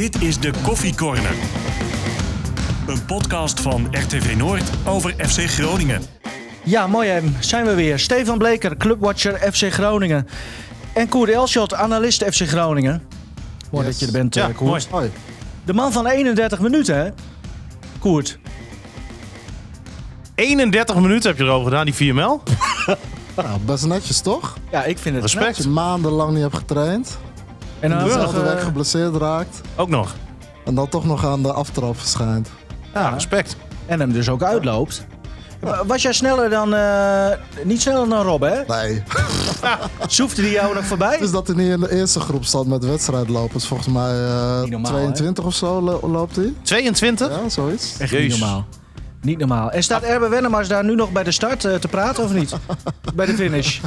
Dit 0.00 0.22
is 0.22 0.38
de 0.38 0.52
Koffie 0.62 0.94
Corner. 0.94 1.34
Een 2.86 3.04
podcast 3.04 3.60
van 3.60 3.88
RTV 3.90 4.34
Noord 4.36 4.70
over 4.86 5.14
FC 5.18 5.40
Groningen. 5.40 6.02
Ja, 6.64 6.86
mooi 6.86 7.08
hè. 7.08 7.20
Zijn 7.40 7.64
we 7.66 7.74
weer. 7.74 7.98
Stefan 7.98 8.38
Bleker, 8.38 8.76
clubwatcher 8.76 9.52
FC 9.52 9.72
Groningen. 9.72 10.26
En 10.94 11.08
Koert 11.08 11.30
Elschot, 11.30 11.74
analist 11.74 12.24
FC 12.24 12.48
Groningen. 12.48 13.02
Mooi 13.70 13.86
Yes. 13.86 13.98
dat 13.98 14.00
je 14.00 14.06
er 14.06 14.20
bent, 14.22 14.34
Ja, 14.34 14.48
eh, 14.48 14.56
Koert. 14.56 14.70
mooi. 14.70 14.82
Hoi. 14.90 15.10
De 15.64 15.72
man 15.72 15.92
van 15.92 16.06
31 16.06 16.60
minuten, 16.60 16.96
hè? 16.96 17.10
Koert. 17.98 18.38
31 20.34 20.96
minuten 20.96 21.30
heb 21.30 21.38
je 21.38 21.44
erover 21.44 21.70
gedaan, 21.70 21.84
die 21.84 21.94
4 21.94 22.14
ml. 22.14 22.42
Nou, 23.36 23.58
best 23.60 23.86
netjes 23.86 24.20
toch? 24.20 24.56
Ja, 24.70 24.84
ik 24.84 24.98
vind 24.98 25.14
het 25.14 25.24
Respect. 25.24 25.56
Als 25.56 25.64
je 25.64 25.68
maandenlang 25.70 26.32
niet 26.32 26.42
hebt 26.42 26.56
getraind. 26.56 27.18
En 27.80 27.90
dan 27.90 28.04
dezelfde 28.04 28.40
week 28.42 28.52
eh, 28.58 28.64
geblesseerd 28.64 29.16
raakt. 29.16 29.60
Ook 29.76 29.88
nog. 29.88 30.14
En 30.64 30.74
dan 30.74 30.88
toch 30.88 31.04
nog 31.04 31.24
aan 31.26 31.42
de 31.42 31.52
aftrap 31.52 31.98
verschijnt. 31.98 32.48
Ja, 32.94 33.08
respect. 33.08 33.56
en 33.86 34.00
hem 34.00 34.12
dus 34.12 34.28
ook 34.28 34.42
uitloopt. 34.42 35.04
Was 35.86 36.02
jij 36.02 36.12
sneller 36.12 36.50
dan... 36.50 36.74
eh, 36.74 37.26
niet 37.64 37.80
sneller 37.80 38.08
dan 38.08 38.22
Rob, 38.22 38.42
hè? 38.42 38.62
Nee. 38.66 39.02
Zoefde 40.08 40.42
die 40.42 40.50
jou 40.50 40.74
nog 40.74 40.84
voorbij? 40.84 41.18
Dus 41.18 41.30
dat 41.30 41.46
hij 41.46 41.56
niet 41.56 41.70
in 41.72 41.80
de 41.80 41.92
eerste 41.92 42.20
groep 42.20 42.44
staat 42.44 42.66
met 42.66 42.84
wedstrijdlopers. 42.84 43.66
Volgens 43.66 43.88
mij 43.88 44.24
eh, 44.24 44.60
Niet 44.62 44.70
normaal, 44.70 44.90
22 44.92 45.44
of 45.44 45.54
zo 45.54 45.80
lo- 45.80 46.00
loopt 46.10 46.36
hij. 46.36 46.52
22? 46.62 47.28
Ja, 47.28 47.48
zoiets. 47.48 47.98
Echt 47.98 48.10
Jezus. 48.10 48.30
niet 48.32 48.40
normaal. 48.40 48.64
Niet 49.22 49.38
normaal. 49.38 49.70
En 49.70 49.82
staat 49.82 50.02
Erbe 50.02 50.28
Wennemars 50.28 50.68
daar 50.68 50.84
nu 50.84 50.94
nog 50.94 51.12
bij 51.12 51.22
de 51.24 51.30
start 51.32 51.64
eh, 51.64 51.74
te 51.74 51.88
praten 51.88 52.24
of 52.24 52.32
niet? 52.32 52.54
bij 53.14 53.26
de 53.26 53.34
finish. 53.34 53.78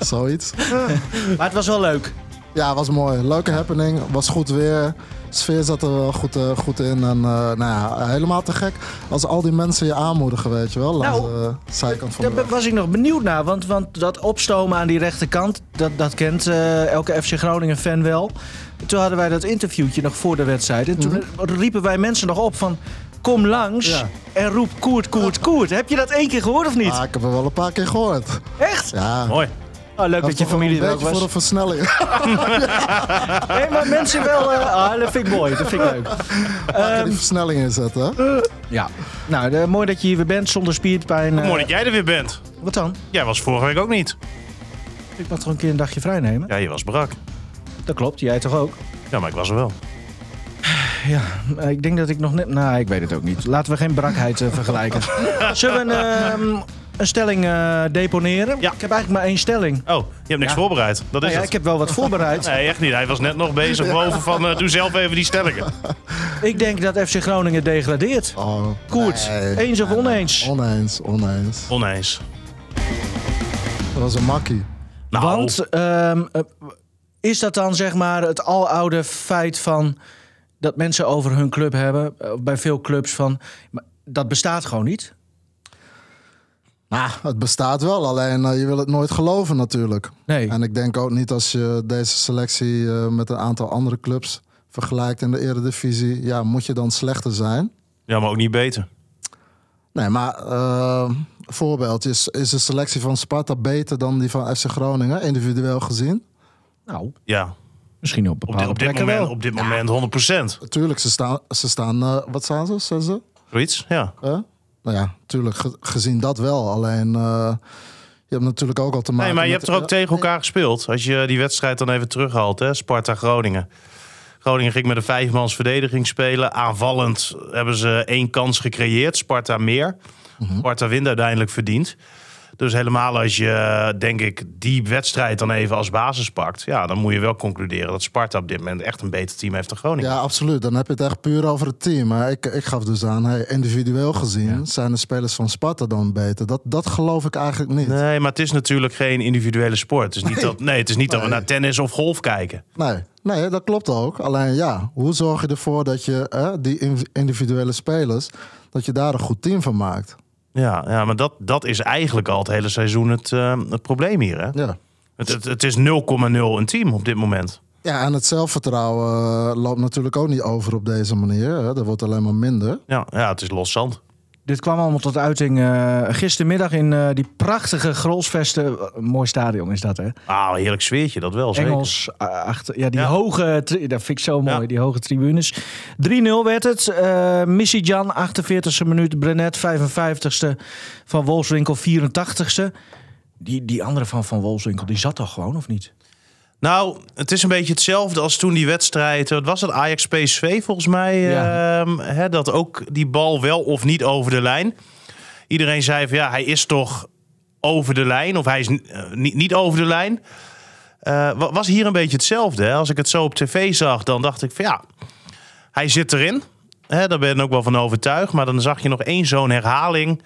Zoiets. 0.00 0.52
Maar 1.36 1.46
het 1.46 1.54
was 1.54 1.66
wel 1.66 1.80
leuk. 1.80 2.12
Ja, 2.56 2.74
was 2.74 2.90
mooi. 2.90 3.22
Leuke 3.22 3.50
happening. 3.50 4.00
Was 4.10 4.28
goed 4.28 4.48
weer. 4.48 4.94
Sfeer 5.28 5.62
zat 5.62 5.82
er 5.82 5.92
wel 5.92 6.12
goed, 6.12 6.36
eh, 6.36 6.56
goed 6.56 6.80
in. 6.80 7.04
En 7.04 7.16
eh, 7.16 7.52
nou 7.52 7.58
ja, 7.58 8.06
helemaal 8.06 8.42
te 8.42 8.52
gek 8.52 8.72
als 9.08 9.26
al 9.26 9.42
die 9.42 9.52
mensen 9.52 9.86
je 9.86 9.94
aanmoedigen, 9.94 10.50
weet 10.50 10.72
je 10.72 10.78
wel. 10.78 10.94
Langs 10.94 11.18
Nou, 11.18 11.30
de 11.32 11.54
zijkant 11.72 12.14
van 12.14 12.34
Daar 12.34 12.46
was 12.46 12.66
ik 12.66 12.72
nog 12.72 12.88
benieuwd 12.88 13.22
naar. 13.22 13.44
Want, 13.44 13.66
want 13.66 14.00
dat 14.00 14.18
opstomen 14.18 14.78
aan 14.78 14.86
die 14.86 14.98
rechterkant, 14.98 15.60
dat, 15.70 15.90
dat 15.96 16.14
kent 16.14 16.46
eh, 16.46 16.86
elke 16.86 17.22
FC 17.22 17.32
Groningen 17.38 17.76
fan 17.76 18.02
wel. 18.02 18.30
Toen 18.86 19.00
hadden 19.00 19.18
wij 19.18 19.28
dat 19.28 19.44
interviewtje 19.44 20.02
nog 20.02 20.16
voor 20.16 20.36
de 20.36 20.44
wedstrijd. 20.44 20.88
En 20.88 20.98
toen 20.98 21.22
riepen 21.36 21.82
wij 21.82 21.98
mensen 21.98 22.26
nog 22.26 22.38
op 22.38 22.54
van... 22.54 22.76
Kom 23.20 23.46
langs 23.46 23.88
Ja. 23.88 24.08
en 24.32 24.50
roep 24.50 24.68
Koert, 24.78 25.08
Koert, 25.08 25.40
Koert. 25.40 25.70
Heb 25.70 25.88
je 25.88 25.96
dat 25.96 26.10
één 26.10 26.28
keer 26.28 26.42
gehoord 26.42 26.66
of 26.66 26.76
niet? 26.76 26.92
Ah, 26.92 27.04
ik 27.04 27.12
heb 27.12 27.22
er 27.22 27.30
wel 27.30 27.44
een 27.44 27.52
paar 27.52 27.72
keer 27.72 27.86
gehoord. 27.86 28.40
Echt? 28.58 28.90
Ja. 28.90 29.26
Mooi. 29.26 29.48
Oh, 29.96 30.06
leuk 30.08 30.22
dat 30.22 30.38
je 30.38 30.46
familie 30.46 30.80
er 30.82 30.90
ook 30.90 30.98
beetje 30.98 31.06
voor 31.06 31.14
een 31.16 31.22
was. 31.22 31.32
versnelling. 31.32 31.80
Nee, 33.48 33.70
maar 33.70 33.86
mensen 33.88 34.24
wel... 34.24 34.52
eh, 34.52 34.72
ah, 34.74 35.00
dat 35.00 35.10
vind 35.10 35.26
ik 35.26 35.32
mooi. 35.32 35.54
Dat 35.56 35.68
vind 35.68 35.82
ik 35.82 35.90
leuk. 35.90 36.08
Ehm, 36.66 37.04
die 37.04 37.12
versnelling 37.14 37.60
inzetten. 37.60 38.12
hè? 38.16 38.40
Ja. 38.68 38.88
Nou, 39.26 39.52
eh, 39.52 39.64
mooi 39.64 39.86
dat 39.86 40.00
je 40.00 40.06
hier 40.06 40.16
weer 40.16 40.26
bent 40.26 40.48
zonder 40.48 40.74
spierpijn. 40.74 41.38
eh. 41.38 41.46
Mooi 41.46 41.60
dat 41.60 41.68
jij 41.68 41.84
er 41.84 41.90
weer 41.92 42.04
bent. 42.04 42.40
Wat 42.60 42.74
dan? 42.74 42.94
Jij 43.10 43.24
was 43.24 43.40
vorige 43.40 43.64
week 43.66 43.78
ook 43.78 43.88
niet. 43.88 44.16
Ik 45.16 45.28
mag 45.28 45.38
toch 45.38 45.48
een 45.48 45.56
keer 45.56 45.70
een 45.70 45.76
dagje 45.76 46.00
vrij 46.00 46.20
nemen? 46.20 46.48
Ja, 46.48 46.56
je 46.56 46.68
was 46.68 46.82
brak. 46.82 47.10
Dat 47.84 47.96
klopt, 47.96 48.20
jij 48.20 48.38
toch 48.38 48.54
ook? 48.54 48.72
Ja, 49.08 49.18
maar 49.20 49.28
ik 49.28 49.34
was 49.34 49.48
er 49.48 49.54
wel. 49.54 49.72
Ja, 51.06 51.20
ik 51.68 51.82
denk 51.82 51.96
dat 51.96 52.08
ik 52.08 52.18
nog 52.18 52.32
net... 52.32 52.48
Nou, 52.48 52.78
ik 52.78 52.88
weet 52.88 53.00
het 53.00 53.12
ook 53.12 53.22
niet. 53.22 53.46
Laten 53.46 53.72
we 53.72 53.78
geen 53.78 53.94
brakheid 53.94 54.44
vergelijken. 54.52 55.00
Zullen 55.52 55.86
we 55.86 55.92
een, 55.94 56.00
ehm, 56.52 56.62
een 56.96 57.06
stelling 57.06 57.44
eh, 57.44 57.82
deponeren? 57.92 58.60
Ja. 58.60 58.72
Ik 58.72 58.80
heb 58.80 58.90
eigenlijk 58.90 59.20
maar 59.20 59.28
één 59.28 59.38
stelling. 59.38 59.82
Oh, 59.88 59.96
je 59.96 60.28
hebt 60.28 60.38
niks 60.40 60.52
Ja. 60.52 60.58
voorbereid. 60.58 60.96
Dat 60.96 61.04
is 61.06 61.10
Nou 61.20 61.30
ja, 61.32 61.36
het. 61.36 61.46
ik 61.46 61.52
heb 61.52 61.62
wel 61.64 61.78
wat 61.78 61.90
voorbereid. 61.92 62.46
Nee, 62.50 62.68
echt 62.68 62.80
niet. 62.80 62.92
Hij 62.92 63.06
was 63.06 63.20
net 63.20 63.36
nog 63.36 63.52
bezig 63.52 63.92
boven 63.92 64.20
van... 64.20 64.46
eh, 64.46 64.56
doe 64.56 64.68
zelf 64.68 64.94
even 64.94 65.14
die 65.14 65.24
stellingen. 65.24 65.72
Ik 66.42 66.58
denk 66.58 66.80
dat 66.80 67.08
FC 67.08 67.22
Groningen 67.22 67.64
degradeert. 67.64 68.32
Oh, 68.36 68.66
Koert, 68.88 69.28
nee. 69.30 69.56
eens 69.56 69.80
of 69.80 69.90
oneens? 69.92 70.46
Oneens, 70.48 71.00
oneens. 71.02 71.66
Oneens. 71.68 72.20
Dat 73.92 74.02
was 74.02 74.14
een 74.14 74.24
makkie. 74.24 74.64
Nou, 75.10 75.24
Want 75.24 75.68
ehm, 75.68 76.22
eh, 76.32 76.40
is 77.20 77.38
dat 77.38 77.54
dan 77.54 77.74
zeg 77.74 77.94
maar 77.94 78.22
het 78.22 78.42
aloude 78.44 79.04
feit 79.04 79.58
van... 79.58 79.98
dat 80.60 80.76
mensen 80.76 81.06
over 81.06 81.36
hun 81.36 81.48
club 81.50 81.72
hebben, 81.72 82.14
bij 82.40 82.56
veel 82.56 82.80
clubs 82.80 83.12
van... 83.12 83.40
dat 84.04 84.28
bestaat 84.28 84.64
gewoon 84.64 84.84
niet? 84.84 85.14
Nou, 86.88 87.10
het 87.22 87.38
bestaat 87.38 87.82
wel, 87.82 88.06
alleen 88.06 88.44
eh, 88.44 88.58
je 88.58 88.66
wil 88.66 88.78
het 88.78 88.88
nooit 88.88 89.10
geloven 89.10 89.56
natuurlijk. 89.56 90.10
Nee. 90.26 90.48
En 90.48 90.62
ik 90.62 90.74
denk 90.74 90.96
ook 90.96 91.10
niet 91.10 91.30
als 91.30 91.52
je 91.52 91.82
deze 91.84 92.16
selectie 92.16 92.90
eh, 92.92 93.08
met 93.08 93.30
een 93.30 93.36
aantal 93.36 93.70
andere 93.70 94.00
clubs 94.00 94.40
vergelijkt 94.68 95.22
in 95.22 95.30
de 95.30 95.40
eredivisie, 95.40 96.22
ja, 96.22 96.42
moet 96.42 96.66
je 96.66 96.72
dan 96.72 96.90
slechter 96.90 97.32
zijn? 97.32 97.70
ja, 98.06 98.20
maar 98.20 98.30
ook 98.30 98.36
niet 98.36 98.50
beter. 98.50 98.88
Nee, 99.92 100.08
maar 100.08 100.34
eh, 100.34 101.10
voorbeeld, 101.46 102.04
is, 102.04 102.28
is 102.28 102.50
de 102.50 102.58
selectie 102.58 103.00
van 103.00 103.16
Sparta 103.16 103.56
beter 103.56 103.98
dan 103.98 104.18
die 104.18 104.30
van 104.30 104.56
FC 104.56 104.64
Groningen, 104.64 105.22
individueel 105.22 105.80
gezien? 105.80 106.22
Nou, 106.86 107.12
Ja, 107.24 107.54
misschien 108.00 108.30
op 108.30 108.32
op 108.32 108.40
dit, 108.40 108.48
bepaalde 108.50 108.70
op 108.70 108.78
dit 108.78 108.84
plekken 108.84 109.06
moment, 109.06 109.24
wel. 109.24 109.34
op 109.36 109.42
dit 109.42 109.54
moment 109.54 110.62
100%. 110.64 110.68
Tuurlijk, 110.68 110.98
ze 110.98 111.10
staan, 111.10 111.38
ze 111.48 111.68
staan 111.68 112.02
eh, 112.02 112.18
wat 112.30 112.44
staan 112.44 112.66
ze, 112.66 112.78
zesde? 112.78 113.22
Zoiets, 113.50 113.86
ja. 113.88 114.14
Nou 114.86 114.98
ja, 114.98 115.14
tuurlijk, 115.26 115.56
ge- 115.56 115.76
gezien 115.80 116.20
dat 116.20 116.38
wel. 116.38 116.70
Alleen, 116.70 117.14
eh, 117.14 117.52
je 118.28 118.34
hebt 118.34 118.42
natuurlijk 118.44 118.78
ook 118.78 118.94
al 118.94 119.02
te 119.02 119.12
maken 119.12 119.26
Nee, 119.26 119.34
maar 119.34 119.46
je 119.46 119.52
hebt 119.52 119.68
er 119.68 119.74
ook 119.74 119.86
tegen 119.88 120.08
elkaar 120.14 120.38
gespeeld. 120.38 120.86
Als 120.88 121.04
je 121.04 121.24
die 121.26 121.38
wedstrijd 121.38 121.78
dan 121.78 121.90
even 121.90 122.08
terughaalt, 122.08 122.58
hè? 122.58 122.74
Sparta-Groningen. 122.74 123.68
Groningen 124.38 124.72
ging 124.72 124.86
met 124.86 124.96
een 124.96 125.02
vijfmans 125.02 125.54
verdediging 125.54 126.06
spelen. 126.06 126.52
Aanvallend 126.54 127.34
hebben 127.50 127.76
ze 127.76 128.02
één 128.04 128.30
kans 128.30 128.58
gecreëerd. 128.58 129.16
Sparta 129.16 129.58
meer. 129.58 129.96
Sparta 130.58 130.88
wint 130.88 131.06
uiteindelijk 131.06 131.50
verdiend. 131.50 131.96
Dus 132.56 132.72
helemaal 132.72 133.18
als 133.18 133.36
je, 133.36 133.94
denk 133.98 134.20
ik, 134.20 134.44
die 134.48 134.82
wedstrijd 134.82 135.38
dan 135.38 135.50
even 135.50 135.76
als 135.76 135.90
basis 135.90 136.30
pakt... 136.30 136.62
ja, 136.62 136.86
dan 136.86 136.98
moet 136.98 137.12
je 137.12 137.18
wel 137.18 137.36
concluderen 137.36 137.86
dat 137.88 138.02
Sparta 138.02 138.38
op 138.38 138.48
dit 138.48 138.58
moment 138.58 138.82
echt 138.82 139.00
een 139.02 139.10
beter 139.10 139.36
team 139.36 139.54
heeft 139.54 139.68
dan 139.68 139.78
Groningen. 139.78 140.10
Ja, 140.10 140.16
absoluut. 140.16 140.62
Dan 140.62 140.74
heb 140.74 140.86
je 140.86 140.92
het 140.92 141.00
echt 141.00 141.20
puur 141.20 141.46
over 141.46 141.66
het 141.66 141.80
team. 141.80 142.06
Maar 142.08 142.30
ik, 142.30 142.46
ik 142.46 142.64
gaf 142.64 142.84
dus 142.84 143.04
aan, 143.04 143.24
hey, 143.24 143.44
individueel 143.48 144.12
gezien 144.12 144.66
zijn 144.66 144.90
de 144.90 144.96
spelers 144.96 145.34
van 145.34 145.48
Sparta 145.48 145.86
dan 145.86 146.12
beter. 146.12 146.46
Dat, 146.46 146.60
dat 146.64 146.86
geloof 146.86 147.24
ik 147.24 147.34
eigenlijk 147.36 147.70
niet. 147.72 147.88
Nee. 147.88 148.02
Nee, 148.02 148.20
maar 148.20 148.30
het 148.30 148.38
is 148.38 148.52
natuurlijk 148.52 148.94
geen 148.94 149.20
individuele 149.20 149.76
sport. 149.76 150.14
Het 150.14 150.24
is 150.24 150.30
niet 150.30 150.40
dat, 150.40 150.60
nee, 150.60 150.78
het 150.78 150.88
is 150.88 150.96
niet 150.96 151.10
dat 151.10 151.22
we 151.22 151.28
naar 151.28 151.44
tennis 151.44 151.78
of 151.78 151.90
golf 151.90 152.20
kijken. 152.20 152.64
Nee, 153.22 153.48
dat 153.48 153.64
klopt 153.64 153.88
ook. 153.88 154.18
Alleen 154.18 154.54
ja, 154.54 154.90
hoe 154.94 155.12
zorg 155.12 155.40
je 155.40 155.46
ervoor 155.46 155.84
dat 155.84 156.04
je 156.04 156.28
eh, 156.28 156.52
die 156.60 156.78
in- 156.78 157.06
individuele 157.12 157.72
spelers, 157.72 158.28
dat 158.70 158.84
je 158.84 158.92
daar 158.92 159.12
een 159.12 159.20
goed 159.20 159.42
team 159.42 159.62
van 159.62 159.76
maakt? 159.76 160.16
Ja, 160.56 160.84
ja 160.88 161.04
maar 161.04 161.16
dat, 161.16 161.32
dat 161.38 161.64
is 161.64 161.80
eigenlijk 161.80 162.28
al 162.28 162.38
het 162.38 162.48
hele 162.48 162.68
seizoen 162.68 163.08
het, 163.08 163.32
eh, 163.32 163.60
het 163.70 163.82
probleem 163.82 164.20
hier. 164.20 164.40
Hè? 164.40 164.48
Ja. 164.52 164.76
Het, 165.16 165.28
het, 165.28 165.44
het 165.44 165.62
is 165.62 165.76
0,0 165.76 165.82
een 165.82 166.66
team 166.66 166.94
op 166.94 167.04
dit 167.04 167.14
moment. 167.14 167.60
Ja, 167.82 168.04
en 168.04 168.12
het 168.12 168.26
zelfvertrouwen 168.26 169.50
eh, 169.50 169.62
loopt 169.62 169.80
natuurlijk 169.80 170.16
ook 170.16 170.28
niet 170.28 170.42
over 170.42 170.74
op 170.74 170.84
deze 170.84 171.14
manier. 171.14 171.50
Hè. 171.50 171.74
Dat 171.74 171.84
wordt 171.84 172.02
alleen 172.02 172.22
maar 172.22 172.34
minder. 172.34 172.78
Ja, 172.86 173.06
ja 173.10 173.28
het 173.28 173.42
is 173.42 173.50
los 173.50 173.72
zand. 173.72 174.00
Dit 174.46 174.60
kwam 174.60 174.78
allemaal 174.78 174.98
tot 174.98 175.16
uiting 175.16 175.58
eh, 175.60 176.02
gistermiddag 176.08 176.72
in 176.72 176.92
eh, 176.92 177.08
die 177.12 177.26
prachtige 177.36 177.94
Grolsvesten. 177.94 178.76
Een 178.96 179.04
mooi 179.04 179.26
stadion 179.26 179.72
is 179.72 179.80
dat, 179.80 179.96
hè? 179.96 180.08
Ah, 180.24 180.54
heerlijk 180.54 180.82
sfeertje, 180.82 181.20
dat 181.20 181.34
wel 181.34 181.54
zeker. 181.54 181.70
Engels 181.70 182.08
eh, 182.18 182.28
achter. 182.28 182.78
Ja, 182.78 182.88
die 182.88 183.00
Ja. 183.00 183.06
hoge. 183.06 183.62
Dat 183.64 184.02
vind 184.02 184.08
ik 184.08 184.24
zo 184.24 184.42
mooi, 184.42 184.60
Ja. 184.60 184.66
die 184.66 184.78
hoge 184.78 184.98
tribunes. 184.98 185.54
3-0 185.96 186.44
werd 186.44 186.62
het. 186.64 186.88
Eh 186.88 187.44
Missy 187.44 187.76
Jan, 187.78 188.12
48e 188.14 188.84
minuut. 188.86 189.18
Brenet, 189.18 189.56
55e. 189.56 190.56
Van 191.04 191.24
Wolfswinkel, 191.24 191.76
84e. 191.76 192.72
Die, 193.38 193.64
die 193.64 193.84
andere 193.84 194.06
van 194.06 194.24
Van 194.24 194.40
Wolfswinkel, 194.40 194.86
die 194.86 194.98
zat 194.98 195.14
toch 195.14 195.32
gewoon, 195.32 195.56
of 195.56 195.68
niet? 195.68 195.92
Nou, 196.60 196.98
het 197.14 197.32
is 197.32 197.42
een 197.42 197.48
beetje 197.48 197.72
hetzelfde 197.72 198.20
als 198.20 198.36
toen 198.36 198.54
die 198.54 198.66
wedstrijd... 198.66 199.30
Wat 199.30 199.44
was 199.44 199.60
het? 199.60 199.70
Ajax 199.70 200.06
PSV 200.06 200.62
volgens 200.64 200.86
mij. 200.86 201.20
Ja. 201.20 201.80
ehm, 201.80 201.98
hè, 201.98 202.28
dat 202.28 202.50
ook 202.52 202.82
die 202.92 203.06
bal 203.06 203.40
wel 203.40 203.60
of 203.60 203.84
niet 203.84 204.04
over 204.04 204.30
de 204.30 204.40
lijn. 204.42 204.74
Iedereen 205.46 205.82
zei 205.82 206.08
van 206.08 206.16
ja, 206.16 206.30
hij 206.30 206.44
is 206.44 206.66
toch 206.66 207.06
over 207.60 207.94
de 207.94 208.04
lijn. 208.04 208.36
Of 208.36 208.44
hij 208.44 208.60
is 208.60 208.68
eh, 208.68 209.02
niet, 209.12 209.34
niet 209.34 209.54
over 209.54 209.78
de 209.78 209.84
lijn. 209.84 210.22
Eh, 211.00 211.30
wa- 211.36 211.52
was 211.52 211.66
hier 211.66 211.86
een 211.86 211.92
beetje 211.92 212.16
hetzelfde. 212.16 212.64
Hè? 212.64 212.74
Als 212.74 212.90
ik 212.90 212.96
het 212.96 213.08
zo 213.08 213.24
op 213.24 213.34
tv 213.34 213.74
zag, 213.74 214.02
dan 214.02 214.22
dacht 214.22 214.42
ik 214.42 214.50
van 214.52 214.64
ja, 214.64 214.84
hij 215.72 215.88
zit 215.88 216.12
erin. 216.12 216.42
Hè, 216.86 217.06
daar 217.08 217.18
ben 217.18 217.36
ik 217.36 217.42
ook 217.42 217.50
wel 217.50 217.62
van 217.62 217.78
overtuigd. 217.78 218.32
Maar 218.32 218.46
dan 218.46 218.60
zag 218.60 218.82
je 218.82 218.88
nog 218.88 219.02
één 219.02 219.26
zo'n 219.26 219.50
herhaling. 219.50 220.22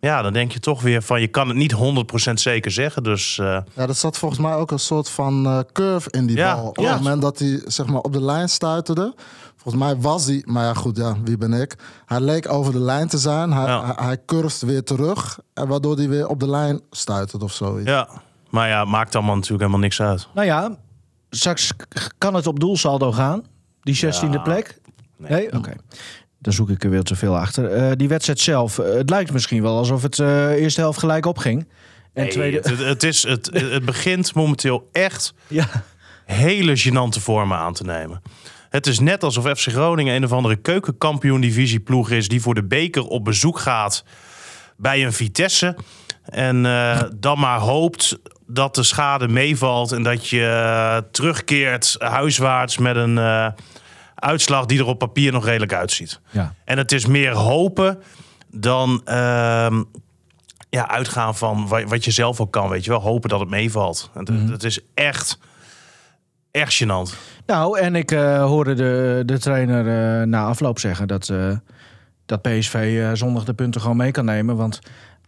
Ja, 0.00 0.22
dan 0.22 0.32
denk 0.32 0.52
je 0.52 0.60
toch 0.60 0.82
weer 0.82 1.02
van 1.02 1.20
je 1.20 1.26
kan 1.28 1.48
het 1.48 1.56
niet 1.56 1.74
100% 1.74 2.32
zeker 2.34 2.70
zeggen. 2.70 3.02
Dus 3.02 3.38
eh, 3.38 3.46
Ja, 3.46 3.86
er 3.88 3.94
zat 3.94 4.18
volgens 4.18 4.40
mij 4.40 4.54
ook 4.54 4.70
een 4.70 4.78
soort 4.78 5.08
van 5.10 5.46
eh, 5.46 5.58
curve 5.72 6.10
in 6.10 6.26
die 6.26 6.36
Ja, 6.36 6.54
bal. 6.54 6.68
Op 6.68 6.78
ja. 6.78 6.92
het 6.92 7.02
moment 7.02 7.22
dat 7.22 7.38
hij 7.38 7.62
zeg 7.64 7.86
maar, 7.86 8.00
op 8.00 8.12
de 8.12 8.22
lijn 8.24 8.48
stuiterde. 8.48 9.14
Volgens 9.56 9.84
mij 9.84 9.96
was 10.00 10.26
hij, 10.26 10.42
maar 10.46 10.64
ja 10.64 10.74
goed, 10.74 10.96
ja, 10.96 11.16
wie 11.24 11.36
ben 11.38 11.52
ik? 11.52 11.76
Hij 12.06 12.20
leek 12.20 12.48
over 12.52 12.72
de 12.72 12.80
lijn 12.80 13.08
te 13.08 13.18
zijn. 13.18 13.52
Hij, 13.52 13.66
Ja. 13.66 13.84
hij, 13.84 14.06
hij 14.06 14.18
curft 14.26 14.60
weer 14.62 14.84
terug. 14.84 15.38
En 15.54 15.68
waardoor 15.68 15.96
hij 15.96 16.08
weer 16.08 16.28
op 16.28 16.40
de 16.40 16.48
lijn 16.50 16.80
stuitert 16.90 17.42
of 17.42 17.52
zoiets. 17.52 17.90
ja, 17.90 18.08
maar 18.50 18.68
ja, 18.68 18.84
maakt 18.84 19.14
allemaal 19.14 19.34
natuurlijk 19.34 19.60
helemaal 19.60 19.82
niks 19.82 20.00
uit. 20.00 20.28
Nou 20.34 20.46
ja, 20.46 20.76
straks 21.30 21.72
kan 22.18 22.34
het 22.34 22.46
op 22.46 22.60
doelsaldo 22.60 23.12
gaan. 23.12 23.42
Die 23.82 23.94
16e 23.96 24.30
Ja. 24.32 24.38
plek? 24.38 24.78
Nee? 25.16 25.52
Oké. 25.52 25.72
Dan 26.38 26.52
zoek 26.52 26.70
ik 26.70 26.84
er 26.84 26.90
weer 26.90 27.02
te 27.02 27.16
veel 27.16 27.36
achter. 27.36 27.72
Eh, 27.72 27.92
die 27.96 28.08
wedstrijd 28.08 28.40
zelf, 28.40 28.78
eh, 28.78 28.94
het 28.94 29.10
lijkt 29.10 29.32
misschien 29.32 29.62
wel 29.62 29.76
alsof 29.76 30.02
het 30.02 30.18
eh, 30.18 30.50
eerste 30.50 30.80
helft 30.80 30.98
gelijk 30.98 31.26
opging. 31.26 31.68
En 32.12 32.22
Nee, 32.22 32.30
tweede... 32.32 32.56
het, 32.56 32.78
het, 32.78 33.02
is, 33.02 33.22
het, 33.22 33.50
het 33.76 33.84
begint 33.84 34.34
momenteel 34.34 34.88
echt 34.92 35.34
Ja. 35.46 35.66
hele 36.24 36.78
gênante 36.78 37.20
vormen 37.20 37.58
aan 37.58 37.72
te 37.72 37.84
nemen. 37.84 38.22
Het 38.70 38.86
is 38.86 38.98
net 39.00 39.24
alsof 39.24 39.58
FC 39.58 39.68
Groningen 39.68 40.14
een 40.14 40.24
of 40.24 40.32
andere 40.32 40.56
keukenkampioen 40.56 41.40
divisieploeg 41.40 42.10
is... 42.10 42.28
die 42.28 42.40
voor 42.40 42.54
de 42.54 42.64
beker 42.64 43.02
op 43.02 43.24
bezoek 43.24 43.58
gaat 43.58 44.04
bij 44.76 45.04
een 45.04 45.12
Vitesse. 45.12 45.76
En 46.24 46.62
dan 47.16 47.38
maar 47.38 47.58
hoopt 47.58 48.18
dat 48.46 48.74
de 48.74 48.82
schade 48.82 49.28
meevalt... 49.28 49.92
en 49.92 50.02
dat 50.02 50.28
je 50.28 51.04
terugkeert 51.10 51.96
huiswaarts 51.98 52.78
met 52.78 52.96
een 52.96 53.18
uitslag... 54.20 54.66
die 54.66 54.78
er 54.78 54.86
op 54.86 54.98
papier 54.98 55.32
nog 55.32 55.44
redelijk 55.44 55.72
uitziet. 55.72 56.20
ja. 56.30 56.54
En 56.64 56.78
het 56.78 56.92
is 56.92 57.06
meer 57.06 57.32
hopen 57.32 58.02
dan 58.52 59.00
ehm, 59.04 59.82
ja, 60.70 60.88
uitgaan 60.88 61.36
van 61.36 61.68
wa- 61.68 61.84
wat 61.84 62.04
je 62.04 62.10
zelf 62.10 62.40
ook 62.40 62.52
kan. 62.52 62.68
Weet 62.68 62.84
je 62.84 62.90
wel, 62.90 63.00
hopen 63.00 63.28
dat 63.28 63.40
het 63.40 63.48
meevalt. 63.48 64.10
Het, 64.14 64.28
het 64.50 64.64
is 64.64 64.80
echt, 64.94 65.38
echt 66.50 66.82
gênant. 66.84 67.14
Nou, 67.46 67.78
en 67.78 67.94
ik 67.96 68.10
eh, 68.10 68.44
hoorde 68.44 68.74
de, 68.74 69.22
de 69.26 69.38
trainer 69.38 69.78
eh, 70.20 70.26
na 70.26 70.44
afloop 70.44 70.78
zeggen 70.78 71.08
dat, 71.08 71.28
eh, 71.28 71.56
dat 72.26 72.42
PSV 72.42 73.06
zondag 73.16 73.44
de 73.44 73.54
punten 73.54 73.80
gewoon 73.80 73.96
mee 73.96 74.10
kan 74.10 74.24
nemen. 74.24 74.56
Want 74.56 74.78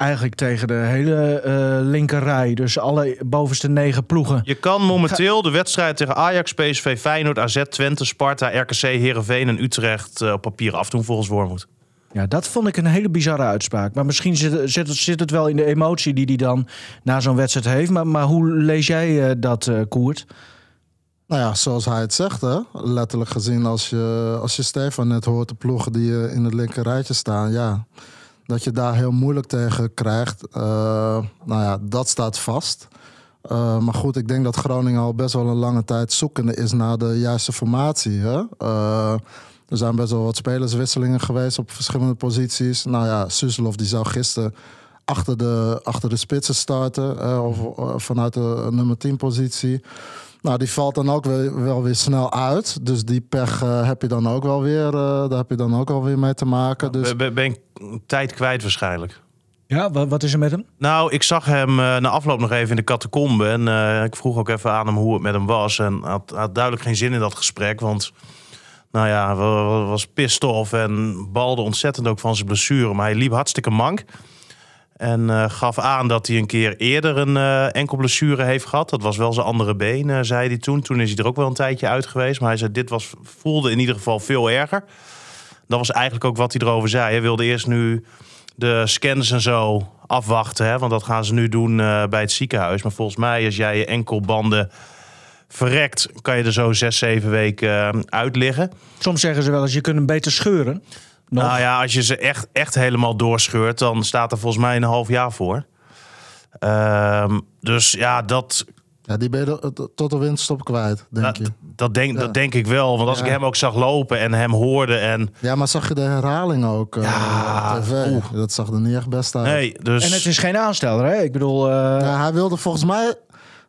eigenlijk 0.01 0.35
tegen 0.35 0.69
de 0.69 0.75
hele 0.75 1.41
eh 1.41 1.79
linkerrij, 1.83 2.55
dus 2.55 2.79
alle 2.79 3.19
bovenste 3.27 3.69
negen 3.69 4.07
ploegen. 4.07 4.41
Je 4.45 4.55
kan 4.55 4.83
momenteel 4.83 5.43
de 5.43 5.51
wedstrijd 5.51 5.97
tegen 5.97 6.17
Ajax, 6.17 6.53
PSV, 6.53 6.99
Feyenoord, 6.99 7.39
AZ, 7.39 7.63
Twente, 7.69 8.05
Sparta, 8.05 8.61
RKC, 8.61 8.81
Heerenveen 8.81 9.49
en 9.49 9.63
Utrecht 9.63 10.21
eh, 10.21 10.33
op 10.33 10.41
papier 10.41 10.77
afdoen 10.77 11.05
volgens 11.05 11.29
Wormoed. 11.29 11.67
Ja, 12.13 12.27
dat 12.27 12.49
vond 12.49 12.69
ik 12.69 12.77
een 12.77 12.87
hele 12.87 13.11
bizarre 13.11 13.43
uitspraak. 13.43 13.95
Maar 13.95 14.07
misschien 14.07 14.37
zit, 14.37 14.71
zit, 14.71 14.89
het, 14.89 14.97
zit 14.97 15.21
het 15.21 15.31
wel 15.31 15.47
in 15.47 15.57
de 15.57 15.65
emotie 15.65 16.15
die 16.15 16.25
hij 16.25 16.37
dan 16.37 16.67
na 17.03 17.21
zo'n 17.21 17.37
wedstrijd 17.37 17.67
heeft. 17.67 17.91
Maar, 17.91 18.07
maar 18.07 18.25
hoe 18.25 18.51
lees 18.53 18.87
jij 18.87 19.29
eh, 19.29 19.35
dat, 19.39 19.67
eh, 19.67 19.81
Koert? 19.89 20.27
Nou 21.27 21.43
ja, 21.43 21.55
zoals 21.55 21.85
hij 21.85 22.01
het 22.01 22.15
zegt, 22.15 22.41
hè? 22.41 22.59
letterlijk 22.73 23.31
gezien, 23.31 23.67
als 23.67 23.91
je, 23.91 24.39
als 24.43 24.57
je 24.57 24.63
Stefan 24.63 25.09
net 25.09 25.25
hoort, 25.25 25.49
de 25.49 25.55
ploegen 25.55 25.93
die 25.93 26.31
in 26.31 26.45
het 26.45 26.55
linker 26.55 26.83
rijtje 26.83 27.15
staan, 27.15 27.53
ja, 27.53 27.87
dat 28.51 28.65
je 28.65 28.71
daar 28.71 28.95
heel 28.95 29.11
moeilijk 29.11 29.47
tegen 29.47 29.95
krijgt. 29.95 30.47
Eh, 30.53 30.63
nou 31.45 31.63
ja, 31.63 31.79
dat 31.83 32.09
staat 32.09 32.39
vast. 32.39 32.89
Eh, 33.43 33.79
maar 33.79 33.95
goed, 33.95 34.17
ik 34.17 34.29
denk 34.29 34.45
dat 34.45 34.57
Groningen 34.57 35.01
al 35.01 35.15
best 35.15 35.35
wel 35.35 35.47
een 35.47 35.57
lange 35.57 35.85
tijd 35.85 36.13
zoekende 36.13 36.55
is 36.55 36.73
naar 36.73 36.99
de 36.99 37.19
juiste 37.19 37.53
formatie. 37.53 38.19
Hè? 38.19 38.43
Eh, 38.59 39.13
er 39.69 39.77
zijn 39.77 39.97
best 39.97 40.11
wel 40.11 40.25
wat 40.25 40.37
spelerswisselingen 40.37 41.21
geweest 41.21 41.59
op 41.59 41.71
verschillende 41.71 42.15
posities. 42.15 42.85
Nou 42.85 43.07
ja, 43.07 43.29
Suslov 43.29 43.75
die 43.75 43.87
zou 43.87 44.07
gisteren 44.07 44.55
achter 45.05 45.37
de, 45.37 45.81
achter 45.83 46.09
de 46.09 46.17
spitsen 46.17 46.55
starten. 46.55 47.43
of 47.43 47.59
vanuit 48.03 48.33
de 48.33 48.69
nummer 48.71 48.97
10 48.97 49.17
positie. 49.17 49.83
Nou, 50.43 50.59
die 50.59 50.71
valt 50.71 50.95
dan 50.95 51.11
ook 51.11 51.25
wel, 51.25 51.55
wel 51.55 51.83
weer 51.83 51.95
snel 51.95 52.33
uit. 52.33 52.87
Dus 52.87 53.05
die 53.05 53.21
pech 53.21 53.63
eh, 53.63 53.87
heb 53.87 54.03
je 54.03 54.09
dan 54.09 54.29
ook 54.29 54.43
wel 54.43 54.63
weer. 54.63 54.87
eh, 54.87 55.29
daar 55.29 55.39
heb 55.39 55.51
je 55.51 55.57
dan 55.57 55.75
ook 55.79 55.89
wel 55.89 56.05
weer 56.05 56.19
mee 56.19 56.35
te 56.35 56.45
maken. 56.45 56.93
Dus 56.93 57.09
Ben, 57.09 57.17
ben- 57.17 57.35
ben 57.35 57.45
ik 57.45 57.59
tijd 58.07 58.33
kwijt 58.35 58.63
waarschijnlijk. 58.63 59.21
Ja, 59.67 59.91
wat, 59.91 60.09
wat 60.09 60.23
is 60.23 60.33
er 60.33 60.39
met 60.39 60.51
hem? 60.51 60.65
Nou, 60.79 61.13
ik 61.13 61.23
zag 61.23 61.45
hem 61.45 61.69
eh, 61.69 61.97
na 61.97 62.09
afloop 62.09 62.41
nog 62.41 62.51
even 62.51 62.71
in 62.71 62.77
de 62.77 62.85
catacombe. 62.85 63.49
En 63.49 63.69
eh, 63.69 64.05
ik 64.05 64.17
vroeg 64.17 64.37
ook 64.37 64.49
even 64.49 64.73
aan 64.73 64.87
hem 64.87 64.97
hoe 64.97 65.13
het 65.13 65.23
met 65.23 65.35
hem 65.35 65.47
was. 65.47 65.79
En 65.79 66.01
hij 66.03 66.11
had, 66.11 66.33
had 66.35 66.55
duidelijk 66.55 66.85
geen 66.85 66.97
zin 66.97 67.13
in 67.13 67.21
dat 67.21 67.35
gesprek. 67.35 67.81
Want, 67.81 68.13
nou 68.93 69.09
ja, 69.09 69.35
wa- 69.35 69.65
wa- 69.65 69.85
was 69.85 70.07
pissed 70.07 70.45
off 70.45 70.73
en 70.73 71.27
balde 71.33 71.63
ontzettend 71.63 72.07
ook 72.09 72.19
van 72.19 72.35
zijn 72.35 72.47
blessure. 72.47 72.95
Maar 72.95 73.07
hij 73.07 73.15
liep 73.15 73.33
hartstikke 73.33 73.71
mank. 73.71 74.05
En 75.01 75.31
eh, 75.31 75.51
gaf 75.51 75.79
aan 75.79 76.09
dat 76.09 76.27
hij 76.27 76.37
een 76.37 76.47
keer 76.47 76.77
eerder 76.77 77.17
een 77.17 77.37
eh, 77.37 77.75
enkel 77.75 77.97
blessure 77.97 78.45
heeft 78.45 78.67
gehad. 78.67 78.91
Dat 78.91 79.03
was 79.03 79.17
wel 79.17 79.33
zijn 79.33 79.47
andere 79.47 79.75
been, 79.75 80.11
eh, 80.11 80.19
zei 80.23 80.49
hij 80.49 80.59
toen. 80.59 80.81
Toen 80.81 81.01
is 81.01 81.09
hij 81.09 81.19
er 81.19 81.27
ook 81.27 81.37
wel 81.37 81.47
een 81.47 81.55
tijdje 81.55 81.89
uit 81.89 82.07
geweest. 82.07 82.41
Maar 82.41 82.49
hij 82.49 82.59
zei, 82.59 82.73
dit 82.73 82.91
was, 82.91 83.11
voelde 83.23 83.71
in 83.71 83.79
ieder 83.79 83.95
geval 83.95 84.19
veel 84.19 84.51
erger. 84.51 84.85
Dat 85.67 85.79
was 85.79 85.91
eigenlijk 85.91 86.25
ook 86.25 86.37
wat 86.37 86.53
hij 86.53 86.63
erover 86.67 86.89
zei. 86.89 87.11
Hij 87.11 87.23
wilde 87.23 87.45
eerst 87.45 87.67
nu 87.67 88.05
de 88.55 88.87
scans 88.87 89.31
en 89.31 89.41
zo 89.41 89.89
afwachten. 90.07 90.67
Hè? 90.67 90.79
Want 90.79 90.91
dat 90.91 91.03
gaan 91.03 91.25
ze 91.25 91.35
nu 91.35 91.49
doen 91.49 91.77
bij 92.11 92.21
het 92.21 92.33
ziekenhuis. 92.33 92.83
Maar 92.83 92.93
volgens 92.93 93.17
mij, 93.17 93.45
als 93.45 93.57
jij 93.57 93.79
je 93.79 93.87
enkelbanden 93.87 94.71
verrekt... 95.49 96.09
kan 96.23 96.37
je 96.37 96.45
er 96.45 96.53
zo 96.53 96.73
zes, 96.73 96.99
zeven 96.99 97.31
weken 97.31 98.11
uit 98.11 98.37
liggen. 98.37 98.71
Soms 98.99 99.21
zeggen 99.21 99.43
ze 99.43 99.51
wel 99.51 99.63
eens, 99.63 99.73
je 99.73 99.81
kunt 99.81 99.97
hem 99.97 100.07
beter 100.07 100.33
scheuren. 100.33 100.83
Nog. 101.31 101.45
Nou 101.45 101.61
ja, 101.61 101.83
als 101.83 101.93
je 101.93 102.03
ze 102.03 102.17
echt, 102.17 102.49
echt 102.53 102.75
helemaal 102.75 103.17
doorscheurt... 103.17 103.79
dan 103.79 104.05
staat 104.05 104.33
er 104.33 104.39
volgens 104.39 104.63
mij 104.63 104.77
een 104.77 104.83
half 104.83 105.09
jaar 105.09 105.33
voor. 105.33 105.65
Ehm, 106.59 107.41
dus 107.61 107.91
ja, 107.93 108.23
dat, 108.23 108.65
ja, 109.03 109.17
die 109.17 109.29
ben 109.29 109.41
je 109.45 109.89
tot 109.95 110.11
de 110.11 110.19
winststop 110.19 110.65
kwijt, 110.65 111.07
denk 111.11 111.27
dat, 111.27 111.37
je. 111.37 111.47
dat, 111.77 111.95
denk, 111.95 112.13
Ja. 112.13 112.19
dat 112.21 112.35
denk 112.35 112.55
ik 112.55 112.67
wel. 112.67 112.97
Want 112.97 113.09
als 113.09 113.19
Ja. 113.19 113.25
ik 113.25 113.31
hem 113.31 113.45
ook 113.45 113.57
zag 113.57 113.75
lopen 113.75 114.19
en 114.19 114.33
hem 114.33 114.53
hoorde... 114.53 114.97
en 114.97 115.35
Ja, 115.39 115.55
maar 115.55 115.69
zag 115.69 115.89
je 115.89 115.95
de 115.95 116.01
herhaling 116.01 116.65
ook 116.65 116.97
eh, 116.97 117.03
Ja, 117.03 117.77
op 117.77 117.83
tv? 117.85 117.91
oeh. 118.11 118.25
Dat 118.33 118.53
zag 118.53 118.69
er 118.69 118.81
niet 118.81 118.97
echt 118.97 119.09
best 119.09 119.37
uit. 119.37 119.47
nee, 119.47 119.75
dus... 119.83 120.05
En 120.05 120.13
het 120.13 120.27
is 120.27 120.39
geen 120.39 120.59
aansteller, 120.59 121.05
hè? 121.07 121.23
Ik 121.23 121.33
bedoel, 121.33 121.67
eh, 121.71 121.75
Ja, 122.01 122.21
hij 122.21 122.33
wilde 122.33 122.57
volgens 122.57 122.85
mij... 122.85 123.15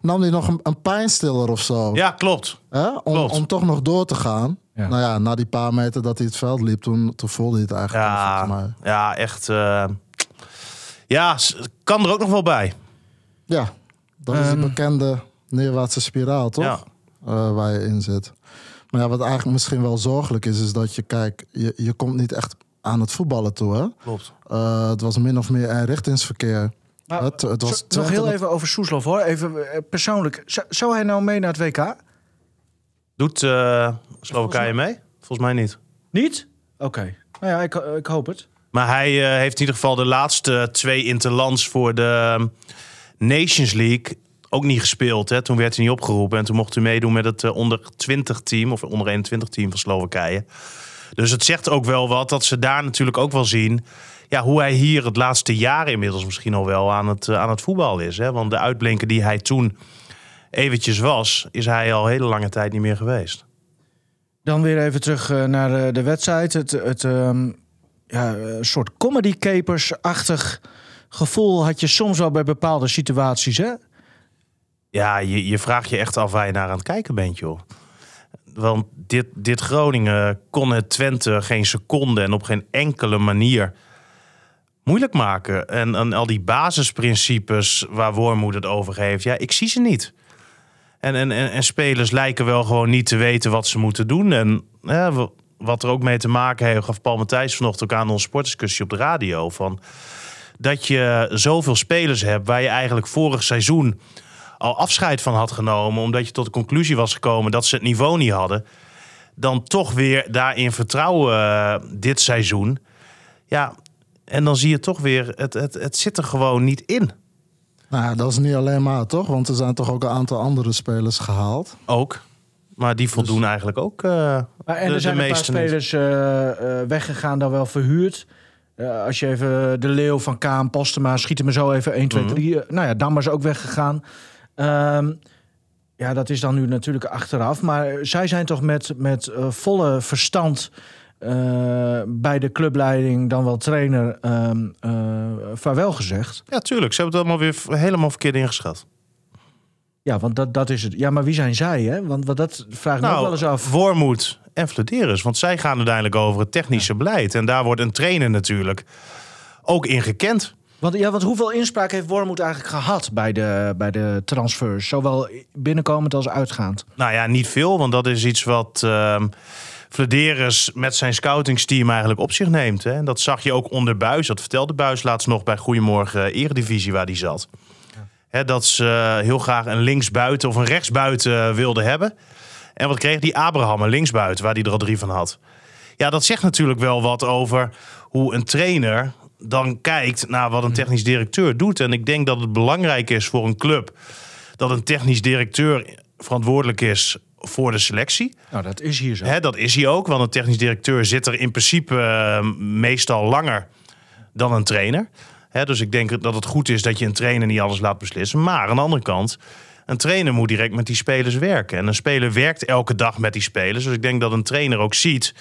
Nam 0.01 0.21
hij 0.21 0.29
nog 0.29 0.47
een, 0.47 0.59
een 0.63 0.81
pijnstiller 0.81 1.49
of 1.49 1.61
zo. 1.61 1.93
Ja, 1.93 2.11
klopt. 2.11 2.61
Hè? 2.69 2.87
Om, 3.03 3.13
klopt. 3.13 3.33
om 3.33 3.47
toch 3.47 3.63
nog 3.65 3.81
door 3.81 4.05
te 4.05 4.15
gaan. 4.15 4.57
Ja. 4.75 4.87
Nou 4.87 5.01
ja, 5.01 5.17
na 5.17 5.35
die 5.35 5.45
paar 5.45 5.73
meter 5.73 6.01
dat 6.01 6.17
hij 6.17 6.27
het 6.27 6.35
veld 6.37 6.61
liep, 6.61 6.81
toen, 6.81 7.15
toen 7.15 7.29
voelde 7.29 7.53
hij 7.53 7.61
het 7.61 7.71
eigenlijk 7.71 8.07
Ja, 8.07 8.45
mij. 8.45 8.73
ja 8.83 9.15
echt... 9.15 9.49
eh, 9.49 9.85
ja, 11.07 11.37
kan 11.83 12.03
er 12.05 12.11
ook 12.11 12.19
nog 12.19 12.29
wel 12.29 12.43
bij. 12.43 12.73
Ja, 13.45 13.69
dat 14.17 14.35
is 14.35 14.41
Ehm. 14.47 14.59
de 14.61 14.67
bekende 14.67 15.19
neerwaartse 15.49 16.01
spiraal, 16.01 16.49
toch? 16.49 16.63
Ja. 16.63 16.79
Eh, 17.25 17.51
waar 17.53 17.71
je 17.71 17.79
in 17.85 18.01
zit. 18.01 18.33
Maar 18.89 19.01
ja, 19.01 19.07
wat 19.09 19.19
eigenlijk 19.21 19.51
misschien 19.51 19.81
wel 19.81 19.97
zorgelijk 19.97 20.45
is, 20.45 20.61
is 20.61 20.73
dat 20.73 20.95
je, 20.95 21.01
kijk, 21.01 21.45
je, 21.49 21.73
je 21.75 21.93
komt 21.93 22.15
niet 22.15 22.31
echt 22.31 22.55
aan 22.81 22.99
het 22.99 23.11
voetballen 23.11 23.53
toe, 23.53 23.75
hè? 23.75 23.85
Klopt. 24.03 24.33
Eh, 24.47 24.89
het 24.89 25.01
was 25.01 25.17
min 25.17 25.37
of 25.37 25.49
meer 25.49 25.69
eenrichtingsverkeer. 25.69 26.71
maar 27.07 27.23
het, 27.23 27.41
het 27.41 27.61
was 27.61 27.85
zo- 27.87 28.01
nog 28.01 28.09
heel 28.09 28.31
even 28.31 28.49
over 28.49 28.67
Soeslof, 28.67 29.03
hoor. 29.03 29.19
Even 29.19 29.53
persoonlijk. 29.89 30.43
Zou, 30.45 30.65
zou 30.69 30.93
hij 30.93 31.03
nou 31.03 31.23
mee 31.23 31.39
naar 31.39 31.53
het 31.53 31.77
WK? 31.77 31.95
Doet 33.15 33.43
Slowakije 34.21 34.73
mee? 34.73 34.97
Volgens 35.17 35.39
mij 35.39 35.53
niet. 35.53 35.77
Niet? 36.11 36.47
Oké. 36.77 37.15
Nou 37.39 37.53
ja, 37.53 37.61
ik, 37.61 37.75
ik 37.75 38.05
hoop 38.05 38.25
het. 38.25 38.47
Maar 38.71 38.87
hij 38.87 39.23
eh, 39.23 39.37
heeft 39.39 39.53
in 39.53 39.59
ieder 39.59 39.75
geval 39.75 39.95
de 39.95 40.05
laatste 40.05 40.69
twee 40.71 41.03
interlands 41.03 41.67
voor 41.67 41.93
de 41.93 42.37
um, 42.39 42.51
Nations 43.17 43.73
League 43.73 44.17
ook 44.49 44.63
niet 44.63 44.79
gespeeld. 44.79 45.29
Hè? 45.29 45.41
Toen 45.41 45.57
werd 45.57 45.75
hij 45.75 45.83
niet 45.85 45.93
opgeroepen 45.93 46.37
en 46.37 46.45
toen 46.45 46.55
mocht 46.55 46.73
hij 46.73 46.83
meedoen 46.83 47.13
met 47.13 47.25
het 47.25 47.43
eh, 47.43 47.55
onder 47.55 47.79
20 47.95 48.41
team 48.41 48.71
of 48.71 48.83
onder 48.83 49.07
21 49.07 49.49
team 49.49 49.69
van 49.69 49.79
Slowakije. 49.79 50.45
Dus 51.13 51.31
het 51.31 51.43
zegt 51.43 51.69
ook 51.69 51.85
wel 51.85 52.07
wat 52.07 52.29
dat 52.29 52.43
ze 52.43 52.59
daar 52.59 52.83
natuurlijk 52.83 53.17
ook 53.17 53.31
wel 53.31 53.45
zien. 53.45 53.85
Ja, 54.27 54.41
hoe 54.41 54.59
hij 54.59 54.71
hier 54.71 55.05
het 55.05 55.17
laatste 55.17 55.55
jaar 55.55 55.87
inmiddels 55.87 56.25
misschien 56.25 56.53
al 56.53 56.65
wel 56.65 56.91
aan 56.91 57.07
het, 57.07 57.27
eh, 57.27 57.39
aan 57.39 57.49
het 57.49 57.61
voetbal 57.61 57.99
is. 57.99 58.17
Hè? 58.17 58.31
Want 58.31 58.51
de 58.51 58.59
uitblinker 58.59 59.07
die 59.07 59.23
hij 59.23 59.37
toen 59.37 59.77
eventjes 60.49 60.99
was, 60.99 61.47
is 61.51 61.65
hij 61.65 61.93
al 61.93 62.07
hele 62.07 62.25
lange 62.25 62.49
tijd 62.49 62.71
niet 62.71 62.81
meer 62.81 62.97
geweest. 62.97 63.45
Dan 64.43 64.61
weer 64.61 64.85
even 64.85 65.01
terug 65.01 65.29
eh, 65.29 65.43
naar 65.43 65.93
de 65.93 66.01
wedstrijd. 66.01 66.53
Het, 66.53 66.71
het 66.71 67.03
ehm, 67.03 67.51
ja, 68.07 68.33
een 68.35 68.65
soort 68.65 68.97
comedy 68.97 69.37
capers-achtig 69.37 70.61
gevoel 71.09 71.65
had 71.65 71.79
je 71.79 71.87
soms 71.87 72.19
wel 72.19 72.31
bij 72.31 72.43
bepaalde 72.43 72.87
situaties, 72.87 73.57
hè? 73.57 73.73
Ja, 74.89 75.17
je, 75.17 75.47
je 75.47 75.57
vraagt 75.57 75.89
je 75.89 75.97
echt 75.97 76.17
af 76.17 76.31
waar 76.31 76.45
je 76.45 76.51
naar 76.51 76.67
aan 76.67 76.75
het 76.75 76.83
kijken 76.83 77.15
bent, 77.15 77.37
joh. 77.37 77.59
Want 78.53 78.85
dit, 78.93 79.25
dit 79.35 79.59
Groningen 79.59 80.39
kon 80.49 80.71
het 80.71 80.89
Twente 80.89 81.41
geen 81.41 81.65
seconde 81.65 82.21
en 82.21 82.33
op 82.33 82.43
geen 82.43 82.65
enkele 82.71 83.17
manier 83.17 83.73
moeilijk 84.83 85.13
maken. 85.13 85.67
En, 85.67 85.95
en 85.95 86.13
al 86.13 86.25
die 86.25 86.41
basisprincipes 86.41 87.85
waar 87.89 88.13
Wormoed 88.13 88.53
het 88.53 88.65
over 88.65 88.99
heeft, 88.99 89.23
ja, 89.23 89.37
ik 89.37 89.51
zie 89.51 89.67
ze 89.67 89.79
niet. 89.79 90.13
En, 91.01 91.15
en, 91.15 91.31
en, 91.31 91.63
spelers 91.63 92.11
lijken 92.11 92.45
wel 92.45 92.63
gewoon 92.63 92.89
niet 92.89 93.05
te 93.05 93.15
weten 93.15 93.51
wat 93.51 93.67
ze 93.67 93.77
moeten 93.77 94.07
doen. 94.07 94.31
En 94.33 94.63
wat 95.57 95.83
er 95.83 95.89
ook 95.89 96.03
mee 96.03 96.17
te 96.17 96.27
maken 96.27 96.67
heeft, 96.67 96.85
gaf 96.85 97.01
Paul 97.01 97.17
Matthijs 97.17 97.55
vanochtend 97.55 97.91
ook 97.91 97.99
aan 97.99 98.09
onze 98.09 98.27
sportdiscussie 98.27 98.83
op 98.83 98.89
de 98.89 98.95
radio. 98.95 99.49
Van 99.49 99.79
dat 100.57 100.87
je 100.87 101.29
zoveel 101.31 101.75
spelers 101.75 102.21
hebt 102.21 102.47
waar 102.47 102.61
je 102.61 102.67
eigenlijk 102.67 103.07
vorig 103.07 103.43
seizoen 103.43 103.99
al 104.57 104.77
afscheid 104.77 105.21
van 105.21 105.33
had 105.33 105.51
genomen. 105.51 106.03
omdat 106.03 106.25
je 106.25 106.31
tot 106.31 106.45
de 106.45 106.51
conclusie 106.51 106.95
was 106.95 107.13
gekomen 107.13 107.51
dat 107.51 107.65
ze 107.65 107.75
het 107.75 107.83
niveau 107.83 108.17
niet 108.17 108.31
hadden. 108.31 108.65
dan 109.35 109.63
toch 109.63 109.93
weer 109.93 110.27
daarin 110.31 110.71
vertrouwen 110.71 111.33
eh, 111.33 111.75
dit 111.91 112.19
seizoen. 112.19 112.77
Ja, 113.45 113.75
en 114.25 114.43
dan 114.43 114.55
zie 114.55 114.69
je 114.69 114.79
toch 114.79 114.99
weer, 114.99 115.33
het, 115.35 115.53
het, 115.53 115.73
het 115.73 115.97
zit 115.97 116.17
er 116.17 116.23
gewoon 116.23 116.63
niet 116.63 116.81
in. 116.81 117.11
Nou 117.91 118.03
ja, 118.03 118.15
dat 118.15 118.31
is 118.31 118.37
niet 118.37 118.55
alleen 118.55 118.83
maar, 118.83 119.05
toch? 119.05 119.27
Want 119.27 119.47
er 119.47 119.55
zijn 119.55 119.73
toch 119.73 119.91
ook 119.91 120.03
een 120.03 120.09
aantal 120.09 120.39
andere 120.39 120.71
spelers 120.71 121.19
gehaald. 121.19 121.77
Ook. 121.85 122.19
Maar 122.75 122.95
die 122.95 123.09
voldoen 123.09 123.43
eigenlijk 123.45 123.77
ook. 123.77 124.03
eh, 124.03 124.11
Maar 124.65 124.75
en 124.75 124.87
de- 124.87 124.93
er 124.93 125.01
zijn 125.01 125.15
de 125.17 125.21
een 125.23 125.27
paar 125.31 125.37
spelers 125.43 125.93
eh, 125.93 126.79
eh, 126.81 126.87
weggegaan, 126.87 127.39
dan 127.39 127.51
wel 127.51 127.65
verhuurd. 127.65 128.27
Eh, 128.75 129.03
als 129.05 129.19
je 129.19 129.27
even 129.27 129.79
de 129.79 129.87
Leeuw 129.87 130.19
van 130.19 130.37
Kaan, 130.37 130.69
Postema, 130.69 131.17
schieten 131.17 131.45
me 131.45 131.51
zo 131.51 131.71
even 131.71 131.93
1, 131.99 132.07
2, 132.07 132.23
Mhm. 132.23 132.33
3. 132.33 132.59
Nou 132.67 132.87
ja, 132.87 132.93
Dammers 132.93 133.29
ook 133.29 133.41
weggegaan. 133.41 134.03
Ehm, 134.55 135.11
ja, 135.95 136.13
dat 136.13 136.29
is 136.29 136.39
dan 136.39 136.55
nu 136.55 136.67
natuurlijk 136.67 137.05
achteraf. 137.05 137.61
Maar 137.61 137.87
zij 138.01 138.27
zijn 138.27 138.45
toch 138.45 138.61
met, 138.61 138.93
met 138.95 139.27
eh, 139.27 139.49
volle 139.49 140.01
verstand 140.01 140.71
eh, 141.21 142.01
bij 142.07 142.39
de 142.39 142.51
clubleiding, 142.51 143.29
dan 143.29 143.43
wel 143.43 143.57
trainer, 143.57 144.17
ehm 144.21 144.69
eh, 144.79 144.91
vaarwel 145.53 145.91
gezegd. 145.91 146.43
Ja, 146.45 146.59
tuurlijk. 146.59 146.93
Ze 146.93 147.01
hebben 147.01 147.19
het 147.19 147.29
allemaal 147.29 147.47
weer 147.49 147.79
helemaal 147.79 148.09
verkeerd 148.09 148.35
ingeschat. 148.35 148.85
Ja, 150.01 150.19
want 150.19 150.35
dat, 150.35 150.53
dat 150.53 150.69
is 150.69 150.83
het. 150.83 150.93
Ja, 150.97 151.09
maar 151.09 151.23
wie 151.23 151.33
zijn 151.33 151.55
zij, 151.55 151.81
hè? 151.83 152.05
Want, 152.05 152.25
want 152.25 152.37
dat 152.37 152.65
vraag 152.69 152.95
ik 152.95 153.01
me 153.01 153.09
ook 153.09 153.21
wel 153.21 153.31
eens 153.31 153.43
af. 153.43 153.69
Wormoed 153.69 154.39
en 154.53 154.67
Flederis. 154.67 155.21
Want 155.21 155.37
zij 155.37 155.57
gaan 155.57 155.75
uiteindelijk 155.75 156.15
over 156.15 156.41
het 156.41 156.51
technische 156.51 156.95
beleid. 156.95 157.35
En 157.35 157.45
daar 157.45 157.63
wordt 157.63 157.81
een 157.81 157.91
trainer 157.91 158.29
natuurlijk 158.29 158.85
ook 159.61 159.85
in 159.85 160.01
gekend. 160.01 160.55
Want, 160.79 160.97
ja, 160.97 161.11
want 161.11 161.23
hoeveel 161.23 161.51
inspraak 161.51 161.91
heeft 161.91 162.07
Wormoed 162.07 162.39
eigenlijk 162.39 162.69
gehad 162.69 163.09
bij 163.13 163.31
de, 163.31 163.73
bij 163.77 163.91
de 163.91 164.21
transfers? 164.25 164.87
Zowel 164.87 165.29
binnenkomend 165.53 166.13
als 166.13 166.29
uitgaand. 166.29 166.85
Nou 166.95 167.13
ja, 167.13 167.27
niet 167.27 167.47
veel. 167.47 167.77
Want 167.77 167.91
dat 167.91 168.07
is 168.07 168.25
iets 168.25 168.43
wat 168.43 168.81
ehm 168.83 169.27
Flederis 169.91 170.71
met 170.73 170.95
zijn 170.95 171.13
scoutingsteam 171.13 171.89
eigenlijk 171.89 172.19
op 172.19 172.31
zich 172.31 172.47
neemt. 172.47 172.83
Hè. 172.83 172.93
En 172.93 173.05
dat 173.05 173.19
zag 173.19 173.43
je 173.43 173.53
ook 173.53 173.71
onder 173.71 173.97
Buis. 173.97 174.27
Dat 174.27 174.39
vertelde 174.39 174.73
Buis 174.73 175.03
laatst 175.03 175.27
nog 175.27 175.43
bij 175.43 175.57
Goedemorgen 175.57 176.33
Eredivisie 176.33 176.91
waar 176.91 177.05
die 177.05 177.15
zat. 177.15 177.47
Hè, 178.29 178.45
dat 178.45 178.65
ze 178.65 179.19
heel 179.23 179.39
graag 179.39 179.65
een 179.65 179.81
linksbuiten 179.81 180.49
of 180.49 180.55
een 180.55 180.65
rechtsbuiten 180.65 181.55
wilden 181.55 181.83
hebben. 181.83 182.13
En 182.73 182.87
wat 182.87 182.99
kreeg 182.99 183.19
die 183.19 183.37
Abraham, 183.37 183.81
een 183.81 183.89
linksbuiten, 183.89 184.43
waar 184.43 184.53
die 184.53 184.63
er 184.63 184.71
al 184.71 184.77
drie 184.77 184.97
van 184.97 185.09
had. 185.09 185.39
Ja, 185.97 186.09
dat 186.09 186.23
zegt 186.23 186.43
natuurlijk 186.43 186.79
wel 186.79 187.01
wat 187.01 187.23
over 187.23 187.69
hoe 188.01 188.33
een 188.33 188.43
trainer 188.43 189.11
dan 189.39 189.81
kijkt 189.81 190.29
naar 190.29 190.49
wat 190.49 190.63
een 190.63 190.73
technisch 190.73 191.03
directeur 191.03 191.57
doet. 191.57 191.79
En 191.79 191.93
ik 191.93 192.05
denk 192.05 192.25
dat 192.25 192.39
het 192.39 192.53
belangrijk 192.53 193.09
is 193.09 193.27
voor 193.27 193.45
een 193.45 193.57
club 193.57 193.91
dat 194.55 194.69
een 194.69 194.83
technisch 194.83 195.21
directeur 195.21 195.97
verantwoordelijk 196.17 196.81
is 196.81 197.17
voor 197.41 197.71
de 197.71 197.77
selectie. 197.77 198.33
Nou, 198.51 198.63
dat 198.63 198.81
is 198.81 198.99
hier 198.99 199.15
zo. 199.15 199.25
Hè, 199.25 199.39
dat 199.39 199.57
is 199.57 199.75
hij 199.75 199.87
ook, 199.87 200.07
want 200.07 200.21
een 200.21 200.29
technisch 200.29 200.57
directeur 200.57 201.05
zit 201.05 201.27
er 201.27 201.39
in 201.39 201.51
principe 201.51 202.01
eh, 202.01 202.41
meestal 202.57 203.23
langer 203.23 203.67
dan 204.33 204.53
een 204.53 204.63
trainer. 204.63 205.09
Hè, 205.49 205.65
dus 205.65 205.79
ik 205.79 205.91
denk 205.91 206.21
dat 206.21 206.35
het 206.35 206.45
goed 206.45 206.69
is 206.69 206.81
dat 206.81 206.99
je 206.99 207.05
een 207.05 207.13
trainer 207.13 207.47
niet 207.47 207.59
alles 207.59 207.79
laat 207.79 207.97
beslissen. 207.97 208.43
Maar 208.43 208.67
aan 208.67 208.75
de 208.75 208.81
andere 208.81 209.01
kant, 209.01 209.37
een 209.85 209.97
trainer 209.97 210.33
moet 210.33 210.47
direct 210.47 210.75
met 210.75 210.85
die 210.85 210.95
spelers 210.95 211.35
werken. 211.35 211.77
En 211.77 211.87
een 211.87 211.95
speler 211.95 212.33
werkt 212.33 212.65
elke 212.65 212.95
dag 212.95 213.17
met 213.17 213.33
die 213.33 213.41
spelers. 213.41 213.83
Dus 213.83 213.93
ik 213.93 214.01
denk 214.01 214.21
dat 214.21 214.31
een 214.31 214.43
trainer 214.43 214.77
ook 214.77 214.93
ziet 214.93 215.33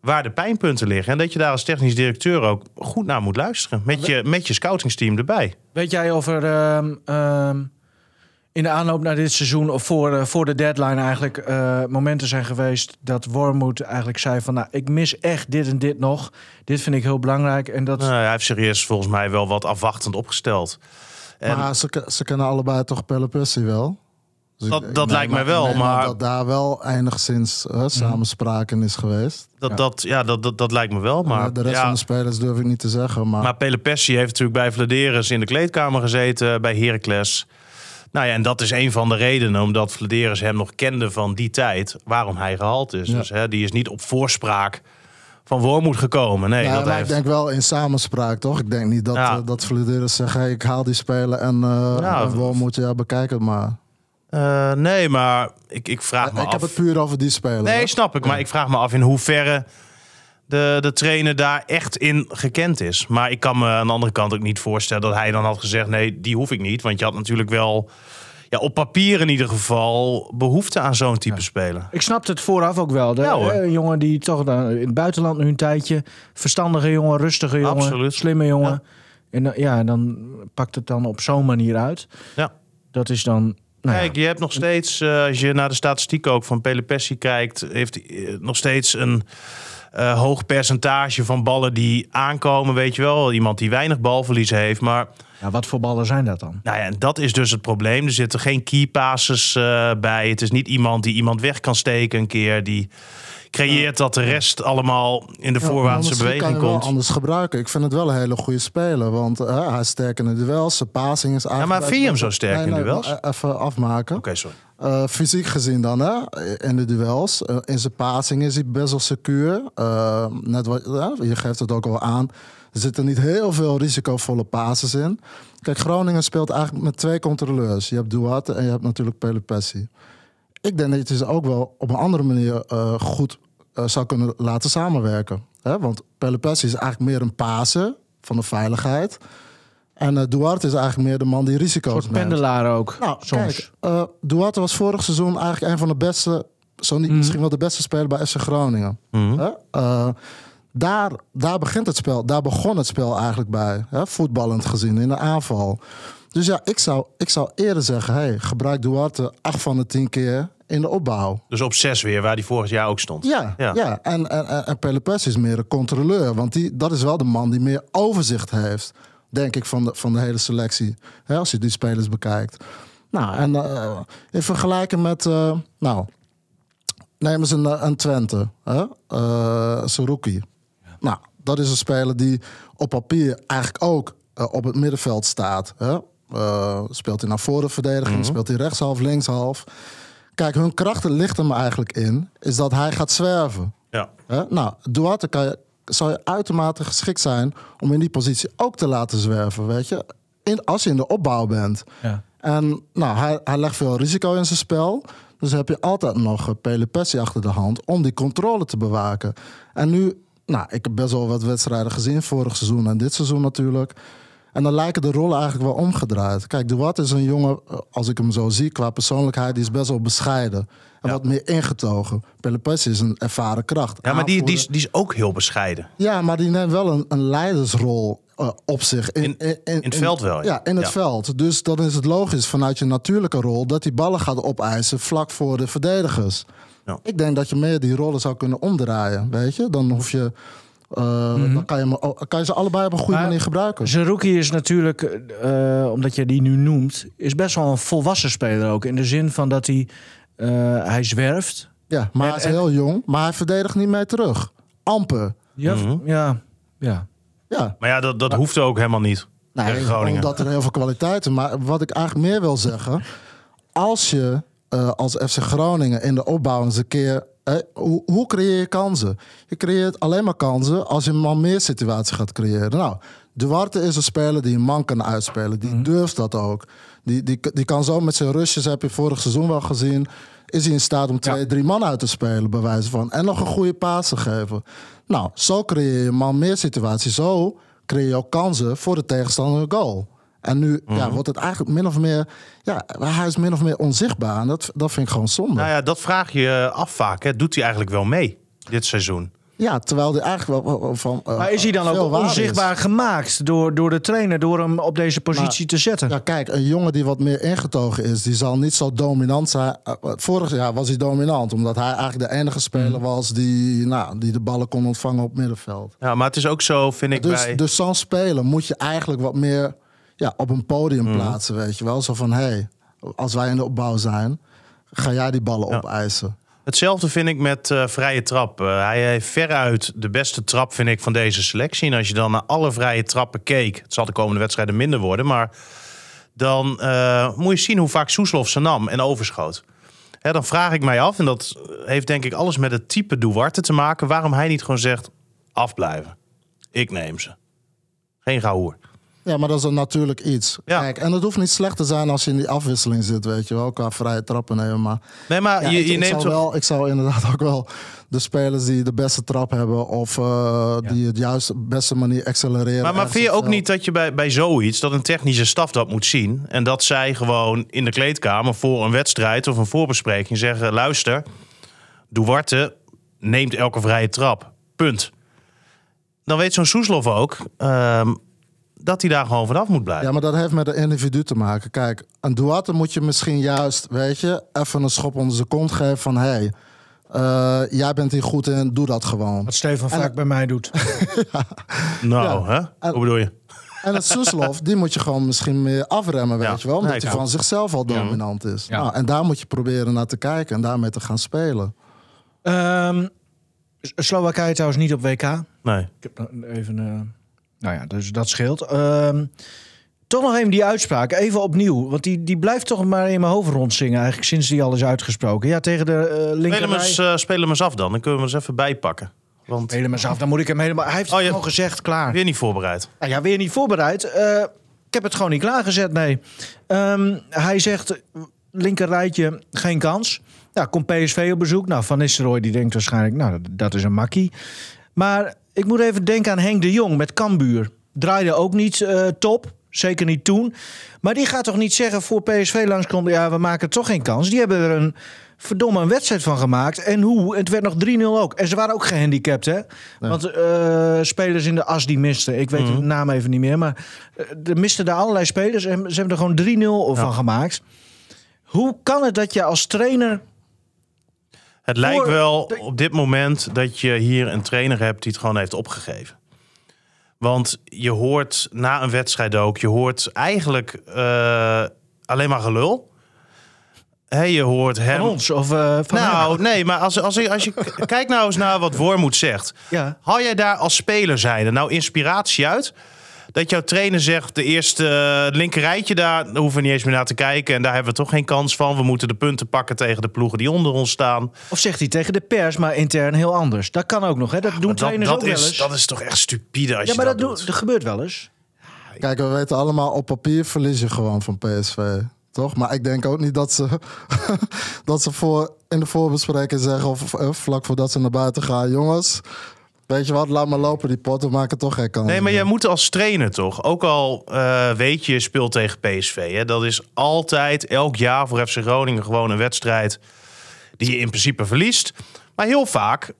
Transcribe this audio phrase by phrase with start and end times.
[0.00, 1.12] waar de pijnpunten liggen.
[1.12, 3.82] En dat je daar als technisch directeur ook goed naar moet luisteren.
[3.84, 5.54] Met je, met je scoutingsteam erbij.
[5.72, 7.62] Weet jij of er ehm, ehm,
[8.52, 9.70] in de aanloop naar dit seizoen...
[9.70, 12.96] of voor, eh, voor de deadline eigenlijk eh, momenten zijn geweest...
[13.00, 14.54] dat Wormoed eigenlijk zei van...
[14.54, 16.32] nou, ik mis echt dit en dit nog.
[16.64, 17.68] Dit vind ik heel belangrijk.
[17.68, 17.98] En dat...
[18.00, 20.78] Nou, hij heeft eerst volgens mij wel wat afwachtend opgesteld.
[21.38, 23.98] En- Maar ze, ze kennen allebei toch Pelle Pussy wel?
[24.58, 28.70] Dus Dat- ik- dat ik lijkt mij wel, maar- Dat daar wel enigszins uh, samenspraak
[28.70, 29.48] in is geweest.
[29.58, 29.76] Dat, Ja.
[29.76, 31.22] dat, ja, dat, dat, dat lijkt me wel.
[31.22, 33.28] Maar, de rest ja, van de spelers durf ik niet te zeggen.
[33.28, 37.46] Maar, maar Pele Pessi heeft natuurlijk bij Vladeris in de kleedkamer gezeten bij Heracles.
[38.12, 41.34] Nou ja, en dat is een van de redenen, omdat Vladeris hem nog kende van
[41.34, 43.08] die tijd, waarom hij gehaald is.
[43.08, 43.18] Ja.
[43.18, 44.82] Dus hè, die is niet op voorspraak
[45.44, 46.50] van Wormoed gekomen.
[46.50, 47.00] Nee, Ja, dat heeft...
[47.00, 48.58] ik denk wel in samenspraak, toch?
[48.58, 49.36] Ik denk niet dat, Ja.
[49.36, 49.62] eh, dat
[50.10, 50.32] zegt...
[50.34, 53.76] Hey, ik haal die spelen en uh, Ja, moet je ja, bekijken het maar.
[54.28, 56.52] Eh, nee, maar ik, ik vraag me ik af.
[56.52, 57.62] heb het puur over die speler.
[57.62, 57.86] Nee, hè?
[57.86, 58.26] snap ik.
[58.26, 59.64] Maar ik vraag me af in hoeverre
[60.52, 63.06] de, de trainer daar echt in gekend is.
[63.06, 65.60] Maar ik kan me aan de andere kant ook niet voorstellen dat hij dan had
[65.60, 66.82] gezegd: nee, die hoef ik niet.
[66.82, 67.90] Want je had natuurlijk wel,
[68.48, 71.88] ja, op papier in ieder geval, behoefte aan zo'n type speler.
[71.90, 73.14] Ik snapte het vooraf ook wel.
[73.14, 76.04] De, Ja, eh, jongen die toch dan in het buitenland nu een tijdje...
[76.34, 78.14] verstandige jongen, rustige jongen, Absoluut.
[78.14, 78.70] slimme jongen.
[78.70, 78.82] Ja.
[79.30, 80.18] En dan- ja, dan
[80.54, 82.08] pakt het dan op zo'n manier uit.
[82.36, 82.52] Ja.
[82.90, 83.56] Dat is dan...
[83.82, 83.96] Nou.
[83.96, 87.18] Kijk, je hebt nog steeds, eh, als je naar de statistiek ook van Pele Pessi
[87.18, 89.22] kijkt, heeft hij eh, nog steeds een
[89.92, 92.74] eh, hoog percentage van ballen die aankomen.
[92.74, 94.80] Weet je wel, iemand die weinig balverlies heeft.
[94.80, 95.06] Maar
[95.40, 96.60] Ja, wat voor ballen zijn dat dan?
[96.62, 98.04] Nou ja, en dat is dus het probleem.
[98.06, 100.28] Er zitten geen key passes eh, bij.
[100.28, 102.62] Het is niet iemand die iemand weg kan steken een keer.
[102.64, 102.88] Die
[103.50, 106.84] creëert dat de rest allemaal in de Ja, voorwaartse kan beweging wel komt.
[106.84, 107.58] anders gebruiken.
[107.58, 109.10] Ik vind het wel een hele goede speler.
[109.10, 110.76] Want eh, hij is sterk in de duels.
[110.76, 111.80] Zijn passing is eigenlijk...
[111.80, 113.08] maar vind je hem zo sterk in duels?
[113.08, 114.16] maar Even afmaken.
[114.16, 114.56] Oké, sorry.
[114.82, 116.42] Eh, fysiek gezien dan, hè?
[116.66, 117.42] In de duels.
[117.42, 119.62] Eh, in zijn passing is hij best wel secuur.
[119.74, 120.82] Eh, net wat,
[121.20, 122.28] je geeft het ook al aan.
[122.72, 125.20] Er zitten niet heel veel risicovolle passes in.
[125.60, 127.88] Kijk, Groningen speelt eigenlijk met twee controleurs.
[127.88, 129.88] Je hebt Duarte en je hebt natuurlijk Pele Pessi.
[130.60, 132.64] Ik denk dat je ze ook wel op een andere manier
[133.00, 133.38] goed
[133.86, 135.42] zou kunnen laten samenwerken.
[135.62, 135.78] Hè?
[135.78, 139.18] Want Pele Pessi is eigenlijk meer een paser van de veiligheid.
[139.94, 142.28] En eh, Duarte is eigenlijk meer de man die Een risico's soort neemt.
[142.28, 143.42] pendelaar ook, Nou, soms.
[143.42, 146.46] kijk, eh, Duarte was vorig seizoen eigenlijk een van de beste,
[146.76, 148.98] zo niet misschien wel de beste speler bij FC Groningen.
[149.10, 149.48] Hè?
[149.70, 150.08] Eh,
[150.72, 154.06] daar, daar begint het spel, daar begon het spel eigenlijk bij, hè?
[154.06, 155.78] voetballend gezien in de aanval.
[156.28, 160.08] Dus ja, ik zou, ik zou eerder zeggen, hey, gebruik Duarte acht van de tien
[160.08, 161.42] keer in de opbouw.
[161.48, 163.24] Dus op zes weer, waar die vorig jaar ook stond.
[163.24, 163.70] Ja, Ja.
[163.74, 163.98] ja.
[164.02, 166.34] En, en, en, en Pelle Pes is meer een controleur.
[166.34, 168.92] Want die, dat is wel de man die meer overzicht heeft,
[169.32, 170.96] denk ik, van de, van de hele selectie.
[171.24, 172.64] Hè, als je die spelers bekijkt.
[173.10, 176.06] Nou, en eh, in vergelijking met, eh, nou,
[177.18, 178.84] neem eens een, eh, een Twente, hè?
[179.88, 180.42] Saruki.
[181.00, 182.40] Nou, dat is een speler die
[182.76, 185.74] op papier eigenlijk ook op het middenveld staat.
[185.76, 185.98] Hè?
[186.90, 189.64] Speelt hij naar voren verdediging, speelt hij rechtshalf, linkshalf.
[190.34, 193.74] Kijk, hun krachten ligt hem eigenlijk in, is dat hij gaat zwerven.
[193.90, 194.10] Ja.
[194.26, 194.44] Hè?
[194.48, 195.58] Nou, Duarte kan je,
[195.94, 200.04] zou je uitermate geschikt zijn om in die positie ook te laten zwerven, weet je?
[200.42, 201.84] In, als je in de opbouw bent.
[202.02, 202.22] Ja.
[202.38, 205.04] En nou, hij, hij legt veel risico in zijn spel.
[205.38, 209.32] Dus heb je altijd nog Pele Pessi achter de hand om die controle te bewaken.
[209.74, 213.40] En nu, nou, ik heb best wel wat wedstrijden gezien, vorig seizoen en dit seizoen
[213.40, 213.92] natuurlijk.
[214.52, 216.46] En dan lijken de rollen eigenlijk wel omgedraaid.
[216.46, 219.64] Kijk, De Wat is een jongen, eh, als ik hem zo zie, qua persoonlijkheid, die
[219.64, 220.68] is best wel bescheiden.
[221.02, 222.22] En wat meer ingetogen.
[222.40, 223.98] Pelle is een ervaren kracht.
[224.02, 225.88] Ja, maar die, die, is, die is ook heel bescheiden.
[225.96, 229.10] Ja, maar die neemt wel een, een leidersrol uh, op zich.
[229.10, 230.44] In, in, in, in het veld wel.
[230.44, 231.38] Ja, in het veld.
[231.38, 233.66] Dus dan is het logisch vanuit je natuurlijke rol...
[233.66, 236.44] dat die ballen gaat opeisen vlak voor de verdedigers.
[236.86, 236.98] Ja.
[237.02, 239.70] Ik denk dat je meer die rollen zou kunnen omdraaien, weet je?
[239.70, 240.32] Dan hoef je...
[240.98, 241.54] Uh, mm -hmm.
[241.54, 243.88] Dan kan je, kan je, ze allebei op een goede maar manier gebruiken.
[243.88, 248.70] Zerouki is natuurlijk, uh, omdat je die nu noemt, is best wel een volwassen speler
[248.70, 248.84] ook.
[248.84, 249.88] In de zin van dat hij,
[250.36, 251.70] hij zwerft.
[251.86, 254.52] Ja, maar en, hij is heel jong, maar hij verdedigt niet mee terug.
[254.82, 255.34] Amper.
[255.54, 256.00] Ja, mm -hmm.
[256.04, 256.40] ja,
[256.78, 257.06] ja.
[257.48, 257.76] ja.
[257.78, 259.26] Maar ja, dat, dat maar, hoeft ook helemaal niet.
[259.52, 260.14] Nee, Groningen.
[260.14, 261.32] omdat er heel veel kwaliteiten.
[261.32, 263.02] Maar wat ik eigenlijk meer wil zeggen,
[263.72, 264.42] als je
[264.96, 269.18] als FC Groningen in de opbouw eens een keer eh, hoe, hoe, creëer je kansen?
[269.46, 272.70] Je creëert alleen maar kansen als je een man meer situatie gaat creëren.
[272.70, 272.96] Nou,
[273.32, 275.60] Duarte is een speler die een man kan uitspelen.
[275.60, 275.82] Die mm.
[275.82, 276.66] durft dat ook.
[277.04, 280.06] Die, die, die kan zo met zijn rushes, heb je vorig seizoen wel gezien...
[280.46, 281.46] is hij in staat om twee, ja.
[281.46, 283.10] drie man uit te spelen, bij wijze van.
[283.10, 284.62] En nog een goede paas te geven.
[285.06, 287.10] Nou, zo creëer je een man meer situatie.
[287.10, 290.08] Zo creëer je ook kansen voor de tegenstander goal.
[290.40, 290.96] En nu mm-hmm.
[290.96, 292.28] ja, wordt het eigenlijk min of meer.
[292.62, 294.40] Ja, hij is min of meer onzichtbaar.
[294.40, 295.54] En dat, dat vind ik gewoon zonde.
[295.54, 297.22] Nou ja, dat vraag je af vaak.
[297.22, 297.36] Hè.
[297.36, 298.38] Doet hij eigenlijk wel mee
[298.70, 299.32] dit seizoen?
[299.62, 301.22] Ja, terwijl hij eigenlijk wel van.
[301.28, 302.80] Uh, maar is hij dan ook onzichtbaar is.
[302.80, 306.08] gemaakt door, door de trainer, door hem op deze positie maar, te zetten?
[306.08, 309.76] Ja, kijk, een jongen die wat meer ingetogen is, die zal niet zo dominant zijn.
[309.84, 313.04] Uh, vorig jaar was hij dominant, omdat hij eigenlijk de enige speler mm.
[313.04, 315.96] was die, nou, die de ballen kon ontvangen op middenveld.
[316.00, 317.22] Ja, maar het is ook zo, vind ik.
[317.22, 317.54] Dus, bij...
[317.54, 319.74] dus zo'n speler moet je eigenlijk wat meer
[320.16, 321.12] ja, op een podium mm.
[321.12, 322.02] plaatsen, weet je wel.
[322.02, 322.68] Zo van, hé, hey,
[323.16, 324.40] als wij in de opbouw zijn,
[324.92, 325.76] ga jij die ballen ja.
[325.76, 326.36] opeisen.
[326.64, 328.60] Hetzelfde vind ik met uh, vrije trap.
[328.60, 331.90] Uh, hij heeft veruit de beste trap, vind ik, van deze selectie.
[331.90, 333.76] En als je dan naar alle vrije trappen keek...
[333.82, 335.26] het zal de komende wedstrijden minder worden...
[335.26, 335.50] maar
[336.34, 339.64] dan uh, moet je zien hoe vaak Soeslof ze nam en overschoot.
[340.18, 341.54] Hè, dan vraag ik mij af, en dat
[341.86, 344.06] heeft denk ik alles met het type Duarte te maken...
[344.06, 345.10] waarom hij niet gewoon zegt,
[345.52, 346.16] afblijven.
[346.70, 347.34] Ik neem ze.
[348.18, 348.76] Geen gehoor.
[349.24, 350.58] Ja, maar dat is een natuurlijk iets.
[350.64, 350.80] Ja.
[350.80, 353.48] Kijk, en het hoeft niet slecht te zijn als je in die afwisseling zit, weet
[353.48, 354.82] je wel, qua vrije trappen nemen.
[354.82, 357.68] Maar, nee, maar ja, je, je ik neemt zou wel, ik zou inderdaad ook wel
[358.08, 360.92] de spelers die de beste trap hebben of uh, ja.
[360.92, 362.82] die het juist beste manier accelereren.
[362.82, 365.72] Maar, maar vind je ook niet dat je bij, bij zoiets, dat een technische staf
[365.72, 369.66] dat moet zien en dat zij gewoon in de kleedkamer voor een wedstrijd of een
[369.66, 371.22] voorbespreking zeggen: luister,
[372.08, 372.76] Duarte
[373.18, 374.50] neemt elke vrije trap.
[374.76, 375.10] Punt.
[376.24, 377.36] Dan weet zo'n Soeslof ook.
[377.58, 378.00] Uh,
[378.84, 380.06] dat hij daar gewoon vanaf moet blijven.
[380.06, 381.70] Ja, maar dat heeft met de individu te maken.
[381.70, 385.72] Kijk, een Duarte moet je misschien juist, weet je, even een schop onder zijn kont
[385.72, 386.28] geven van hé.
[386.28, 386.52] Hey,
[387.16, 389.44] uh, jij bent hier goed in, doe dat gewoon.
[389.44, 390.70] Wat Stefan en, vaak bij mij doet.
[391.32, 391.44] ja.
[392.02, 392.52] Nou, ja.
[392.52, 392.58] hè?
[392.88, 393.32] En, Hoe bedoel je?
[393.82, 396.56] En het Soeslof, die moet je gewoon misschien meer afremmen, weet ja.
[396.58, 396.76] je wel.
[396.76, 398.68] Omdat nee, hij van zichzelf al dominant is.
[398.68, 401.74] Nou, en daar moet je proberen naar te kijken en daarmee te gaan spelen.
[402.42, 403.08] Um,
[403.80, 405.22] Slowakije trouwens niet op WK.
[405.62, 405.88] Nee.
[406.00, 406.76] Ik heb even...
[406.76, 407.00] Uh...
[407.62, 408.72] Nou ja, dus dat scheelt.
[408.72, 409.30] Um,
[410.06, 411.88] toch nog even die uitspraak, even opnieuw.
[411.88, 414.84] Want die, die blijft toch maar in mijn hoofd rondzingen, eigenlijk sinds die al is
[414.84, 415.48] uitgesproken.
[415.48, 416.50] Ja, tegen de uh, linkerrij...
[416.50, 419.12] Spelen we eens, uh, spelen eens af dan, dan kunnen we hem eens even bijpakken.
[419.46, 419.72] Want...
[419.72, 420.84] Eens af, dan moet ik hem helemaal...
[420.84, 422.12] Hij heeft oh, het gewoon gezegd, klaar.
[422.12, 422.88] Weer niet voorbereid.
[423.00, 424.04] Ja, ja weer niet voorbereid.
[424.04, 424.44] Uh,
[424.86, 426.18] ik heb het gewoon niet klaargezet, nee.
[426.66, 428.02] Um, hij zegt,
[428.50, 430.20] linkerrijtje, geen kans.
[430.52, 431.66] Ja, komt PSV op bezoek.
[431.68, 434.32] Nou, Van Nistelrooy die denkt waarschijnlijk, nou, dat, dat is een makkie.
[434.92, 437.70] Maar ik moet even denken aan Henk de Jong met Cambuur.
[437.92, 439.52] Draaide ook niet uh, top.
[439.70, 440.54] Zeker niet toen.
[441.00, 443.08] Maar die gaat toch niet zeggen voor PSV langskomt...
[443.08, 444.30] ja, we maken toch geen kans.
[444.30, 444.94] Die hebben er een
[445.36, 446.78] verdomme een wedstrijd van gemaakt.
[446.78, 447.36] En hoe?
[447.36, 448.34] Het werd nog 3-0 ook.
[448.34, 449.60] En ze waren ook gehandicapt, hè?
[450.00, 450.10] Nee.
[450.10, 452.40] Want uh, spelers in de as die misten.
[452.40, 452.80] Ik weet mm -hmm.
[452.80, 453.58] de naam even niet meer.
[453.58, 453.84] Maar
[454.16, 455.64] uh, er misten daar allerlei spelers.
[455.64, 457.02] En ze hebben er gewoon 3-0 ja.
[457.02, 457.62] van gemaakt.
[458.44, 460.20] Hoe kan het dat je als trainer
[461.62, 465.36] het lijkt wel op dit moment dat je hier een trainer hebt die het gewoon
[465.36, 466.16] heeft opgegeven.
[467.18, 471.64] Want je hoort na een wedstrijd ook, je hoort eigenlijk uh,
[472.04, 472.90] alleen maar gelul.
[474.08, 474.98] Hey, je hoort hem.
[474.98, 476.42] Van ons of uh, van Nou, hem.
[476.42, 477.52] nee, maar als, als, je, als je
[477.86, 479.54] kijkt nou eens naar wat Wormoed zegt.
[479.68, 479.98] Ja.
[480.00, 482.74] Haal jij daar als speler zijnde nou inspiratie uit?
[483.32, 484.84] Dat jouw trainer zegt: de eerste
[485.30, 487.54] uh, linkerrijtje daar, daar hoeven we niet eens meer naar te kijken.
[487.54, 488.76] En daar hebben we toch geen kans van.
[488.76, 491.32] We moeten de punten pakken tegen de ploegen die onder ons staan.
[491.48, 493.70] Of zegt hij tegen de pers, maar intern heel anders.
[493.70, 494.40] Dat kan ook nog, hè?
[494.40, 495.56] Dat ja, doen trainers dat, ook is, wel eens.
[495.56, 497.46] Dat is toch echt stupide als ja, je maar dat, dat, doet.
[497.46, 498.30] dat gebeurt wel eens.
[498.98, 501.78] Kijk, we weten allemaal, op papier verlies je gewoon van PSV.
[502.30, 502.56] Toch?
[502.56, 503.68] Maar ik denk ook niet dat ze,
[504.84, 506.88] dat ze voor, in de voorbespreking zeggen...
[506.88, 508.70] of eh, vlak voordat ze naar buiten gaan...
[508.70, 509.20] jongens,
[509.92, 511.22] weet je wat, laat maar lopen die pot.
[511.22, 512.06] We maken toch geen kans.
[512.06, 515.80] Nee, maar jij moet als trainer toch, ook al eh, weet je, je speelt tegen
[515.80, 516.32] PSV.
[516.32, 519.98] Hè, dat is altijd, elk jaar voor FC Groningen gewoon een wedstrijd
[520.76, 521.92] die je in principe verliest.
[522.36, 523.12] Maar heel vaak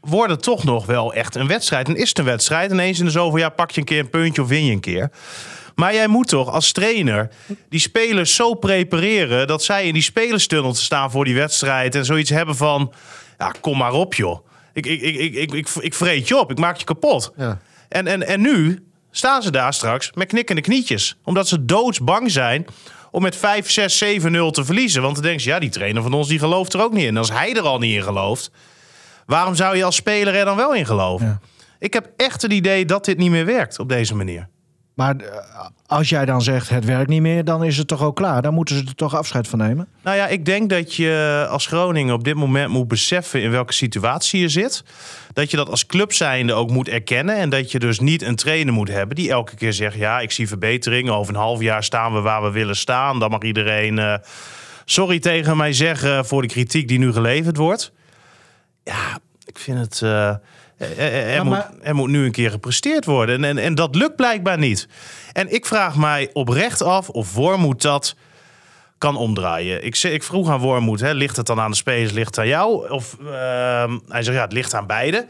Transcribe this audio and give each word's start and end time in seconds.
wordt 0.00 0.30
het 0.30 0.42
toch 0.42 0.64
nog 0.64 0.86
wel 0.86 1.14
echt 1.14 1.34
een 1.34 1.46
wedstrijd. 1.46 1.88
En 1.88 1.96
is 1.96 2.08
het 2.08 2.18
een 2.18 2.24
wedstrijd. 2.24 2.72
Ineens 2.72 2.98
in 2.98 3.04
de 3.04 3.10
zoveel 3.10 3.38
jaar 3.38 3.52
pak 3.52 3.70
je 3.70 3.80
een 3.80 3.86
keer 3.86 3.98
een 3.98 4.10
puntje 4.10 4.42
of 4.42 4.48
win 4.48 4.64
je 4.64 4.72
een 4.72 4.80
keer. 4.80 5.10
Maar 5.74 5.94
jij 5.94 6.06
moet 6.06 6.28
toch 6.28 6.48
als 6.48 6.72
trainer 6.72 7.30
die 7.68 7.80
spelers 7.80 8.34
zo 8.34 8.54
prepareren... 8.54 9.46
dat 9.46 9.64
zij 9.64 9.86
in 9.86 9.92
die 9.92 10.02
spelerstunnel 10.02 10.72
te 10.72 10.82
staan 10.82 11.10
voor 11.10 11.24
die 11.24 11.34
wedstrijd... 11.34 11.94
en 11.94 12.04
zoiets 12.04 12.30
hebben 12.30 12.56
van, 12.56 12.92
ja, 13.38 13.54
kom 13.60 13.78
maar 13.78 13.92
op 13.92 14.14
joh. 14.14 14.48
Ik, 14.72 14.86
ik, 14.86 15.00
ik, 15.00 15.34
ik, 15.34 15.52
ik, 15.52 15.68
ik, 15.68 15.94
vreet 15.94 16.28
je 16.28 16.38
op, 16.38 16.50
ik 16.50 16.58
maak 16.58 16.76
je 16.76 16.84
kapot. 16.84 17.32
Ja. 17.36 17.58
En, 17.88 18.06
en, 18.06 18.26
en 18.26 18.40
nu 18.40 18.84
staan 19.10 19.42
ze 19.42 19.50
daar 19.50 19.74
straks 19.74 20.12
met 20.14 20.28
knikkende 20.28 20.60
knietjes. 20.60 21.16
Omdat 21.24 21.48
ze 21.48 21.64
doodsbang 21.64 22.30
zijn 22.30 22.66
om 23.10 23.22
met 23.22 23.36
5, 23.36 23.70
6, 23.70 24.04
7-0 24.04 24.08
te 24.50 24.64
verliezen. 24.64 25.02
Want 25.02 25.14
dan 25.14 25.24
denken 25.24 25.42
ze, 25.42 25.48
ja, 25.48 25.58
die 25.58 25.70
trainer 25.70 26.02
van 26.02 26.12
ons 26.12 26.28
die 26.28 26.38
gelooft 26.38 26.72
er 26.72 26.82
ook 26.82 26.92
niet 26.92 27.02
in. 27.02 27.08
En 27.08 27.16
als 27.16 27.30
hij 27.30 27.54
er 27.54 27.62
al 27.62 27.78
niet 27.78 27.94
in 27.94 28.02
gelooft, 28.02 28.50
waarom 29.26 29.54
zou 29.54 29.76
je 29.76 29.84
als 29.84 29.96
speler 29.96 30.34
er 30.34 30.44
dan 30.44 30.56
wel 30.56 30.74
in 30.74 30.86
geloven? 30.86 31.26
Ja. 31.26 31.40
Ik 31.78 31.92
heb 31.92 32.10
echt 32.16 32.42
het 32.42 32.52
idee 32.52 32.84
dat 32.84 33.04
dit 33.04 33.18
niet 33.18 33.30
meer 33.30 33.46
werkt 33.46 33.78
op 33.78 33.88
deze 33.88 34.14
manier. 34.14 34.48
Maar 35.00 35.16
eh, 35.16 35.66
als 35.86 36.08
jij 36.08 36.24
dan 36.24 36.42
zegt 36.42 36.68
het 36.68 36.84
werkt 36.84 37.08
niet 37.08 37.20
meer, 37.20 37.44
dan 37.44 37.64
is 37.64 37.76
het 37.76 37.88
toch 37.88 38.02
ook 38.02 38.16
klaar. 38.16 38.42
Dan 38.42 38.54
moeten 38.54 38.76
ze 38.76 38.84
er 38.86 38.94
toch 38.94 39.14
afscheid 39.16 39.48
van 39.48 39.58
nemen. 39.58 39.88
Nou 40.02 40.16
ja, 40.16 40.26
ik 40.26 40.44
denk 40.44 40.70
dat 40.70 40.94
je 40.94 41.46
als 41.50 41.66
Groningen 41.66 42.14
op 42.14 42.24
dit 42.24 42.34
moment 42.34 42.70
moet 42.70 42.88
beseffen 42.88 43.42
in 43.42 43.50
welke 43.50 43.72
situatie 43.72 44.40
je 44.40 44.48
zit. 44.48 44.84
Dat 45.32 45.50
je 45.50 45.56
dat 45.56 45.68
als 45.68 45.86
club 45.86 46.12
zijnde 46.12 46.52
ook 46.52 46.70
moet 46.70 46.88
erkennen. 46.88 47.36
En 47.36 47.50
dat 47.50 47.72
je 47.72 47.78
dus 47.78 48.00
niet 48.00 48.22
een 48.22 48.36
trainer 48.36 48.72
moet 48.72 48.88
hebben 48.88 49.16
die 49.16 49.30
elke 49.30 49.56
keer 49.56 49.72
zegt: 49.72 49.96
Ja, 49.96 50.20
ik 50.20 50.30
zie 50.30 50.48
verbeteringen. 50.48 51.14
Over 51.14 51.34
een 51.34 51.40
half 51.40 51.60
jaar 51.60 51.84
staan 51.84 52.12
we 52.14 52.20
waar 52.20 52.42
we 52.42 52.50
willen 52.50 52.76
staan. 52.76 53.18
Dan 53.18 53.30
mag 53.30 53.42
iedereen 53.42 53.98
eh, 53.98 54.14
sorry 54.84 55.18
tegen 55.18 55.56
mij 55.56 55.72
zeggen 55.72 56.24
voor 56.26 56.42
de 56.42 56.48
kritiek 56.48 56.88
die 56.88 56.98
nu 56.98 57.12
geleverd 57.12 57.56
wordt. 57.56 57.92
Ja, 58.84 59.18
ik 59.44 59.58
vind 59.58 59.78
het. 59.78 60.02
eh, 60.02 60.34
er, 60.80 60.98
er- 60.98 61.12
er 61.12 61.34
Ja, 61.34 61.42
moet, 61.42 61.64
er 61.82 61.94
moet 61.94 62.08
nu 62.10 62.24
een 62.24 62.30
keer 62.32 62.50
gepresteerd 62.50 63.04
worden. 63.04 63.34
En, 63.34 63.44
en, 63.44 63.58
en 63.64 63.74
dat 63.74 63.94
lukt 63.94 64.16
blijkbaar 64.16 64.58
niet. 64.58 64.88
En 65.32 65.52
ik 65.54 65.66
vraag 65.66 65.96
mij 65.96 66.30
oprecht 66.32 66.82
af 66.82 67.08
of 67.08 67.34
Wormoed 67.34 67.82
dat 67.82 68.14
kan 68.98 69.16
omdraaien. 69.16 69.84
Ik, 69.84 69.96
ik 69.96 70.22
vroeg 70.22 70.48
aan 70.50 70.58
Wormoed, 70.60 71.00
hè, 71.00 71.12
ligt 71.12 71.36
het 71.36 71.46
dan 71.46 71.60
aan 71.60 71.70
de 71.70 71.76
spelers, 71.76 72.12
ligt 72.12 72.26
het 72.26 72.38
aan 72.38 72.46
jou? 72.48 72.90
Of 72.90 73.16
ehm, 73.20 73.98
hij 74.08 74.22
zegt, 74.22 74.36
ja, 74.36 74.42
het 74.44 74.52
ligt 74.52 74.74
aan 74.74 74.86
beide. 74.86 75.26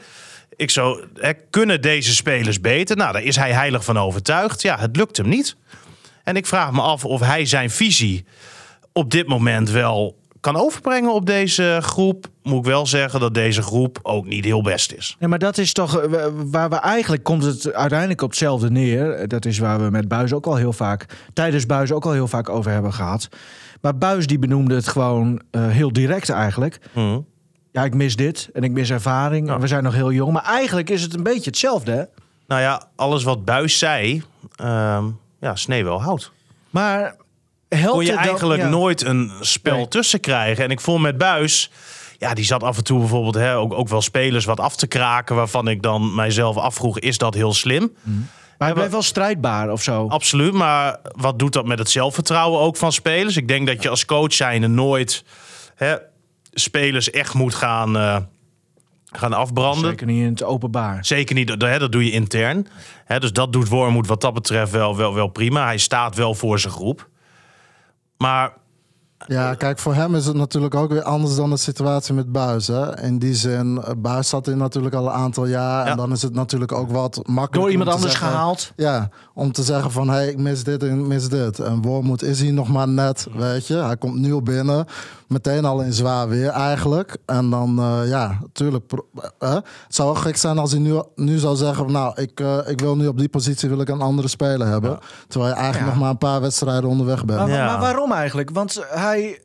Ik 0.57 0.71
zo, 0.71 1.01
hè, 1.15 1.33
kunnen 1.51 1.81
deze 1.81 2.15
spelers 2.15 2.61
beter? 2.61 2.97
Nou, 2.97 3.13
daar 3.13 3.23
is 3.23 3.37
hij 3.37 3.53
heilig 3.53 3.85
van 3.85 3.99
overtuigd. 3.99 4.63
Ja, 4.63 4.79
het 4.79 4.97
lukt 4.97 5.17
hem 5.17 5.29
niet. 5.29 5.57
En 6.25 6.37
ik 6.37 6.47
vraag 6.47 6.73
me 6.73 6.81
af 6.81 7.05
of 7.05 7.21
hij 7.21 7.45
zijn 7.47 7.71
visie 7.71 8.25
op 8.93 9.11
dit 9.11 9.27
moment 9.27 9.71
wel 9.71 10.19
kan 10.41 10.57
overbrengen 10.57 11.15
op 11.15 11.27
deze 11.27 11.79
groep. 11.83 12.27
Moet 12.43 12.59
ik 12.59 12.65
wel 12.65 12.87
zeggen 12.87 13.21
dat 13.21 13.35
deze 13.35 13.63
groep 13.63 13.99
ook 14.03 14.27
niet 14.27 14.45
heel 14.45 14.63
best 14.63 14.93
is. 14.93 15.17
Nee, 15.19 15.29
maar 15.29 15.39
dat 15.39 15.59
is 15.59 15.73
toch 15.73 16.01
eh, 16.01 16.27
waar 16.35 16.71
we 16.71 16.77
eigenlijk 16.77 17.23
komt 17.23 17.43
het 17.43 17.73
uiteindelijk 17.73 18.23
op 18.23 18.29
hetzelfde 18.29 18.71
neer. 18.71 19.29
Dat 19.29 19.45
is 19.45 19.59
waar 19.59 19.83
we 19.83 19.91
met 19.91 20.09
Buis 20.09 20.33
ook 20.33 20.47
al 20.47 20.57
heel 20.57 20.73
vaak, 20.73 21.07
tijdens 21.33 21.67
Buis 21.67 21.93
ook 21.93 22.05
al 22.05 22.13
heel 22.13 22.29
vaak 22.29 22.49
over 22.49 22.71
hebben 22.71 22.93
gehad. 22.93 23.29
Maar 23.81 23.99
Buis 23.99 24.27
die 24.27 24.39
benoemde 24.39 24.75
het 24.75 24.89
gewoon 24.89 25.41
eh, 25.51 25.67
heel 25.67 25.93
direct 25.93 26.29
eigenlijk. 26.29 26.81
Hm. 26.93 27.21
Ja, 27.73 27.85
ik 27.85 27.95
mis 27.95 28.17
dit 28.17 28.49
en 28.53 28.63
ik 28.63 28.71
mis 28.71 28.91
ervaring. 28.91 29.47
Ja. 29.47 29.55
En 29.55 29.61
we 29.61 29.67
zijn 29.67 29.83
nog 29.83 29.95
heel 29.95 30.13
jong. 30.13 30.33
Maar 30.33 30.45
eigenlijk 30.45 30.91
is 30.91 31.03
het 31.03 31.15
een 31.15 31.23
beetje 31.23 31.51
hetzelfde. 31.51 31.91
Hè? 31.91 32.03
Nou 32.47 32.61
ja, 32.63 32.83
alles 32.97 33.23
wat 33.23 33.45
Buis 33.45 33.79
zei, 33.79 34.23
ehm, 34.55 35.05
ja, 35.41 35.57
snee 35.57 35.85
wel 35.85 36.03
hout. 36.03 36.33
Maar 36.71 37.17
helpt 37.77 37.91
kon 37.93 38.01
je 38.05 38.07
het 38.11 38.17
dan- 38.19 38.27
eigenlijk 38.29 38.61
ja. 38.63 38.69
nooit 38.69 39.05
een 39.05 39.33
spel 39.41 39.77
Nee. 39.77 39.89
tussen 39.89 40.21
krijgen. 40.21 40.65
En 40.65 40.71
ik 40.71 40.81
vond 40.81 41.03
met 41.03 41.19
Buis, 41.19 41.71
ja, 42.19 42.35
die 42.35 42.45
zat 42.45 42.63
af 42.63 42.77
en 42.77 42.85
toe 42.85 42.99
bijvoorbeeld 42.99 43.35
hè, 43.35 43.57
ook, 43.57 43.73
ook 43.73 43.89
wel 43.89 44.03
spelers 44.03 44.45
wat 44.45 44.61
af 44.61 44.77
te 44.77 44.87
kraken. 44.87 45.37
Waarvan 45.37 45.69
ik 45.69 45.83
dan 45.83 46.15
mijzelf 46.15 46.57
afvroeg, 46.57 46.99
is 46.99 47.19
dat 47.19 47.35
heel 47.35 47.53
slim? 47.55 47.93
Maar 48.59 48.69
hij 48.69 48.73
bleef 48.79 48.91
wel 48.91 49.03
strijdbaar 49.03 49.71
of 49.73 49.83
zo. 49.83 50.07
Absoluut, 50.09 50.53
maar 50.53 50.97
wat 51.03 51.39
doet 51.39 51.53
dat 51.53 51.67
met 51.67 51.79
het 51.79 51.91
zelfvertrouwen 51.91 52.61
ook 52.61 52.77
van 52.77 52.93
spelers? 52.93 53.37
Ik 53.37 53.49
denk 53.49 53.67
dat 53.67 53.83
je 53.83 53.89
als 53.89 54.05
coach 54.05 54.33
zijnde 54.33 54.67
nooit 54.67 55.25
hè, 55.75 55.97
spelers 56.53 57.11
echt 57.11 57.35
moet 57.35 57.55
gaan, 57.55 57.97
eh, 57.97 58.17
gaan 59.13 59.33
afbranden. 59.33 59.89
Zeker 59.91 60.07
niet 60.07 60.23
in 60.23 60.29
het 60.31 60.43
openbaar. 60.43 61.05
Zeker 61.05 61.35
niet, 61.35 61.49
dat, 61.49 61.61
hè, 61.63 61.79
dat 61.79 61.93
doe 61.93 62.05
je 62.05 62.11
intern. 62.11 62.67
Hè, 63.05 63.21
dus 63.21 63.33
dat 63.33 63.53
doet 63.53 63.69
Wormoed 63.69 64.07
wat 64.07 64.21
dat 64.21 64.35
betreft 64.35 64.73
wel, 64.73 64.97
wel, 64.97 65.15
wel 65.15 65.29
prima. 65.29 65.65
Hij 65.65 65.79
staat 65.79 66.17
wel 66.17 66.35
voor 66.35 66.59
zijn 66.59 66.73
groep. 66.73 67.09
Maar 68.21 68.53
Ja, 69.27 69.55
kijk, 69.55 69.79
voor 69.79 69.95
hem 69.95 70.15
is 70.15 70.27
het 70.27 70.37
natuurlijk 70.37 70.75
ook 70.75 70.91
weer 70.91 71.03
anders 71.03 71.37
dan 71.37 71.51
de 71.51 71.57
situatie 71.57 72.15
met 72.15 72.33
Buis. 72.33 72.67
Hè? 72.67 73.01
In 73.03 73.19
die 73.19 73.35
zin, 73.35 73.83
eh, 73.83 73.91
Buis 73.97 74.29
zat 74.29 74.49
in 74.49 74.57
natuurlijk 74.59 74.95
al 74.95 75.05
een 75.07 75.13
aantal 75.13 75.47
jaar. 75.47 75.85
Ja. 75.85 75.91
En 75.91 75.97
dan 75.97 76.13
is 76.13 76.23
het 76.23 76.35
natuurlijk 76.35 76.73
ook 76.73 76.91
wat 76.91 77.17
makkelijker. 77.17 77.61
Door 77.61 77.71
iemand 77.71 77.91
anders 77.91 78.13
zeggen- 78.13 78.29
gehaald. 78.31 78.73
Ja, 78.77 79.09
om 79.35 79.53
te 79.53 79.63
zeggen 79.63 79.91
van, 79.91 80.09
hé, 80.09 80.15
hey, 80.15 80.29
ik 80.29 80.39
mis 80.39 80.65
dit 80.65 80.83
en 80.83 80.99
ik 80.99 81.07
mis 81.07 81.29
dit. 81.29 81.59
En 81.59 81.83
Wormoed 81.83 82.23
is 82.23 82.41
hier 82.41 82.53
nog 82.53 82.69
maar 82.69 82.89
net, 82.89 83.27
weet 83.37 83.67
je. 83.67 83.75
Hij 83.75 83.97
komt 83.97 84.15
nieuw 84.19 84.41
binnen, 84.41 84.87
meteen 85.31 85.65
al 85.65 85.81
in 85.81 85.93
zwaar 85.93 86.29
weer 86.29 86.49
eigenlijk. 86.49 87.17
En 87.27 87.51
dan, 87.51 87.79
eh, 87.79 88.09
ja, 88.09 88.39
natuurlijk. 88.41 88.87
pro- 88.87 89.07
eh, 89.39 89.53
het 89.55 89.65
zou 89.89 90.13
wel 90.13 90.23
gek 90.23 90.37
zijn 90.37 90.59
als 90.59 90.71
hij 90.71 90.81
nu, 90.81 91.03
nu 91.15 91.39
zou 91.39 91.57
zeggen, 91.57 91.93
nou, 91.93 92.21
ik, 92.23 92.41
eh, 92.41 92.59
ik 92.67 92.81
wil 92.81 92.97
nu 92.97 93.07
op 93.07 93.19
die 93.19 93.29
positie 93.29 93.69
wil 93.69 93.81
ik 93.81 93.89
een 93.89 94.01
andere 94.01 94.29
speler 94.29 94.67
hebben. 94.67 94.99
Terwijl 95.29 95.51
je 95.53 95.57
eigenlijk 95.61 95.87
Ja. 95.87 95.91
nog 95.93 96.01
maar 96.03 96.11
een 96.11 96.19
paar 96.19 96.41
wedstrijden 96.41 96.91
onderweg 96.91 97.25
bent. 97.25 97.39
Maar, 97.39 97.49
Ja. 97.49 97.67
maar 97.67 97.81
waarom 97.81 98.13
eigenlijk? 98.13 98.51
Want 98.51 98.85
hij, 98.91 99.41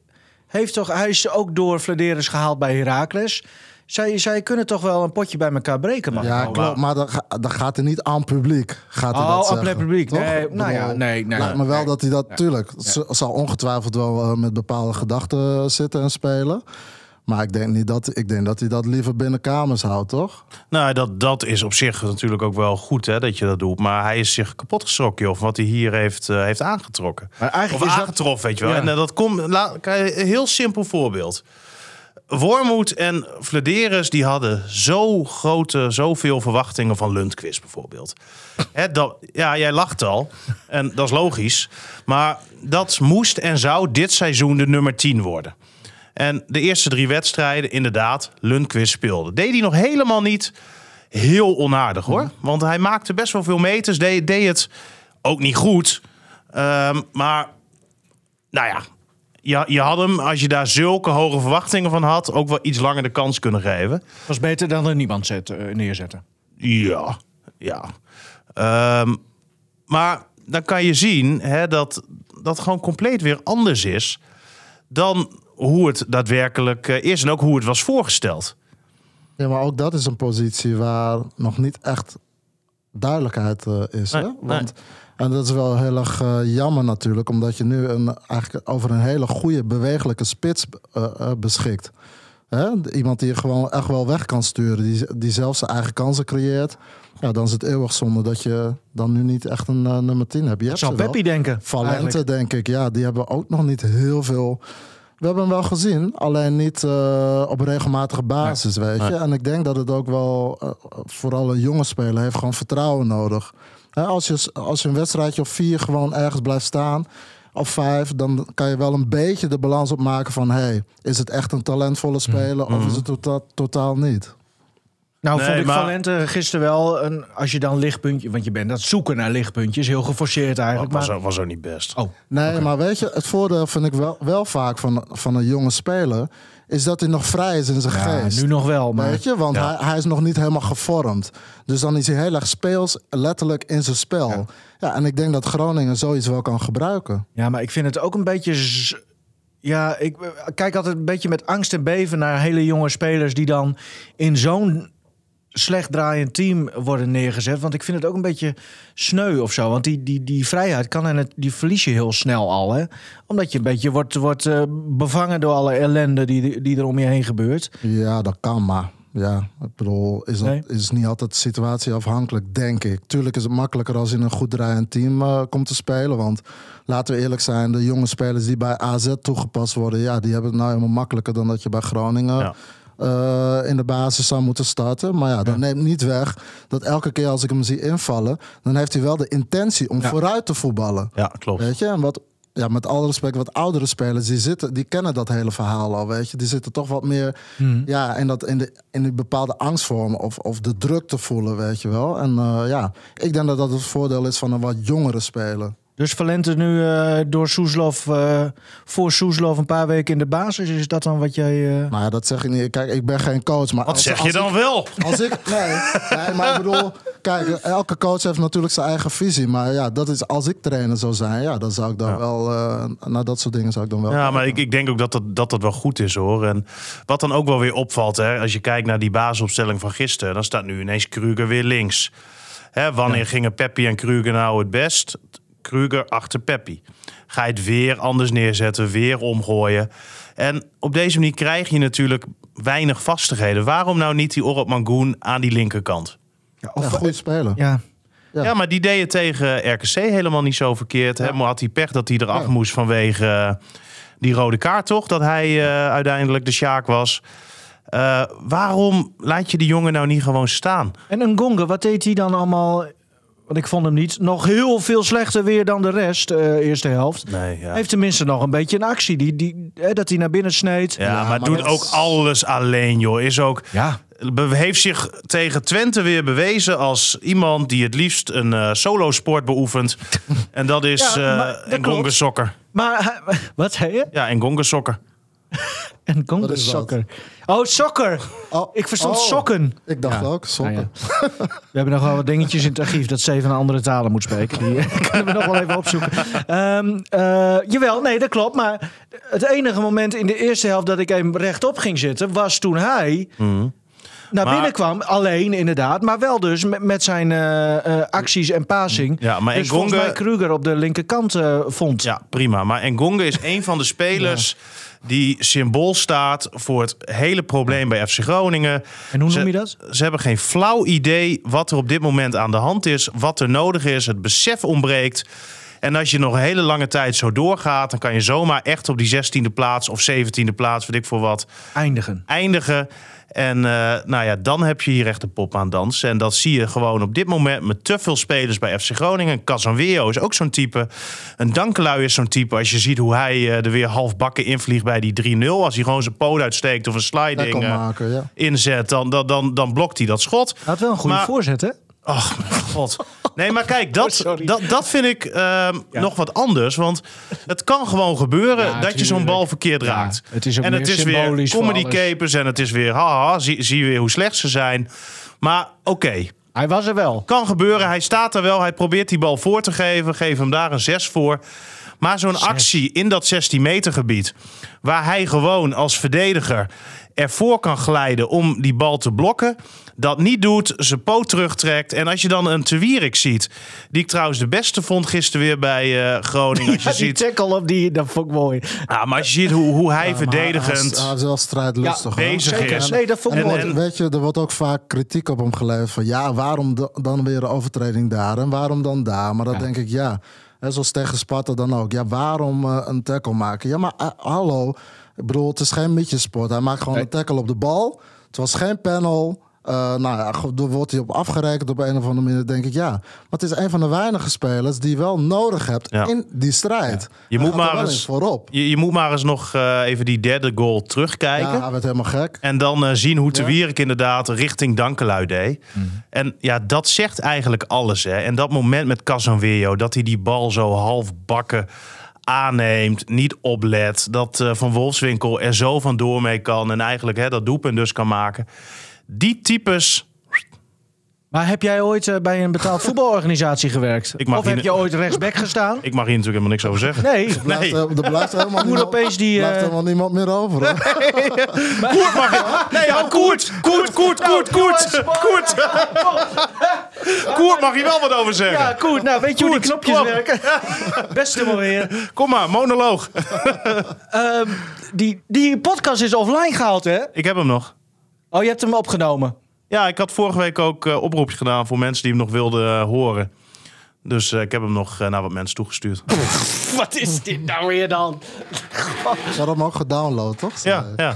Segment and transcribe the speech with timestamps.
[0.48, 3.46] heeft toch, hij is ook door Flederis gehaald bij Heracles.
[3.86, 6.24] Zij, zij kunnen toch wel een potje bij elkaar breken, man.
[6.24, 6.78] Ja, klopt.
[6.78, 8.78] Maar dan, dan gaat hij niet aan publiek.
[8.88, 10.10] Gaat hij Oh, dat aan zeggen, het publiek.
[10.10, 10.20] toch?
[10.20, 11.40] Nee, nou ja, nee, nee.
[11.40, 11.86] Lijkt me wel Nee.
[11.86, 16.64] dat hij dat, tuurlijk, z- zal ongetwijfeld wel eh, met bepaalde gedachten zitten en spelen.
[17.26, 20.46] Maar ik denk, niet dat, ik denk dat hij dat liever binnen kamers houdt, toch?
[20.70, 23.80] Nou, dat, dat is op zich natuurlijk ook wel goed hè, dat je dat doet.
[23.80, 27.30] Maar hij is zich kapot geschrokken of wat hij hier heeft, eh, heeft aangetrokken.
[27.40, 28.74] Maar eigenlijk of is dat- aangetroffen, weet je wel.
[28.74, 28.80] Ja.
[28.82, 31.44] En eh, dat komt, laat, kijk, een heel simpel voorbeeld.
[32.28, 38.14] Wormoed en Vladeris die hadden zo grote, zoveel verwachtingen van Lundqvist bijvoorbeeld.
[38.92, 40.30] Dat, ja, jij lacht al.
[40.68, 41.70] En dat is logisch.
[42.06, 45.56] Maar dat moest en zou dit seizoen de nummer 10 worden.
[46.14, 49.34] En de eerste drie wedstrijden, inderdaad, Lundqvist speelde.
[49.34, 50.54] Deed hij nog helemaal niet
[51.10, 52.32] heel onaardig hoor.
[52.40, 53.98] Want hij maakte best wel veel meters.
[53.98, 54.70] Deed, deed het
[55.22, 56.02] ook niet goed.
[56.52, 57.50] Ehm, maar,
[58.50, 58.82] nou ja,
[59.46, 62.80] je, je had hem, als je daar zulke hoge verwachtingen van had, ook wel iets
[62.80, 64.04] langer de kans kunnen geven.
[64.28, 66.24] was beter dan er niemand zet, eh, neerzetten.
[66.58, 67.18] Ja,
[67.58, 67.86] ja.
[68.54, 69.16] Ehm,
[69.86, 72.02] maar dan kan je zien hè, dat
[72.42, 74.20] dat gewoon compleet weer anders is
[74.88, 78.56] dan hoe het daadwerkelijk eh, is en ook hoe het was voorgesteld.
[79.38, 82.16] Ja, maar ook dat is een positie waar nog niet echt
[82.92, 84.12] duidelijkheid eh, is.
[84.12, 84.30] Nee, hè?
[84.42, 84.62] nee.
[85.16, 88.92] En dat is wel heel erg eh, jammer natuurlijk, omdat je nu een, eigenlijk over
[88.92, 91.92] een hele goede bewegelijke spits eh, eh, beschikt.
[92.50, 92.70] Hè?
[92.92, 94.84] Iemand die je gewoon echt wel weg kan sturen.
[94.84, 96.78] Die, die zelf zijn eigen kansen creëert.
[97.20, 100.46] Ja, dan is het eeuwig zonde dat je dan nu niet echt een nummer 10
[100.46, 100.62] hebt.
[100.62, 100.94] Je hebt wel.
[100.94, 101.60] Peppi denken.
[101.62, 102.28] Valente, eigenlijk.
[102.28, 102.68] denk ik.
[102.68, 104.60] Ja, die hebben ook nog niet heel veel.
[105.18, 106.84] We hebben hem wel gezien, alleen niet
[107.48, 109.10] op regelmatige basis, weet je.
[109.10, 109.20] Nee.
[109.20, 110.60] En ik denk dat het ook wel,
[111.06, 113.54] vooral een jonge speler, heeft gewoon vertrouwen nodig.
[114.04, 117.08] Als, je, als je een wedstrijdje of vier gewoon ergens blijft staan,
[117.54, 120.52] of vijf, dan kan je wel een beetje de balans opmaken van...
[120.52, 124.36] hey, is het echt een talentvolle speler of is het totaal, totaal niet?
[125.26, 128.30] Nou, Nee, vond ik maar- Valente gisteren wel, een, als je dan lichtpuntje...
[128.30, 130.92] Want je bent dat zoeken naar lichtpuntjes, heel geforceerd eigenlijk.
[130.92, 131.96] was, Maar, was ook niet best.
[131.96, 135.46] oh, Nee, maar weet je, het voordeel vind ik wel, wel vaak van, van een
[135.46, 136.28] jonge speler...
[136.68, 138.42] is dat hij nog vrij is in zijn ja, geest.
[138.42, 139.10] nu nog wel, maar...
[139.10, 139.76] Weet je, want Ja.
[139.78, 141.30] hij, hij is nog niet helemaal gevormd.
[141.66, 144.46] Dus dan is hij heel erg speels, letterlijk in zijn spel.
[144.80, 144.96] Ja.
[144.96, 147.28] en ik denk dat Groningen zoiets wel kan gebruiken.
[147.34, 148.54] Ja, maar ik vind het ook een beetje.
[149.60, 150.16] Ja, ik
[150.56, 153.78] kijk altijd een beetje met angst en beven naar hele jonge spelers die dan
[154.16, 154.94] in zo'n
[155.58, 157.60] slecht draaiend team worden neergezet.
[157.60, 158.56] Want ik vind het ook een beetje
[158.94, 159.70] sneu of zo.
[159.70, 162.74] Want die, die, die vrijheid kan en het, die verlies je heel snel al.
[162.74, 162.84] Hè?
[163.28, 167.00] Omdat je een beetje wordt, wordt eh, bevangen door alle ellende die, die er om
[167.00, 167.72] je heen gebeurt.
[167.82, 170.64] Ja, dat kan, maar ja, ik bedoel, is, dat, Nee.
[170.68, 173.00] is niet altijd situatieafhankelijk, denk ik.
[173.08, 176.18] Tuurlijk is het makkelijker als je in een goed draaiend team eh, komt te spelen.
[176.18, 176.42] Want
[176.86, 180.50] laten we eerlijk zijn, de jonge spelers die bij AZ toegepast worden, ja, die hebben
[180.50, 182.38] het nou helemaal makkelijker dan dat je bij Groningen.
[182.38, 182.54] Ja.
[182.98, 185.16] Eh, in de basis zou moeten starten.
[185.18, 188.76] Maar ja, dat neemt niet weg dat elke keer als ik hem zie invallen, dan
[188.76, 190.10] heeft hij wel de intentie om Ja.
[190.10, 191.12] vooruit te voetballen.
[191.14, 191.62] Ja, klopt.
[191.62, 192.20] Weet je, en wat,
[192.54, 196.08] ja, met alle respect, wat oudere spelers, die, zitten, die kennen dat hele verhaal al,
[196.08, 196.38] weet je.
[196.38, 197.40] Die zitten toch wat meer
[197.86, 201.58] ja, in, dat, in, de, in die bepaalde angstvorm of, of de druk te voelen,
[201.58, 202.20] weet je wel.
[202.20, 205.74] En eh, ja, ik denk dat dat het voordeel is van een wat jongere speler.
[205.96, 208.42] Dus Valente nu eh, door Soeslof, eh,
[208.86, 210.70] voor Soeslof een paar weken in de basis.
[210.70, 211.68] Is dat dan wat jij...
[211.84, 212.70] eh, Nou ja, dat zeg ik niet.
[212.70, 213.86] Kijk, ik ben geen coach, maar...
[213.86, 214.88] Wat als- zeg als je dan ik- wel?
[215.06, 215.70] Als ik, nee,
[216.20, 219.48] nee, maar ik bedoel, kijk, elke coach heeft natuurlijk zijn eigen visie.
[219.48, 222.18] Maar ja, dat is als ik trainer zou zijn, ja, dan zou ik dan Ja.
[222.18, 224.12] wel, eh naar dat soort dingen zou ik dan wel.
[224.12, 226.46] Ja, maar ik, ik denk ook dat dat, dat dat wel goed is hoor.
[226.46, 226.66] En
[227.06, 230.34] wat dan ook wel weer opvalt, hè, als je kijkt naar die basisopstelling van gisteren,
[230.34, 232.12] dan staat nu ineens Kruger weer links.
[232.72, 235.18] Hè, wanneer gingen Peppi en Kruger nou het best?
[235.70, 236.82] Kruger achter Peppi.
[237.28, 239.90] Ga je het weer anders neerzetten, weer omgooien.
[240.36, 243.64] En op deze manier krijg je natuurlijk weinig vastigheden.
[243.64, 246.18] Waarom nou niet die Orop Mangoen aan die linkerkant?
[246.60, 247.54] ja, Ja, of, goede speler.
[247.56, 247.80] ja,
[248.34, 248.44] Ja.
[248.44, 251.18] Ja, maar die deed het tegen RKC helemaal niet zo verkeerd.
[251.18, 251.34] Hè?
[251.34, 252.50] Maar had hij pech dat hij eraf Ja.
[252.50, 253.54] moest vanwege eh,
[254.20, 255.08] die rode kaart, toch?
[255.08, 257.22] Dat hij eh, uiteindelijk de Sjaak was.
[257.86, 260.92] Eh, waarom laat je die jongen nou niet gewoon staan?
[261.08, 262.86] En een Gonga, wat deed hij dan allemaal?
[263.46, 266.88] Want ik vond hem niet nog heel veel slechter weer dan de rest, eh, eerste
[266.88, 267.32] helft.
[267.32, 267.66] Nee, ja.
[267.66, 269.18] Hij heeft tenminste nog een beetje een actie.
[269.18, 270.96] Die, die, hè, dat hij naar binnen sneed.
[270.98, 273.22] Ja, Ja, maar, maar doet dat ook alles alleen, joh.
[273.22, 274.00] Is ook, Ja.
[274.50, 279.98] heeft zich tegen Twente weer bewezen als iemand die het liefst een eh solo-sport beoefent.
[280.52, 282.14] en dat is Ja, eh maar dat Ngonga klopt.
[282.14, 282.56] sokker.
[282.72, 283.22] Maar
[283.56, 284.06] wat zei je?
[284.12, 285.00] Ja, Ngonga sokker.
[286.04, 286.60] Een dat?
[286.60, 287.06] sokker.
[287.46, 288.22] Oh, sokker.
[288.50, 289.74] Oh, Ik verstond oh, sokken.
[289.86, 290.28] Ik dacht Ja.
[290.28, 290.74] ook, sokken.
[290.74, 290.88] Nou
[291.22, 291.28] ja.
[291.72, 294.60] We hebben nog wel wat dingetjes in het archief dat Steven andere talen moet spreken.
[294.60, 296.12] Die eh, kunnen we nog wel even opzoeken.
[296.48, 298.56] Ehm, eh, jawel, nee, dat klopt.
[298.56, 298.92] Maar
[299.30, 302.34] het enige moment in de eerste helft dat ik hem rechtop ging zitten...
[302.34, 303.30] was toen hij
[304.36, 305.02] naar binnen kwam.
[305.02, 306.02] Alleen, inderdaad.
[306.02, 309.18] Maar wel dus met, met zijn eh, eh, acties en passing.
[309.20, 312.04] Ja, maar dus volgens Ngonga- mij Kruger op de linkerkant eh, vond.
[312.04, 312.64] Ja, prima.
[312.64, 314.56] Maar Ngonga is een van de spelers
[315.08, 318.84] die symbool staat voor het hele probleem bij FC Groningen.
[319.12, 319.78] En hoe noem je dat?
[319.92, 323.40] Ze hebben geen flauw idee wat er op dit moment aan de hand is, wat
[323.40, 324.06] er nodig is.
[324.06, 325.26] Het besef ontbreekt.
[325.86, 328.90] En als je nog een hele lange tijd zo doorgaat, dan kan je zomaar echt
[328.90, 332.24] op die 16e plaats of 17e plaats, weet ik voor wat, Eindigen.
[332.26, 332.90] eindigen.
[333.28, 336.10] En eh, nou ja, dan heb je hier echt een pop aan dansen.
[336.10, 339.44] En dat zie je gewoon op dit moment met te veel spelers bij FC Groningen.
[339.44, 340.88] Casanweo is ook zo'n type.
[341.38, 342.56] Een Dankelui is zo'n type.
[342.58, 345.48] Als je ziet hoe hij eh, er weer half bakken invliegt bij die 3-0.
[345.50, 348.30] Als hij gewoon zijn poot uitsteekt of een sliding eh, maken, ja.
[348.34, 350.54] inzet, dan, dan, dan, dan blokt hij dat schot.
[350.56, 351.70] Hij had wel een goede Maar- voorzet, hè?
[352.04, 352.96] Ach, mijn god.
[353.36, 354.46] Nee, maar kijk, dat, Sorry.
[354.46, 356.76] dat, dat vind ik ehm, nog wat anders.
[356.76, 357.02] Want
[357.46, 360.22] het kan gewoon gebeuren Ja, dat je zo'n bal verkeerd Ja, raakt.
[360.30, 363.40] het is ook en het meer is weer comedy capers en het is weer haha,
[363.40, 364.90] zie, zie je weer hoe slecht ze zijn.
[365.40, 367.22] Maar oké, Hij was er wel.
[367.26, 367.88] kan gebeuren.
[367.88, 370.16] Hij staat er wel, hij probeert die bal voor te geven.
[370.16, 371.40] Geef hem daar een 6 voor.
[372.00, 374.34] Maar zo'n actie in dat 16 meter gebied,
[374.82, 376.70] waar hij gewoon als verdediger
[377.14, 379.56] ervoor kan glijden om die bal te blokken.
[379.98, 381.94] Dat niet doet, zijn poot terugtrekt.
[381.94, 383.50] En als je dan een Te Wierik ziet,
[383.92, 386.74] die ik trouwens de beste vond gisteren weer bij eh, Groningen.
[386.74, 388.60] Als je Ja, die ziet, tackle op die, dat vond ik mooi.
[388.86, 392.10] ja, maar als je ziet hoe, hoe hij verdedigend Hij is wel strijdlustig.
[392.20, 392.76] Ja, bezig Zeker.
[392.76, 392.90] is.
[392.90, 393.74] Nee, dat vond ik En, mooi.
[393.74, 397.24] weet je, er wordt ook vaak kritiek op hem geleverd van ja, waarom da- dan
[397.24, 399.36] weer een overtreding daar en waarom dan daar?
[399.36, 399.60] Maar dan Ja.
[399.60, 400.20] denk ik ja,
[400.60, 401.92] hè, zoals tegen Sparta dan ook.
[401.92, 403.70] Ja, waarom eh, een tackle maken?
[403.70, 404.70] Ja, maar eh, hallo,
[405.16, 406.50] ik bedoel, het is geen mietjesport.
[406.50, 407.04] Hij maakt gewoon Nee.
[407.04, 408.02] een tackle op de bal.
[408.28, 409.44] Het was geen panel.
[409.66, 412.46] Eh, nou ja, daar wordt hij op afgerekend op een of andere manier.
[412.46, 412.90] denk ik ja.
[412.90, 416.08] Maar het is een van de weinige spelers die je wel nodig hebt Ja.
[416.08, 417.08] in die strijd.
[417.30, 418.48] Je Hij moet er maar eens- voorop.
[418.52, 421.52] Je, je moet maar eens nog eh, even die derde goal terugkijken.
[421.54, 422.38] Ja, hij werd helemaal gek.
[422.42, 423.48] En dan eh, zien hoe Te Ja.
[423.48, 425.64] Wierik inderdaad richting Dankelui deed.
[426.10, 428.04] En ja, dat zegt eigenlijk alles.
[428.04, 428.18] Hè.
[428.18, 431.68] En dat moment met Casanveo, dat hij die bal zo half bakken
[432.24, 434.08] aanneemt, niet oplet.
[434.12, 437.92] Dat eh, Van Wolfswinkel er zo vandoor mee kan en eigenlijk hè, dat doelpunt dus
[437.92, 438.48] kan maken.
[439.06, 440.08] Die types,
[441.30, 444.14] Maar heb jij ooit eh, bij een betaald voetbalorganisatie gewerkt?
[444.18, 445.78] Ik mag of heb je ooit rechtsback gestaan?
[445.82, 447.04] ik mag hier natuurlijk helemaal niks over zeggen.
[447.04, 447.40] Nee.
[447.44, 448.04] Blijft, Nee.
[448.04, 450.60] er blijft helemaal, Moet niemand, opeens die, blijft eh, helemaal niemand meer over.
[450.66, 450.74] hoor.
[451.96, 452.66] Koert mag je...
[452.72, 453.52] Nee, ja, Koert!
[453.62, 455.04] Koert, Koert, Koert, Koert!
[455.20, 455.56] Koert!
[457.36, 458.60] Koert mag je wel wat over zeggen.
[458.60, 459.04] Ja, goed.
[459.04, 460.06] Nou, weet je hoe die knopjes kom.
[460.06, 460.40] werken?
[461.14, 462.10] Beste maar weer.
[462.14, 463.10] Kom maar, monoloog.
[464.10, 464.48] Ehm,
[464.94, 467.00] die, die podcast is offline gehaald, hè?
[467.14, 467.76] Ik heb hem nog.
[468.36, 469.36] Oh, je hebt hem opgenomen.
[469.68, 472.80] Ja, ik had vorige week ook eh oproepjes gedaan voor mensen die hem nog wilden
[472.80, 473.32] eh, horen.
[474.08, 476.04] Dus eh, ik heb hem nog eh, naar wat mensen toegestuurd.
[476.78, 478.22] Wat is dit nou weer dan?
[479.32, 480.64] Ze hadden hem ook gedownload, toch?
[480.64, 481.16] Ja, ja.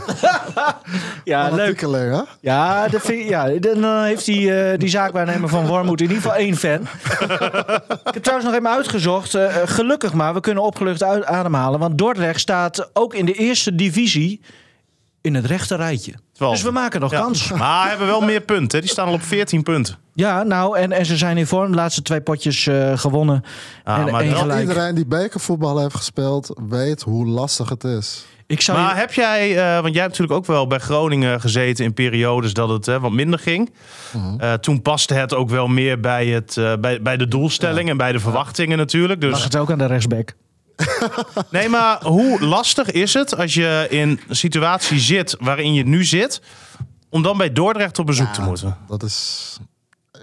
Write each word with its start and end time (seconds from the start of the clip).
Ja, 1.23 1.49
leuk. 1.49 1.81
Hè? 1.81 2.21
Ja, 2.41 2.87
dat 2.87 3.01
vind, 3.01 3.27
ja 3.27 3.49
dan 3.49 4.03
heeft 4.03 4.25
die, 4.25 4.53
eh, 4.53 4.77
die 4.77 4.89
zaakwaarnemer 4.89 5.49
van 5.49 5.67
Wormoed 5.67 6.01
in 6.01 6.07
ieder 6.07 6.21
geval 6.21 6.37
één 6.37 6.55
fan. 6.55 6.81
ik 8.09 8.13
heb 8.13 8.23
trouwens 8.23 8.49
nog 8.49 8.57
even 8.57 8.69
uitgezocht. 8.69 9.37
gelukkig 9.65 10.13
maar, 10.13 10.33
we 10.33 10.39
kunnen 10.39 10.63
opgelucht 10.63 11.03
uit 11.03 11.25
ademhalen. 11.25 11.79
Want 11.79 11.97
Dordrecht 11.97 12.39
staat 12.39 12.89
ook 12.93 13.13
in 13.13 13.25
de 13.25 13.33
eerste 13.33 13.75
divisie 13.75 14.41
in 15.21 15.35
het 15.35 15.45
rechte 15.45 15.75
rijtje. 15.75 16.13
Twaalf. 16.33 16.53
Dus 16.53 16.63
we 16.63 16.71
maken 16.71 16.99
nog 16.99 17.11
Ja. 17.11 17.19
kans. 17.19 17.51
Maar 17.53 17.89
hebben 17.89 18.07
wel 18.07 18.21
meer 18.21 18.41
punten. 18.41 18.77
hè. 18.77 18.83
Die 18.83 18.93
staan 18.93 19.07
al 19.07 19.13
op 19.13 19.21
14 19.23 19.63
punten. 19.63 19.95
Ja, 20.13 20.43
nou, 20.43 20.77
en, 20.77 20.91
en 20.91 21.05
ze 21.05 21.17
zijn 21.17 21.37
in 21.37 21.47
vorm. 21.47 21.69
De 21.71 21.75
laatste 21.77 22.01
twee 22.01 22.21
potjes 22.21 22.67
eh, 22.67 22.97
gewonnen. 22.97 23.43
Ah, 23.83 23.97
en 23.97 24.11
maar 24.11 24.21
één 24.21 24.31
wel 24.31 24.39
gelijk. 24.39 24.59
Iedereen 24.67 24.95
die 24.95 25.05
bekervoetbal 25.05 25.79
heeft 25.79 25.95
gespeeld, 25.95 26.59
weet 26.69 27.01
hoe 27.01 27.25
lastig 27.27 27.69
het 27.69 27.83
is. 27.83 28.25
Ik 28.47 28.61
zou 28.61 28.77
Maar 28.79 28.93
je- 28.93 28.99
heb 28.99 29.13
jij, 29.13 29.49
eh, 29.57 29.81
want 29.81 29.93
jij 29.93 30.03
hebt 30.03 30.17
natuurlijk 30.17 30.31
ook 30.39 30.45
wel 30.45 30.67
bij 30.67 30.79
Groningen 30.79 31.41
gezeten 31.41 31.85
in 31.85 31.93
periodes 31.93 32.53
dat 32.53 32.69
het 32.69 32.85
wat 32.85 33.11
minder 33.11 33.39
ging. 33.39 33.71
Mhm. 34.13 34.39
Eh, 34.39 34.53
toen 34.53 34.81
paste 34.81 35.13
het 35.13 35.33
ook 35.33 35.49
wel 35.49 35.67
meer 35.67 35.99
bij, 35.99 36.27
het, 36.27 36.57
eh, 36.57 36.73
bij, 36.81 37.01
bij 37.01 37.17
de 37.17 37.27
doelstelling 37.27 37.89
en 37.89 37.97
bij 37.97 38.11
de 38.11 38.19
verwachtingen 38.19 38.77
natuurlijk. 38.77 39.23
lag 39.23 39.31
Dus 39.31 39.43
het 39.43 39.55
ook 39.57 39.71
aan 39.71 39.77
de 39.77 39.85
rechtsback. 39.85 40.33
nee, 41.51 41.69
maar 41.69 42.03
hoe 42.03 42.41
lastig 42.41 42.91
is 42.91 43.13
het 43.13 43.37
als 43.37 43.53
je 43.53 43.87
in 43.89 44.19
een 44.27 44.35
situatie 44.35 44.99
zit 44.99 45.35
waarin 45.39 45.73
je 45.73 45.85
nu 45.85 46.03
zit, 46.03 46.41
om 47.09 47.23
dan 47.23 47.37
bij 47.37 47.53
Dordrecht 47.53 47.99
op 47.99 48.05
bezoek 48.05 48.33
te 48.33 48.41
moeten? 48.41 48.77
Dat 48.87 49.03
is... 49.03 49.57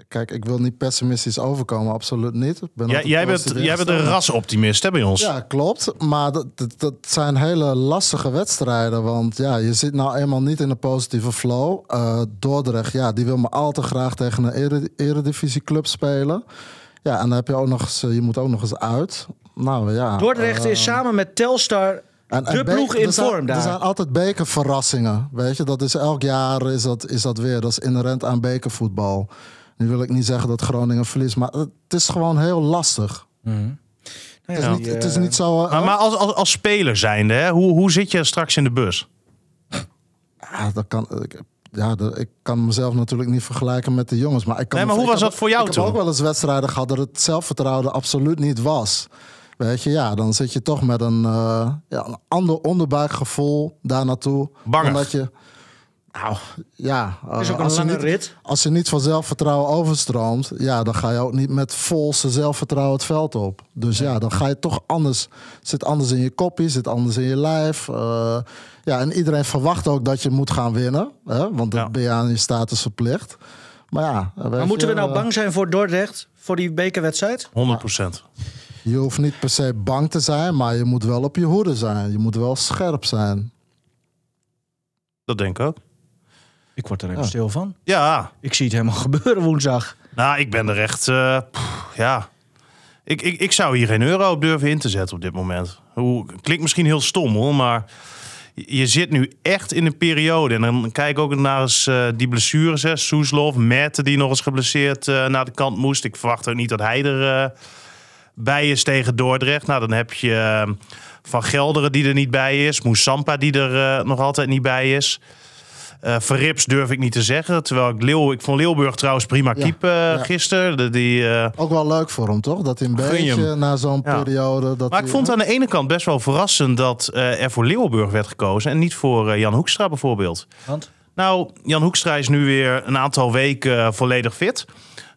Kijk, 0.07 0.31
ik 0.31 0.45
wil 0.45 0.57
niet 0.57 0.77
pessimistisch 0.77 1.39
overkomen, 1.39 1.93
absoluut 1.93 2.33
niet. 2.33 2.61
Ik 2.61 2.69
ben 2.73 2.87
Jij, 2.87 2.95
altijd 2.95 3.13
jij, 3.13 3.25
bent, 3.25 3.51
jij 3.55 3.75
bent 3.75 3.89
een 3.89 4.03
rasoptimist 4.03 4.83
hè, 4.83 4.91
bij 4.91 5.03
ons. 5.03 5.21
Ja, 5.21 5.39
klopt. 5.39 5.93
Maar 5.97 6.31
dat, 6.31 6.57
dat, 6.57 6.73
dat 6.77 6.93
zijn 7.01 7.35
hele 7.35 7.75
lastige 7.75 8.29
wedstrijden. 8.29 9.03
Want 9.03 9.37
ja, 9.37 9.57
je 9.57 9.73
zit 9.73 9.93
nou 9.93 10.17
eenmaal 10.17 10.41
niet 10.41 10.59
in 10.59 10.69
een 10.69 10.79
positieve 10.79 11.31
flow. 11.31 11.83
Eh, 11.87 12.21
Dordrecht, 12.39 12.93
ja, 12.93 13.11
die 13.11 13.25
wil 13.25 13.37
maar 13.37 13.51
al 13.51 13.71
te 13.71 13.81
graag 13.81 14.15
tegen 14.15 14.43
een 14.43 14.53
ere, 14.53 14.89
eredivisieclub 14.95 15.87
spelen. 15.87 16.43
Ja, 17.03 17.13
en 17.13 17.27
dan 17.29 17.37
heb 17.37 17.47
je 17.47 17.55
ook 17.55 17.67
nog 17.67 17.81
eens, 17.81 18.03
eh, 18.03 18.13
je 18.13 18.21
moet 18.21 18.37
ook 18.37 18.49
nog 18.49 18.61
eens 18.61 18.75
uit. 18.75 19.27
Nou 19.57 19.93
ja. 19.93 20.17
Dordrecht 20.17 20.65
eh, 20.65 20.71
is 20.71 20.83
samen 20.83 21.15
met 21.15 21.35
Telstar 21.35 22.01
en- 22.27 22.43
de 22.43 22.63
ploeg 22.63 22.95
in 22.95 23.05
er 23.05 23.13
zijn- 23.13 23.27
vorm 23.29 23.45
daar. 23.45 23.55
Er 23.55 23.61
zijn 23.61 23.79
altijd 23.79 24.11
bekerverrassingen. 24.11 25.29
Weet 25.31 25.57
je, 25.57 25.63
dat 25.63 25.81
is 25.81 25.95
elk 25.95 26.21
jaar 26.21 26.71
is 26.71 26.81
dat, 26.83 27.09
is 27.09 27.21
dat 27.21 27.37
weer. 27.37 27.61
Dat 27.61 27.71
is 27.71 27.79
inherent 27.79 28.23
aan 28.23 28.39
bekervoetbal. 28.41 29.27
Nu 29.77 29.87
wil 29.87 30.01
ik 30.01 30.09
niet 30.09 30.25
zeggen 30.25 30.49
dat 30.49 30.61
Groningen 30.61 31.05
verliest, 31.05 31.35
maar 31.35 31.51
het 31.51 31.69
is 31.93 32.09
gewoon 32.09 32.39
heel 32.39 32.61
lastig. 32.61 33.25
Nou 33.41 33.57
Het 34.41 34.57
is, 34.57 34.63
ja, 34.63 34.71
niet, 34.71 34.83
die, 34.83 34.93
het 34.93 35.03
is 35.03 35.15
eh, 35.15 35.21
niet 35.21 35.35
zo. 35.35 35.63
eh, 35.65 35.71
Maar, 35.71 35.83
maar 35.83 35.95
als, 35.95 36.15
als, 36.15 36.33
als 36.33 36.51
speler 36.51 36.97
zijnde, 36.97 37.33
hè, 37.33 37.49
hoe, 37.49 37.71
hoe 37.71 37.91
zit 37.91 38.11
je 38.11 38.23
straks 38.23 38.57
in 38.57 38.63
de 38.63 38.71
bus? 38.71 39.07
Ja, 40.39 40.71
dat 40.73 40.85
kan, 40.87 41.07
ik, 41.23 41.41
ja, 41.71 41.95
dat, 41.95 42.17
ik 42.19 42.29
kan 42.41 42.65
mezelf 42.65 42.93
natuurlijk 42.93 43.29
niet 43.29 43.43
vergelijken 43.43 43.95
met 43.95 44.09
de 44.09 44.17
jongens. 44.17 44.45
Maar, 44.45 44.59
ik 44.59 44.69
kan 44.69 44.77
Nee, 44.79 44.87
maar 44.87 44.95
me- 44.97 45.01
hoe 45.01 45.09
ik 45.11 45.13
was 45.13 45.21
heb- 45.23 45.29
dat 45.31 45.39
voor 45.39 45.49
jou 45.49 45.65
ik 45.67 45.71
toen? 45.71 45.83
heb 45.83 45.91
ook 45.93 45.97
wel 45.99 46.07
eens 46.07 46.19
wedstrijden 46.19 46.69
gehad 46.69 46.87
dat 46.87 46.97
het 46.97 47.21
zelfvertrouwen 47.21 47.85
er 47.85 47.91
absoluut 47.91 48.39
niet 48.39 48.61
was. 48.61 49.07
Weet 49.57 49.81
je, 49.83 49.89
ja, 49.89 50.15
dan 50.15 50.33
zit 50.33 50.53
je 50.53 50.61
toch 50.61 50.81
met 50.81 51.01
een, 51.01 51.25
eh, 51.25 51.71
ja, 51.89 52.05
een 52.07 52.17
ander 52.27 52.55
onderbuikgevoel 52.61 53.77
daar 53.81 54.05
naartoe. 54.05 54.49
Bangig. 54.63 54.87
Omdat 54.87 55.11
je, 55.11 55.29
nou, 56.11 56.35
ja. 56.75 57.17
Is 57.23 57.29
ook 57.31 57.41
eh, 57.41 57.47
een 57.49 57.63
als 57.63 57.73
je 57.73 57.79
lange 57.79 57.91
niet, 57.91 58.01
rit. 58.01 58.35
Als 58.41 58.63
je 58.63 58.69
niet 58.69 58.89
van 58.89 58.99
zelfvertrouwen 59.01 59.67
overstroomt, 59.69 60.51
ja, 60.57 60.83
dan 60.83 60.95
ga 60.95 61.11
je 61.11 61.19
ook 61.19 61.33
niet 61.33 61.49
met 61.49 61.73
volste 61.73 62.29
zelfvertrouwen 62.29 62.93
het 62.95 63.03
veld 63.03 63.35
op. 63.35 63.61
Dus 63.73 63.97
ja, 63.97 64.19
dan 64.19 64.31
ga 64.31 64.47
je 64.47 64.59
toch 64.59 64.79
anders. 64.87 65.27
Zit 65.61 65.83
anders 65.85 66.11
in 66.11 66.19
je 66.19 66.29
koppie, 66.31 66.69
zit 66.69 66.87
anders 66.87 67.17
in 67.17 67.23
je 67.23 67.35
lijf. 67.37 67.87
eh, 67.89 68.37
ja, 68.83 68.99
en 68.99 69.11
iedereen 69.13 69.45
verwacht 69.45 69.87
ook 69.87 70.05
dat 70.05 70.21
je 70.21 70.29
moet 70.29 70.51
gaan 70.51 70.73
winnen. 70.73 71.11
Hè? 71.25 71.53
Want 71.53 71.71
dan 71.71 71.79
Ja. 71.81 71.89
ben 71.89 72.01
je 72.01 72.09
aan 72.09 72.27
je 72.29 72.37
status 72.37 72.81
verplicht. 72.81 73.37
Maar 73.89 74.03
ja, 74.03 74.31
Maar 74.49 74.67
moeten 74.67 74.87
je, 74.87 74.93
we 74.93 74.99
nou 74.99 75.13
bang 75.13 75.33
zijn 75.33 75.51
voor 75.51 75.69
Dordrecht? 75.69 76.27
Voor 76.35 76.55
die 76.55 76.71
bekerwedstrijd? 76.71 77.49
100 77.53 77.79
procent. 77.79 78.23
Je 78.89 78.95
hoeft 78.97 79.17
niet 79.17 79.39
per 79.39 79.49
se 79.49 79.73
bang 79.73 80.09
te 80.09 80.19
zijn, 80.19 80.55
maar 80.55 80.75
je 80.75 80.83
moet 80.83 81.03
wel 81.03 81.23
op 81.23 81.35
je 81.35 81.43
hoede 81.43 81.75
zijn. 81.75 82.11
Je 82.11 82.17
moet 82.17 82.35
wel 82.35 82.55
scherp 82.55 83.05
zijn. 83.05 83.51
Dat 85.25 85.37
denk 85.37 85.59
ik 85.59 85.65
ook. 85.65 85.77
Ik 86.73 86.87
word 86.87 87.01
er 87.01 87.09
even 87.09 87.21
Ja. 87.21 87.27
stil 87.27 87.49
van. 87.49 87.75
Ja, 87.83 88.31
Ik 88.39 88.53
zie 88.53 88.65
het 88.65 88.73
helemaal 88.75 88.95
gebeuren 89.07 89.43
woensdag. 89.43 89.95
nou, 90.15 90.39
ik 90.39 90.51
ben 90.51 90.67
er 90.67 90.79
echt. 90.79 91.07
eh, 91.07 91.39
pff, 91.51 91.93
ja. 91.95 92.29
Ik, 93.03 93.21
ik, 93.21 93.39
ik 93.39 93.51
zou 93.51 93.77
hier 93.77 93.87
geen 93.87 94.01
euro 94.01 94.31
op 94.31 94.41
durven 94.41 94.69
in 94.69 94.79
te 94.79 94.89
zetten 94.89 95.15
op 95.15 95.21
dit 95.21 95.33
moment. 95.33 95.79
Hoe, 95.93 96.25
klinkt 96.41 96.61
misschien 96.61 96.85
heel 96.85 97.01
stom 97.01 97.33
hoor, 97.33 97.55
maar 97.55 97.91
je 98.53 98.87
zit 98.87 99.09
nu 99.09 99.31
echt 99.41 99.73
in 99.73 99.85
een 99.85 99.97
periode. 99.97 100.53
En 100.55 100.61
dan 100.61 100.89
kijk 100.91 101.09
ik 101.09 101.19
ook 101.19 101.35
naar 101.35 101.61
eens, 101.61 101.87
eh, 101.87 102.07
die 102.15 102.27
blessures. 102.27 102.83
hè. 102.83 102.95
Soeslof, 102.95 103.55
Mette 103.55 104.03
die 104.03 104.17
nog 104.17 104.29
eens 104.29 104.41
geblesseerd 104.41 105.07
eh, 105.07 105.25
naar 105.27 105.45
de 105.45 105.51
kant 105.51 105.77
moest. 105.77 106.03
Ik 106.03 106.15
verwacht 106.15 106.47
ook 106.49 106.55
niet 106.55 106.69
dat 106.69 106.79
hij 106.79 107.03
er 107.05 107.43
eh, 107.43 107.59
bij 108.39 108.69
is 108.69 108.83
tegen 108.83 109.15
Dordrecht. 109.15 109.67
Nou, 109.67 109.79
dan 109.79 109.91
heb 109.91 110.13
je 110.13 110.35
eh, 110.35 110.71
Van 111.23 111.43
Gelderen 111.43 111.91
die 111.91 112.07
er 112.07 112.13
niet 112.13 112.31
bij 112.31 112.67
is. 112.67 112.81
Moesampa 112.81 113.37
die 113.37 113.51
er 113.59 113.99
eh, 113.99 114.05
nog 114.05 114.19
altijd 114.19 114.49
niet 114.49 114.61
bij 114.61 114.95
is. 114.95 115.19
Eh 116.01 116.15
Verrips 116.19 116.65
durf 116.65 116.91
ik 116.91 116.99
niet 116.99 117.11
te 117.11 117.21
zeggen. 117.23 117.63
Terwijl 117.63 117.89
ik 117.89 118.01
Leeuw, 118.01 118.31
ik 118.31 118.41
vond 118.41 118.57
Leeuwburg 118.59 118.95
trouwens 118.95 119.25
prima 119.25 119.53
Ja, 119.55 119.63
keep 119.63 119.83
eh, 119.83 119.89
ja. 119.91 120.17
gisteren. 120.17 120.77
De- 120.77 120.89
Die, 120.89 121.29
eh, 121.29 121.47
Ook 121.55 121.69
wel 121.69 121.87
leuk 121.87 122.09
voor 122.09 122.27
hem, 122.27 122.41
toch? 122.41 122.61
Dat 122.61 122.79
je 122.79 122.89
beetje 122.89 123.55
na 123.55 123.75
zo'n 123.75 124.01
Ja. 124.05 124.21
periode... 124.23 124.75
Dat 124.75 124.89
maar 124.91 125.03
ik 125.03 125.07
vond 125.07 125.29
aan 125.31 125.37
de 125.37 125.45
ene 125.45 125.67
kant 125.67 125.87
best 125.87 126.05
wel 126.05 126.19
verrassend 126.19 126.77
dat 126.77 127.07
eh, 127.07 127.43
er 127.43 127.51
voor 127.51 127.65
Leeuwburg 127.65 128.11
werd 128.11 128.27
gekozen. 128.27 128.71
En 128.71 128.79
niet 128.79 128.95
voor 128.95 129.37
Jan 129.37 129.53
Hoekstra 129.53 129.89
bijvoorbeeld. 129.89 130.47
Want? 130.65 130.91
Nou, 131.15 131.49
Jan 131.63 131.81
Hoekstra 131.81 132.15
is 132.15 132.27
nu 132.29 132.45
weer 132.45 132.83
een 132.85 132.97
aantal 132.97 133.31
weken 133.31 133.93
volledig 133.93 134.35
fit. 134.35 134.65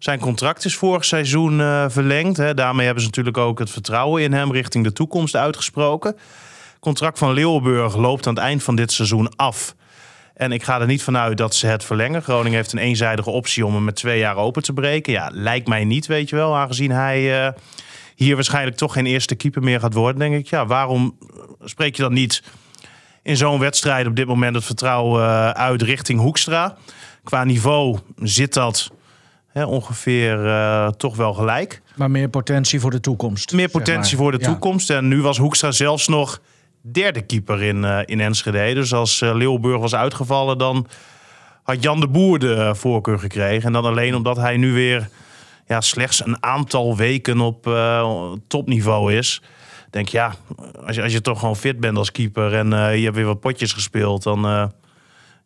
Zijn 0.00 0.18
contract 0.18 0.64
is 0.64 0.76
vorig 0.76 1.04
seizoen 1.04 1.60
eh, 1.60 1.84
verlengd. 1.88 2.36
Hè. 2.36 2.54
Daarmee 2.54 2.84
hebben 2.84 3.02
ze 3.02 3.08
natuurlijk 3.08 3.36
ook 3.36 3.58
het 3.58 3.70
vertrouwen 3.70 4.22
in 4.22 4.32
hem 4.32 4.52
richting 4.52 4.84
de 4.84 4.92
toekomst 4.92 5.36
uitgesproken. 5.36 6.16
contract 6.78 7.18
van 7.18 7.32
Leeuwburg 7.32 7.96
loopt 7.96 8.26
aan 8.26 8.34
het 8.34 8.42
eind 8.42 8.62
van 8.62 8.76
dit 8.76 8.92
seizoen 8.92 9.36
af. 9.36 9.74
En 10.34 10.52
ik 10.52 10.62
ga 10.62 10.80
er 10.80 10.86
niet 10.86 11.02
vanuit 11.02 11.36
dat 11.36 11.54
ze 11.54 11.66
het 11.66 11.84
verlengen. 11.84 12.22
Groningen 12.22 12.56
heeft 12.56 12.72
een 12.72 12.78
eenzijdige 12.78 13.30
optie 13.30 13.66
om 13.66 13.74
hem 13.74 13.84
met 13.84 13.96
twee 13.96 14.18
jaar 14.18 14.36
open 14.36 14.62
te 14.62 14.72
breken. 14.72 15.12
Ja, 15.12 15.30
lijkt 15.32 15.68
mij 15.68 15.84
niet, 15.84 16.06
weet 16.06 16.28
je 16.28 16.36
wel. 16.36 16.56
Aangezien 16.56 16.90
hij 16.90 17.46
eh, 17.46 17.52
hier 18.14 18.34
waarschijnlijk 18.34 18.76
toch 18.76 18.92
geen 18.92 19.06
eerste 19.06 19.34
keeper 19.34 19.62
meer 19.62 19.80
gaat 19.80 19.94
worden. 19.94 20.18
Denk 20.18 20.34
ik, 20.34 20.46
ja, 20.46 20.66
waarom 20.66 21.18
spreek 21.64 21.96
je 21.96 22.02
dan 22.02 22.12
niet 22.12 22.42
in 23.22 23.36
zo'n 23.36 23.58
wedstrijd 23.58 24.06
op 24.06 24.16
dit 24.16 24.26
moment 24.26 24.54
het 24.54 24.64
vertrouwen 24.64 25.22
eh, 25.22 25.50
uit 25.50 25.82
richting 25.82 26.20
Hoekstra? 26.20 26.76
Qua 27.24 27.44
niveau 27.44 27.98
zit 28.16 28.54
dat 28.54 28.90
hè, 29.52 29.64
ongeveer 29.64 30.46
eh, 30.46 30.88
toch 30.88 31.16
wel 31.16 31.34
gelijk. 31.34 31.82
Maar 31.94 32.10
meer 32.10 32.28
potentie 32.28 32.80
voor 32.80 32.90
de 32.90 33.00
toekomst. 33.00 33.52
Meer 33.52 33.68
potentie 33.68 34.16
maar. 34.16 34.22
voor 34.24 34.32
de 34.38 34.44
Ja. 34.44 34.50
toekomst. 34.50 34.90
En 34.90 35.08
nu 35.08 35.22
was 35.22 35.38
Hoekstra 35.38 35.70
zelfs 35.70 36.08
nog 36.08 36.40
derde 36.80 37.20
keeper 37.20 37.62
in, 37.62 37.84
eh, 37.84 37.98
in 38.04 38.20
Enschede. 38.20 38.74
Dus 38.74 38.92
als 38.94 39.20
eh, 39.20 39.34
Leeuwburg 39.34 39.80
was 39.80 39.94
uitgevallen, 39.94 40.58
dan 40.58 40.86
had 41.62 41.82
Jan 41.82 42.00
de 42.00 42.08
Boer 42.08 42.38
de 42.38 42.74
voorkeur 42.74 43.18
gekregen. 43.18 43.66
En 43.66 43.72
dan 43.72 43.84
alleen 43.84 44.14
omdat 44.14 44.36
hij 44.36 44.56
nu 44.56 44.72
weer 44.72 45.08
ja, 45.66 45.80
slechts 45.80 46.24
een 46.26 46.42
aantal 46.42 46.96
weken 46.96 47.40
op 47.40 47.68
topniveau 48.46 49.14
is. 49.14 49.42
Denk 49.90 50.08
ja, 50.08 50.34
als 50.86 50.96
je, 50.96 51.02
als 51.02 51.12
je 51.12 51.20
toch 51.20 51.38
gewoon 51.38 51.56
fit 51.56 51.80
bent 51.80 51.96
als 51.96 52.12
keeper 52.12 52.54
en 52.54 52.68
je 52.98 53.04
hebt 53.04 53.16
weer 53.16 53.24
wat 53.24 53.40
potjes 53.40 53.72
gespeeld, 53.72 54.22
dan 54.22 54.70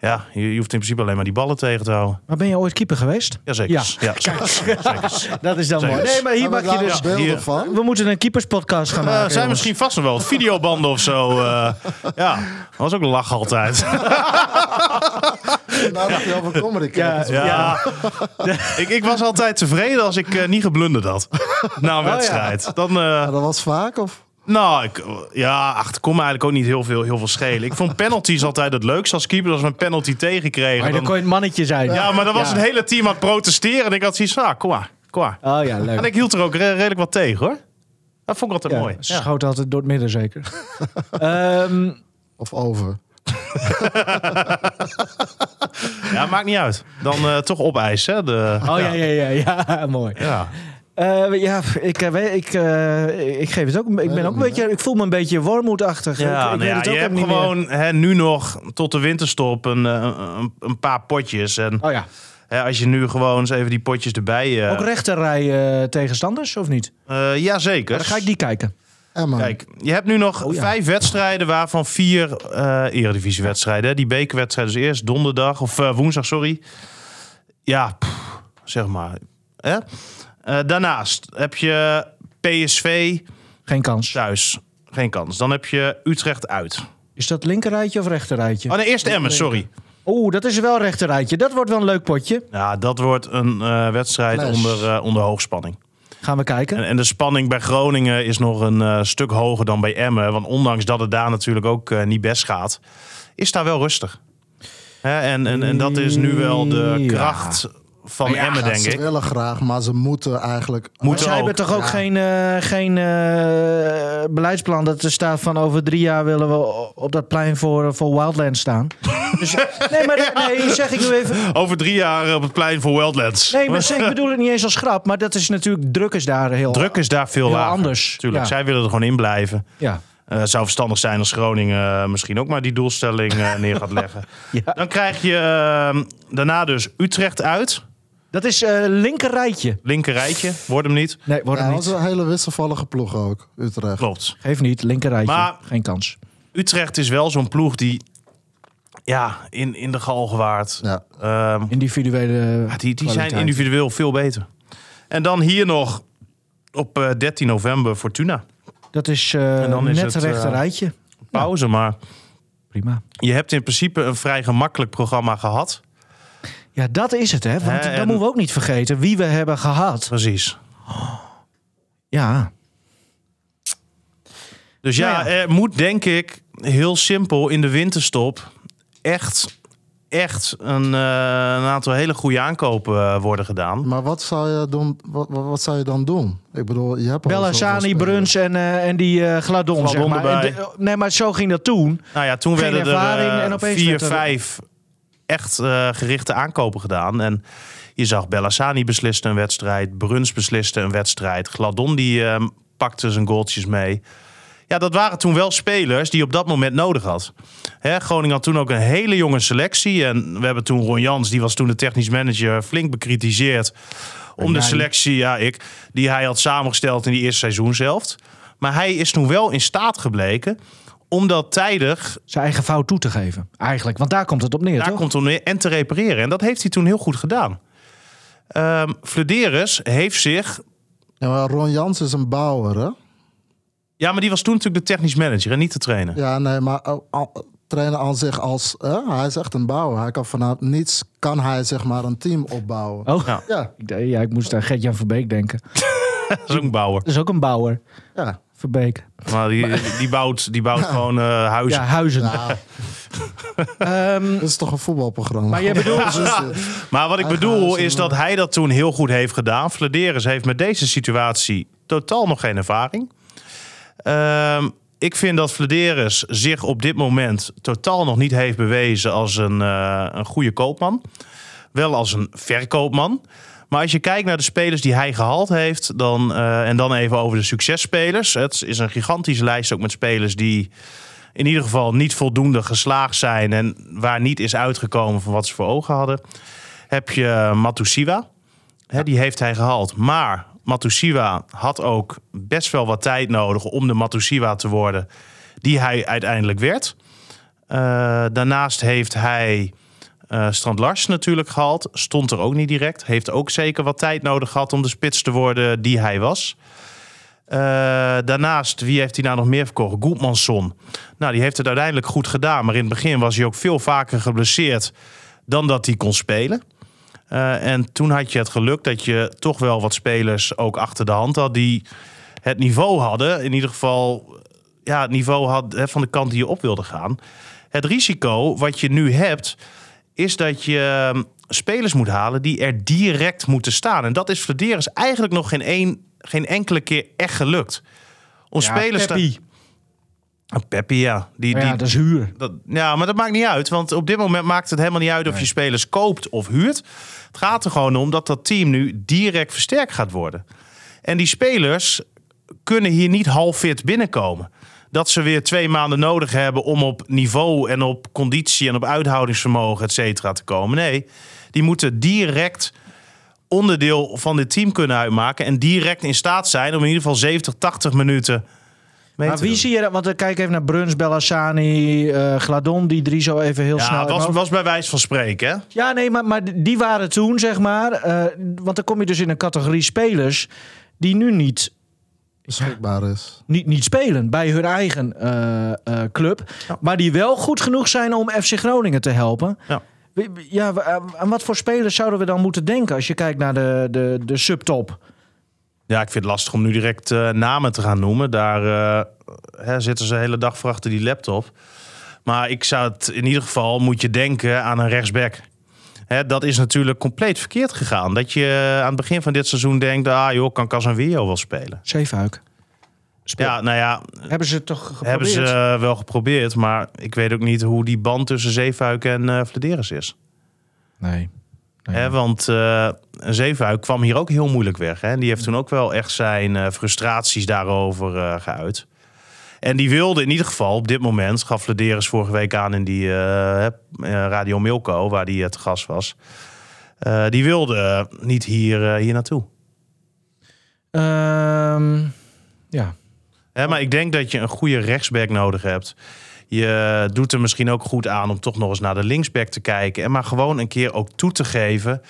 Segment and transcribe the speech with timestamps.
[0.05, 2.20] ja, je, je hoeft in principe alleen maar die ballen tegen te houden.
[2.26, 3.38] Maar ben je ooit keeper geweest?
[3.44, 3.72] Jazeker.
[3.74, 3.82] Ja.
[4.00, 4.78] Ja, zeker.
[5.40, 6.02] Dat is dan mooi.
[6.02, 7.00] Nee, maar hier ik je dus...
[7.00, 7.40] beelden hier.
[7.40, 7.74] van?
[7.74, 9.20] We moeten een keeperspodcast gaan Eh, maken.
[9.30, 9.48] zijn jongens.
[9.50, 11.30] misschien vast wel videobanden of zo.
[11.30, 11.72] eh.
[12.16, 13.84] ja, dat was ook lach altijd.
[15.92, 17.28] Nou, dat je over comedy kijkt.
[17.28, 17.78] Ja.
[18.76, 21.28] ik, ik was altijd tevreden als ik eh, niet geblunderd had.
[21.80, 22.14] Na een Oh, ja.
[22.16, 22.70] wedstrijd.
[22.74, 24.24] Dan, eh, Ja, dat was vaak, of?
[24.45, 27.62] Nou, ik, ja, ach, het kon me eigenlijk ook niet heel veel, heel veel schelen.
[27.62, 29.53] Ik vond penalties altijd het leukste als keeper.
[29.53, 30.78] Als we een penalty tegenkregen.
[30.82, 31.92] Maar dan Dan, kon je het mannetje zijn.
[31.92, 32.55] ja, maar dan was Ja.
[32.57, 33.84] het hele team aan het protesteren.
[33.86, 35.38] En ik had zoiets van, ah, kom maar, kom maar.
[35.59, 35.99] Oh ja, leuk.
[35.99, 37.57] En ik hield er ook re- redelijk wat tegen, hoor.
[38.24, 38.97] Dat vond ik altijd Ja, mooi.
[39.01, 39.20] Ze Ja.
[39.20, 40.53] schoot altijd door het midden zeker.
[41.18, 41.90] Ehm,
[42.36, 42.99] Of over.
[46.12, 46.84] ja, maakt niet uit.
[47.03, 48.14] Dan eh, toch opeisen.
[48.14, 49.28] hè, De, oh ja, ja, ja,
[49.68, 50.14] ja, mooi.
[50.18, 50.49] ja.
[50.95, 54.01] Eh, ja, ik, eh, ik, eh, ik geef het ook.
[54.01, 54.70] Ik ben ook een beetje.
[54.70, 56.18] Ik voel me een beetje wormoedachtig.
[56.18, 58.92] Ja, ik, ik nou weet ja, het ook je hebt gewoon hè, nu nog tot
[58.92, 61.57] de winterstop een, een, een paar potjes.
[61.59, 62.07] En Oh ja.
[62.49, 64.64] hè, als je nu gewoon eens even die potjes erbij...
[64.66, 66.92] eh Ook rechterrij eh, tegenstanders of niet?
[67.07, 67.97] eh, Jazeker.
[67.97, 68.74] Dan ga ik die kijken.
[69.12, 69.36] Emma.
[69.38, 70.61] Kijk, je hebt nu nog Oh ja.
[70.61, 73.97] vijf wedstrijden, waarvan vier eh eredivisiewedstrijden.
[73.97, 76.61] Die bekerwedstrijd is eerst donderdag, of eh, woensdag, sorry.
[77.62, 79.18] Ja, pff, zeg maar.
[79.57, 79.70] Hè?
[79.70, 79.78] Eh,
[80.66, 82.07] daarnaast heb je
[82.40, 83.18] PSV
[83.64, 84.12] Geen kans.
[84.12, 84.59] thuis.
[84.90, 85.36] Geen kans.
[85.36, 86.84] Dan heb je Utrecht uit.
[87.14, 88.70] Is dat linkerrijtje of rechterrijtje?
[88.70, 89.68] Oh nee, eerst Emmen, sorry.
[90.07, 91.36] Oeh, dat is wel rechterrijtje.
[91.36, 92.42] Dat wordt wel een leuk potje.
[92.51, 95.76] Ja, dat wordt een eh, wedstrijd onder, eh, onder hoogspanning.
[96.20, 96.76] Gaan we kijken.
[96.76, 100.32] En, en de spanning bij Groningen is nog een eh, stuk hoger dan bij Emmen.
[100.32, 102.80] Want ondanks dat het daar natuurlijk ook eh, niet best gaat,
[103.34, 104.20] is daar wel rustig.
[105.01, 107.51] Hè, en, en, en dat is nu wel de Ja.
[108.05, 108.98] Van Ja, Emmen, denk ze ik.
[108.98, 110.88] willen graag, maar ze moeten eigenlijk...
[110.96, 111.86] Maar Moeten zij hebben toch ook Ja.
[111.86, 117.12] geen, eh, geen eh, beleidsplan dat er staat van over drie jaar willen we op
[117.12, 118.86] dat plein voor, voor Wildlands staan.
[119.40, 119.55] dus,
[119.90, 121.55] nee, maar nee, zeg ik nu even.
[121.55, 123.52] Over drie jaar op het plein voor Wildlands.
[123.52, 126.24] Nee, maar ik bedoel het niet eens als grap, maar dat is natuurlijk druk is
[126.24, 127.72] daar heel Druk is daar veel lager.
[127.72, 128.16] anders.
[128.18, 128.48] Tuurlijk, Ja.
[128.48, 129.66] zij willen er gewoon in blijven.
[129.76, 130.00] Ja.
[130.26, 133.76] Eh, het zou verstandig zijn als Groningen eh, misschien ook maar die doelstelling eh, neer
[133.76, 134.24] gaat leggen.
[134.64, 134.72] Ja.
[134.72, 136.00] Dan krijg je eh,
[136.30, 137.82] daarna dus Utrecht uit.
[138.35, 139.78] Dat is eh linker rijtje.
[139.82, 141.18] Linker rijtje, wordt hem niet.
[141.24, 141.99] Nee, wordt Ja, hem dat is niet.
[141.99, 143.97] een hele wisselvallige ploeg ook, Utrecht.
[143.97, 144.37] Klopt.
[144.39, 145.32] Geef niet, linker rijtje.
[145.35, 146.16] Maar- Geen kans.
[146.53, 148.01] Utrecht is wel zo'n ploeg die
[149.05, 150.80] ja, in, in de galgenwaard.
[150.82, 151.05] Ja.
[151.20, 154.47] Ehm, Individuele ja, die die zijn individueel veel beter.
[155.09, 156.03] En dan hier nog
[156.72, 158.45] op eh, 13 november Fortuna.
[158.91, 160.93] Dat is, eh, En dan is net het, rechter eh, rijtje.
[161.30, 161.95] Pauze, maar
[162.68, 163.03] Prima.
[163.11, 165.80] je hebt in principe een vrij gemakkelijk programma gehad.
[166.75, 167.59] Ja, dat is het, hè?
[167.61, 170.07] Want dan en- moeten we ook niet vergeten wie we hebben gehad.
[170.09, 170.59] Precies.
[172.09, 172.53] Ja,
[174.81, 175.35] Dus ja, Nou ja.
[175.35, 178.51] er moet denk ik heel simpel in de winterstop
[179.03, 179.59] echt,
[180.09, 181.01] echt een, eh,
[181.61, 183.89] een aantal hele goede aankopen eh, worden gedaan.
[183.89, 184.99] Maar wat zou je doen?
[185.07, 186.39] Wat, wat, zou je dan doen?
[186.53, 187.97] Ik bedoel, je hebt Bellassani.
[187.97, 190.43] Bruns en, eh, en die eh Gladon, Gladon zeg maar.
[190.45, 192.01] En de- nee, maar zo ging dat toen.
[192.14, 192.93] Nou ja, toen Geen werden
[193.51, 194.59] er vier, er- vijf
[195.27, 197.20] echt eh, gerichte aankopen gedaan.
[197.20, 197.45] En
[197.95, 202.47] je zag Bellassani besliste een wedstrijd, Bruns besliste een wedstrijd, Gladon die eh,
[202.77, 204.03] pakte zijn goaltjes mee.
[204.66, 207.33] Ja, dat waren toen wel spelers die op dat moment nodig had.
[207.79, 210.07] Hè, Groningen had toen ook een hele jonge selectie.
[210.07, 213.75] En we hebben toen Ron Jans, die was toen de technisch manager, flink bekritiseerd.
[214.37, 218.16] Om de selectie, ja, ik, die hij had samengesteld in die eerste seizoenshelft.
[218.59, 220.59] Maar hij is toen wel in staat gebleken
[221.09, 223.98] om dat tijdig Zijn eigen fout toe te geven, eigenlijk.
[223.98, 224.96] Want daar komt het op neer, daar toch?
[224.98, 226.22] komt het neer en te repareren.
[226.22, 227.61] En dat heeft hij toen heel goed gedaan.
[228.48, 230.61] Ehm Flederis heeft zich...
[231.14, 232.88] Ja, maar Ron Jans is een bouwer, hè?
[233.96, 236.16] Ja, maar die was toen natuurlijk de technisch manager en niet de trainer.
[236.16, 236.80] Ja, nee, maar
[237.11, 238.74] al- trainen aan zich als...
[238.78, 240.00] hè, hij is echt een bouwer.
[240.00, 243.07] Hij kan vanuit niets kan hij zeg maar een team opbouwen.
[243.07, 243.42] Oh, Ja.
[243.48, 245.61] Ja, ik, dacht- ja, ik moest aan Gert-Jan Verbeek denken.
[246.28, 247.00] Dat is ook een bouwer.
[247.00, 247.80] Dat is ook een bouwer.
[248.14, 248.40] ja.
[248.64, 249.04] Verbeek.
[249.30, 249.66] Maar die,
[249.98, 251.80] die bouwt, die bouwt gewoon eh, huizen.
[251.82, 252.22] Ja, Huizen.
[252.22, 252.56] Ja,
[253.78, 255.48] Ehm, dit is toch een voetbalprogramma.
[255.48, 256.20] maar jij bedoelt...
[256.90, 259.70] Maar wat ik Eigen bedoel huizen, is dat hij dat toen heel goed heeft gedaan.
[259.70, 263.12] Flederis heeft met deze situatie totaal nog geen ervaring.
[263.96, 269.36] Ehm, ik vind dat Flederis zich op dit moment totaal nog niet heeft bewezen als
[269.36, 271.02] een, eh, een goede koopman.
[271.72, 273.20] Wel als een verkoopman.
[273.75, 276.95] Maar als je kijkt naar de spelers die hij gehaald heeft, dan, eh, en dan
[276.95, 278.35] even over de successpelers.
[278.35, 280.70] Het is een gigantische lijst ook met spelers die
[281.33, 285.55] in ieder geval niet voldoende geslaagd zijn en waar niet is uitgekomen van wat ze
[285.55, 286.20] voor ogen hadden.
[286.89, 288.29] Heb je Matusiwa,
[288.87, 289.97] hè, die heeft hij gehaald.
[289.97, 295.09] Maar Matusiwa had ook best wel wat tijd nodig om de Matusiwa te worden
[295.55, 296.97] die hij uiteindelijk werd.
[297.66, 297.79] Eh,
[298.33, 299.72] daarnaast heeft hij
[300.29, 301.89] eh Strand Lars natuurlijk gehaald.
[301.93, 303.07] Stond er ook niet direct.
[303.07, 306.57] Heeft ook zeker wat tijd nodig gehad om de spits te worden die hij was.
[307.45, 307.59] Eh,
[308.25, 309.97] daarnaast, wie heeft hij nou nog meer verkocht?
[310.01, 310.75] Goedmansson.
[311.18, 312.64] Nou, die heeft het uiteindelijk goed gedaan.
[312.64, 314.93] Maar in het begin was hij ook veel vaker geblesseerd
[315.47, 316.62] dan dat hij kon spelen.
[317.29, 321.05] Eh, en toen had je het geluk dat je toch wel wat spelers ook achter
[321.05, 321.85] de hand had die
[322.43, 323.45] het niveau hadden.
[323.45, 324.37] In ieder geval
[324.85, 327.18] ja, het niveau had van de kant die je op wilde gaan.
[327.68, 329.57] Het risico wat je nu hebt,
[330.14, 334.04] is dat je ehm, spelers moet halen die er direct moeten staan.
[334.04, 337.82] En dat is Flederis eigenlijk nog geen, een, geen enkele keer echt gelukt.
[338.48, 339.32] Om Ja, spelers Peppi.
[339.32, 339.40] te...
[340.48, 341.28] Een Peppi, ja.
[341.36, 342.32] Die, ja, die, dat is huur.
[342.36, 343.68] dat, ja, maar dat maakt niet uit.
[343.68, 346.76] Want op dit moment maakt het helemaal niet uit of je spelers koopt of huurt.
[347.26, 350.46] Het gaat er gewoon om dat dat team nu direct versterkt gaat worden.
[351.02, 352.00] En die spelers
[352.62, 354.50] kunnen hier niet half fit binnenkomen.
[354.95, 358.84] Dat ze weer twee maanden nodig hebben om op niveau en op conditie en op
[358.84, 360.76] uithoudingsvermogen, et cetera, te komen.
[360.76, 361.07] Nee,
[361.51, 362.72] die moeten direct
[363.49, 365.47] onderdeel van dit team kunnen uitmaken.
[365.47, 368.45] En direct in staat zijn om in ieder geval 70, 80 minuten
[369.16, 369.61] mee Maar te wie doen.
[369.61, 369.80] zie je...
[369.80, 372.86] dat- Want kijk even naar Bruns, Bellassani, eh Gladon.
[372.86, 373.99] Die drie zo even heel snel...
[374.01, 375.57] Ja, was, was bij wijze van spreken, hè?
[375.68, 377.92] Ja, nee, maar, maar die waren toen, zeg maar...
[377.92, 378.24] eh,
[378.62, 380.49] want dan kom je dus in een categorie spelers...
[380.99, 381.72] die nu niet,
[382.45, 383.42] beschikbaar is.
[383.47, 386.42] niet, niet spelen bij hun eigen eh, eh, club...
[386.80, 389.59] maar die wel goed genoeg zijn om FC Groningen te helpen.
[389.68, 389.82] Ja.
[390.51, 392.95] Ja, wa- aan wat voor spelers zouden we dan moeten denken...
[392.95, 394.99] als je kijkt naar de, de, de subtop?
[395.86, 398.30] Ja, ik vind het lastig om nu direct eh, namen te gaan noemen.
[398.30, 399.05] Daar eh,
[399.66, 401.51] hè, zitten ze de hele dag voor achter die laptop.
[402.22, 405.40] Maar ik zou het in ieder geval moet je denken aan een rechtsback.
[406.07, 408.14] Hè, dat is natuurlijk compleet verkeerd gegaan.
[408.14, 410.09] Dat je aan het begin van dit seizoen denkt...
[410.09, 411.80] ah joh, kan Casemiro wel spelen.
[411.82, 412.42] Zeefuik.
[413.24, 415.09] Ja, nou ja, Hebben ze het toch geprobeerd?
[415.11, 416.55] hebben ze wel geprobeerd.
[416.55, 420.16] Maar ik weet ook niet hoe die band tussen Zeefuik en Flederis is.
[420.98, 421.30] Nee.
[421.82, 421.96] Nee.
[421.96, 425.00] Hè, want eh Zeefuik kwam hier ook heel moeilijk weg.
[425.00, 425.09] Hè?
[425.09, 428.86] En die heeft toen ook wel echt zijn eh, frustraties daarover geuit.
[429.64, 432.84] En die wilde in ieder geval op dit moment, gaf Lederis vorige week aan in
[432.84, 436.16] die eh, eh, Radio Milko, waar die eh, te gast was.
[436.98, 439.44] eh, die wilde eh, niet hier, eh, hier naartoe.
[440.90, 441.98] Ehm,
[442.70, 442.94] ja.
[443.52, 445.96] Hè, maar ik denk dat je een goede rechtsback nodig hebt.
[446.46, 449.60] Je doet er misschien ook goed aan om toch nog eens naar de linksback te
[449.60, 450.04] kijken.
[450.04, 452.02] En maar gewoon een keer ook toe te geven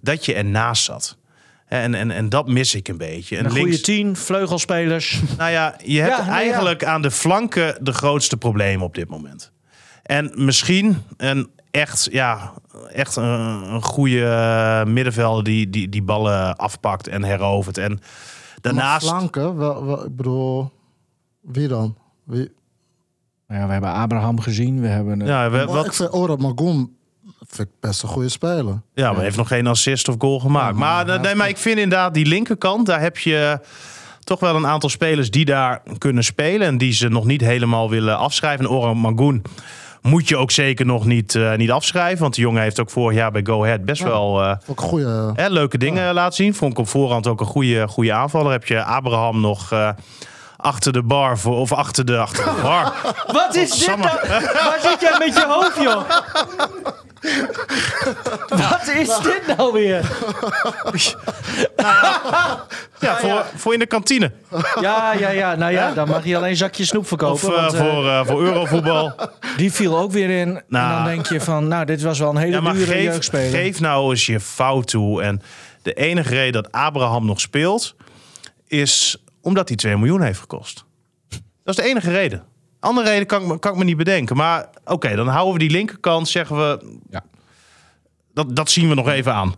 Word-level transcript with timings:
dat 0.00 0.24
je 0.24 0.34
ernaast 0.34 0.84
zat. 0.84 1.16
En, 1.66 1.94
en, 1.94 2.10
en 2.10 2.28
dat 2.28 2.48
mis 2.48 2.74
ik 2.74 2.88
een 2.88 2.96
beetje. 2.98 3.36
En 3.36 3.44
Een 3.44 3.50
goede 3.50 3.64
links, 3.66 3.80
tien, 3.82 4.16
vleugelspelers. 4.16 5.20
nou 5.38 5.50
ja, 5.50 5.76
je 5.84 6.00
hebt 6.00 6.10
Ja, 6.10 6.16
nou 6.18 6.30
ja. 6.30 6.36
eigenlijk 6.36 6.84
aan 6.84 7.02
de 7.02 7.10
flanken 7.10 7.84
de 7.84 7.92
grootste 7.92 8.36
problemen 8.36 8.86
op 8.86 8.94
dit 8.94 9.08
moment. 9.08 9.52
En 10.02 10.30
misschien 10.34 10.96
een 11.16 11.50
echt, 11.70 12.08
ja, 12.10 12.52
echt 12.92 13.16
een, 13.16 13.24
een 13.72 13.82
goede 13.82 14.24
eh, 14.24 14.84
middenvelder 14.92 15.44
die, 15.44 15.70
die 15.70 15.88
die 15.88 16.02
ballen 16.02 16.56
afpakt 16.56 17.08
en 17.08 17.22
herovert. 17.24 17.78
En 17.78 17.90
Maar 17.92 18.00
daarnaast... 18.60 19.08
flanken, 19.08 19.56
wel, 19.56 19.84
wel, 19.86 20.04
ik 20.06 20.16
bedoel, 20.16 20.70
wie 21.40 21.68
dan? 21.68 21.96
Wie? 22.24 22.52
Nou 23.48 23.60
ja, 23.60 23.66
we 23.66 23.72
hebben 23.72 23.92
Abraham 23.92 24.40
gezien. 24.40 24.80
We 24.80 24.86
hebben... 24.86 25.20
eh, 25.22 25.26
Ja, 25.28 25.50
we- 25.50 25.56
Maar 25.56 25.66
wat, 25.66 25.86
Ik 25.86 25.92
vind 25.92 26.38
Magoon 26.38 26.95
vind 27.48 27.68
ik 27.68 27.74
best 27.80 28.02
een 28.02 28.08
goede 28.08 28.28
speler. 28.28 28.80
Ja, 28.94 29.12
maar 29.12 29.22
heeft 29.22 29.36
nog 29.36 29.48
geen 29.48 29.66
assist 29.66 30.08
of 30.08 30.14
goal 30.18 30.40
gemaakt. 30.40 30.76
maar, 30.76 31.08
eh, 31.08 31.20
nee, 31.20 31.34
maar 31.34 31.48
ik 31.48 31.56
vind 31.56 31.78
inderdaad 31.78 32.14
die 32.14 32.26
linkerkant, 32.26 32.86
daar 32.86 33.00
heb 33.00 33.18
je 33.18 33.60
toch 34.24 34.40
wel 34.40 34.56
een 34.56 34.66
aantal 34.66 34.88
spelers 34.88 35.30
die 35.30 35.44
daar 35.44 35.82
kunnen 35.98 36.24
spelen. 36.24 36.66
En 36.66 36.78
die 36.78 36.92
ze 36.92 37.08
nog 37.08 37.24
niet 37.24 37.40
helemaal 37.40 37.90
willen 37.90 38.18
afschrijven. 38.18 38.64
En 38.64 38.70
Oran 38.70 38.98
Magoen 38.98 39.42
moet 40.02 40.28
je 40.28 40.36
ook 40.36 40.50
zeker 40.50 40.86
nog 40.86 41.04
niet, 41.04 41.34
eh, 41.34 41.54
niet 41.56 41.70
afschrijven. 41.70 42.20
Want 42.22 42.34
die 42.34 42.44
jongen 42.44 42.62
heeft 42.62 42.80
ook 42.80 42.90
vorig 42.90 43.16
jaar 43.16 43.30
bij 43.30 43.44
Go 43.44 43.64
Ahead 43.64 43.84
best 43.84 44.02
Ja. 44.02 44.08
wel 44.08 44.42
eh, 44.42 44.56
Ook 44.66 44.80
goede. 44.80 45.32
hè, 45.34 45.48
leuke 45.48 45.78
dingen 45.78 46.14
laten 46.14 46.34
zien. 46.34 46.54
Vond 46.54 46.72
ik 46.72 46.78
op 46.78 46.88
voorhand 46.88 47.26
ook 47.26 47.40
een 47.40 47.46
goede, 47.46 47.88
goede 47.88 48.12
aanvaller. 48.12 48.52
Heb 48.52 48.66
je 48.66 48.82
Abraham 48.84 49.40
nog... 49.40 49.72
eh, 49.72 49.88
Achter 50.58 50.92
de 50.92 51.02
bar 51.02 51.38
voor, 51.38 51.56
of 51.56 51.72
achter 51.72 52.04
de, 52.04 52.18
achter 52.18 52.44
de 52.44 52.60
bar. 52.62 52.92
Wat 53.32 53.54
is 53.54 53.70
dit 53.78 53.86
nou? 53.96 54.00
Waar 54.28 54.78
zit 54.82 55.00
jij 55.00 55.16
met 55.18 55.34
je 55.34 55.44
hoofd, 55.48 55.82
joh? 55.82 56.02
Wat 58.70 58.88
is 58.94 59.18
dit 59.22 59.56
nou 59.56 59.72
weer? 59.72 60.00
Ja, 63.00 63.16
voor, 63.16 63.44
voor 63.54 63.72
in 63.72 63.78
de 63.78 63.86
kantine. 63.86 64.32
Ja, 64.80 65.12
ja, 65.12 65.28
ja. 65.28 65.54
Nou 65.54 65.72
ja, 65.72 65.92
dan 65.92 66.08
mag 66.08 66.24
je 66.24 66.36
alleen 66.36 66.56
zakje 66.56 66.84
snoep 66.84 67.02
Of 67.02 67.08
verkopen. 67.08 67.48
eh, 67.48 67.54
want, 67.60 67.74
eh, 67.74 67.80
voor, 67.80 68.06
eh, 68.08 68.26
voor 68.26 68.42
Eurovoetbal. 68.42 69.14
die 69.56 69.72
viel 69.72 69.98
ook 69.98 70.12
weer 70.12 70.30
in. 70.30 70.56
En 70.56 70.64
Nou. 70.68 70.94
dan 70.94 71.04
denk 71.04 71.26
je 71.26 71.40
van, 71.40 71.68
nou, 71.68 71.84
dit 71.84 72.02
was 72.02 72.18
wel 72.18 72.30
een 72.30 72.36
hele 72.36 72.52
Ja, 72.52 72.60
maar 72.60 72.72
dure 72.74 72.92
geef, 72.92 73.02
jeugdspeler. 73.02 73.50
geef 73.50 73.80
nou 73.80 74.10
eens 74.10 74.26
je 74.26 74.40
fout 74.40 74.86
toe. 74.88 75.22
En 75.22 75.42
de 75.82 75.92
enige 75.94 76.28
reden 76.34 76.62
dat 76.62 76.72
Abraham 76.72 77.26
nog 77.26 77.40
speelt, 77.40 77.94
is 78.66 79.16
omdat 79.40 79.68
hij 79.68 79.76
2 79.76 79.96
miljoen 79.96 80.22
heeft 80.22 80.40
gekost. 80.40 80.84
Dat 81.64 81.78
is 81.78 81.84
de 81.84 81.90
enige 81.90 82.10
reden. 82.10 82.42
Andere 82.80 83.08
reden 83.08 83.26
kan 83.26 83.42
ik, 83.42 83.48
me- 83.48 83.58
kan 83.58 83.72
ik 83.72 83.78
me 83.78 83.84
niet 83.84 83.96
bedenken. 83.96 84.36
Maar 84.36 84.68
oké, 84.84 85.14
dan 85.16 85.28
houden 85.28 85.52
we 85.52 85.58
die 85.58 85.70
linkerkant, 85.70 86.28
zeggen 86.28 86.56
we. 86.56 86.96
Ja. 87.10 87.24
Dat, 88.34 88.56
dat 88.56 88.70
zien 88.70 88.88
we 88.88 88.94
nog 88.94 89.08
even 89.08 89.34
aan. 89.34 89.54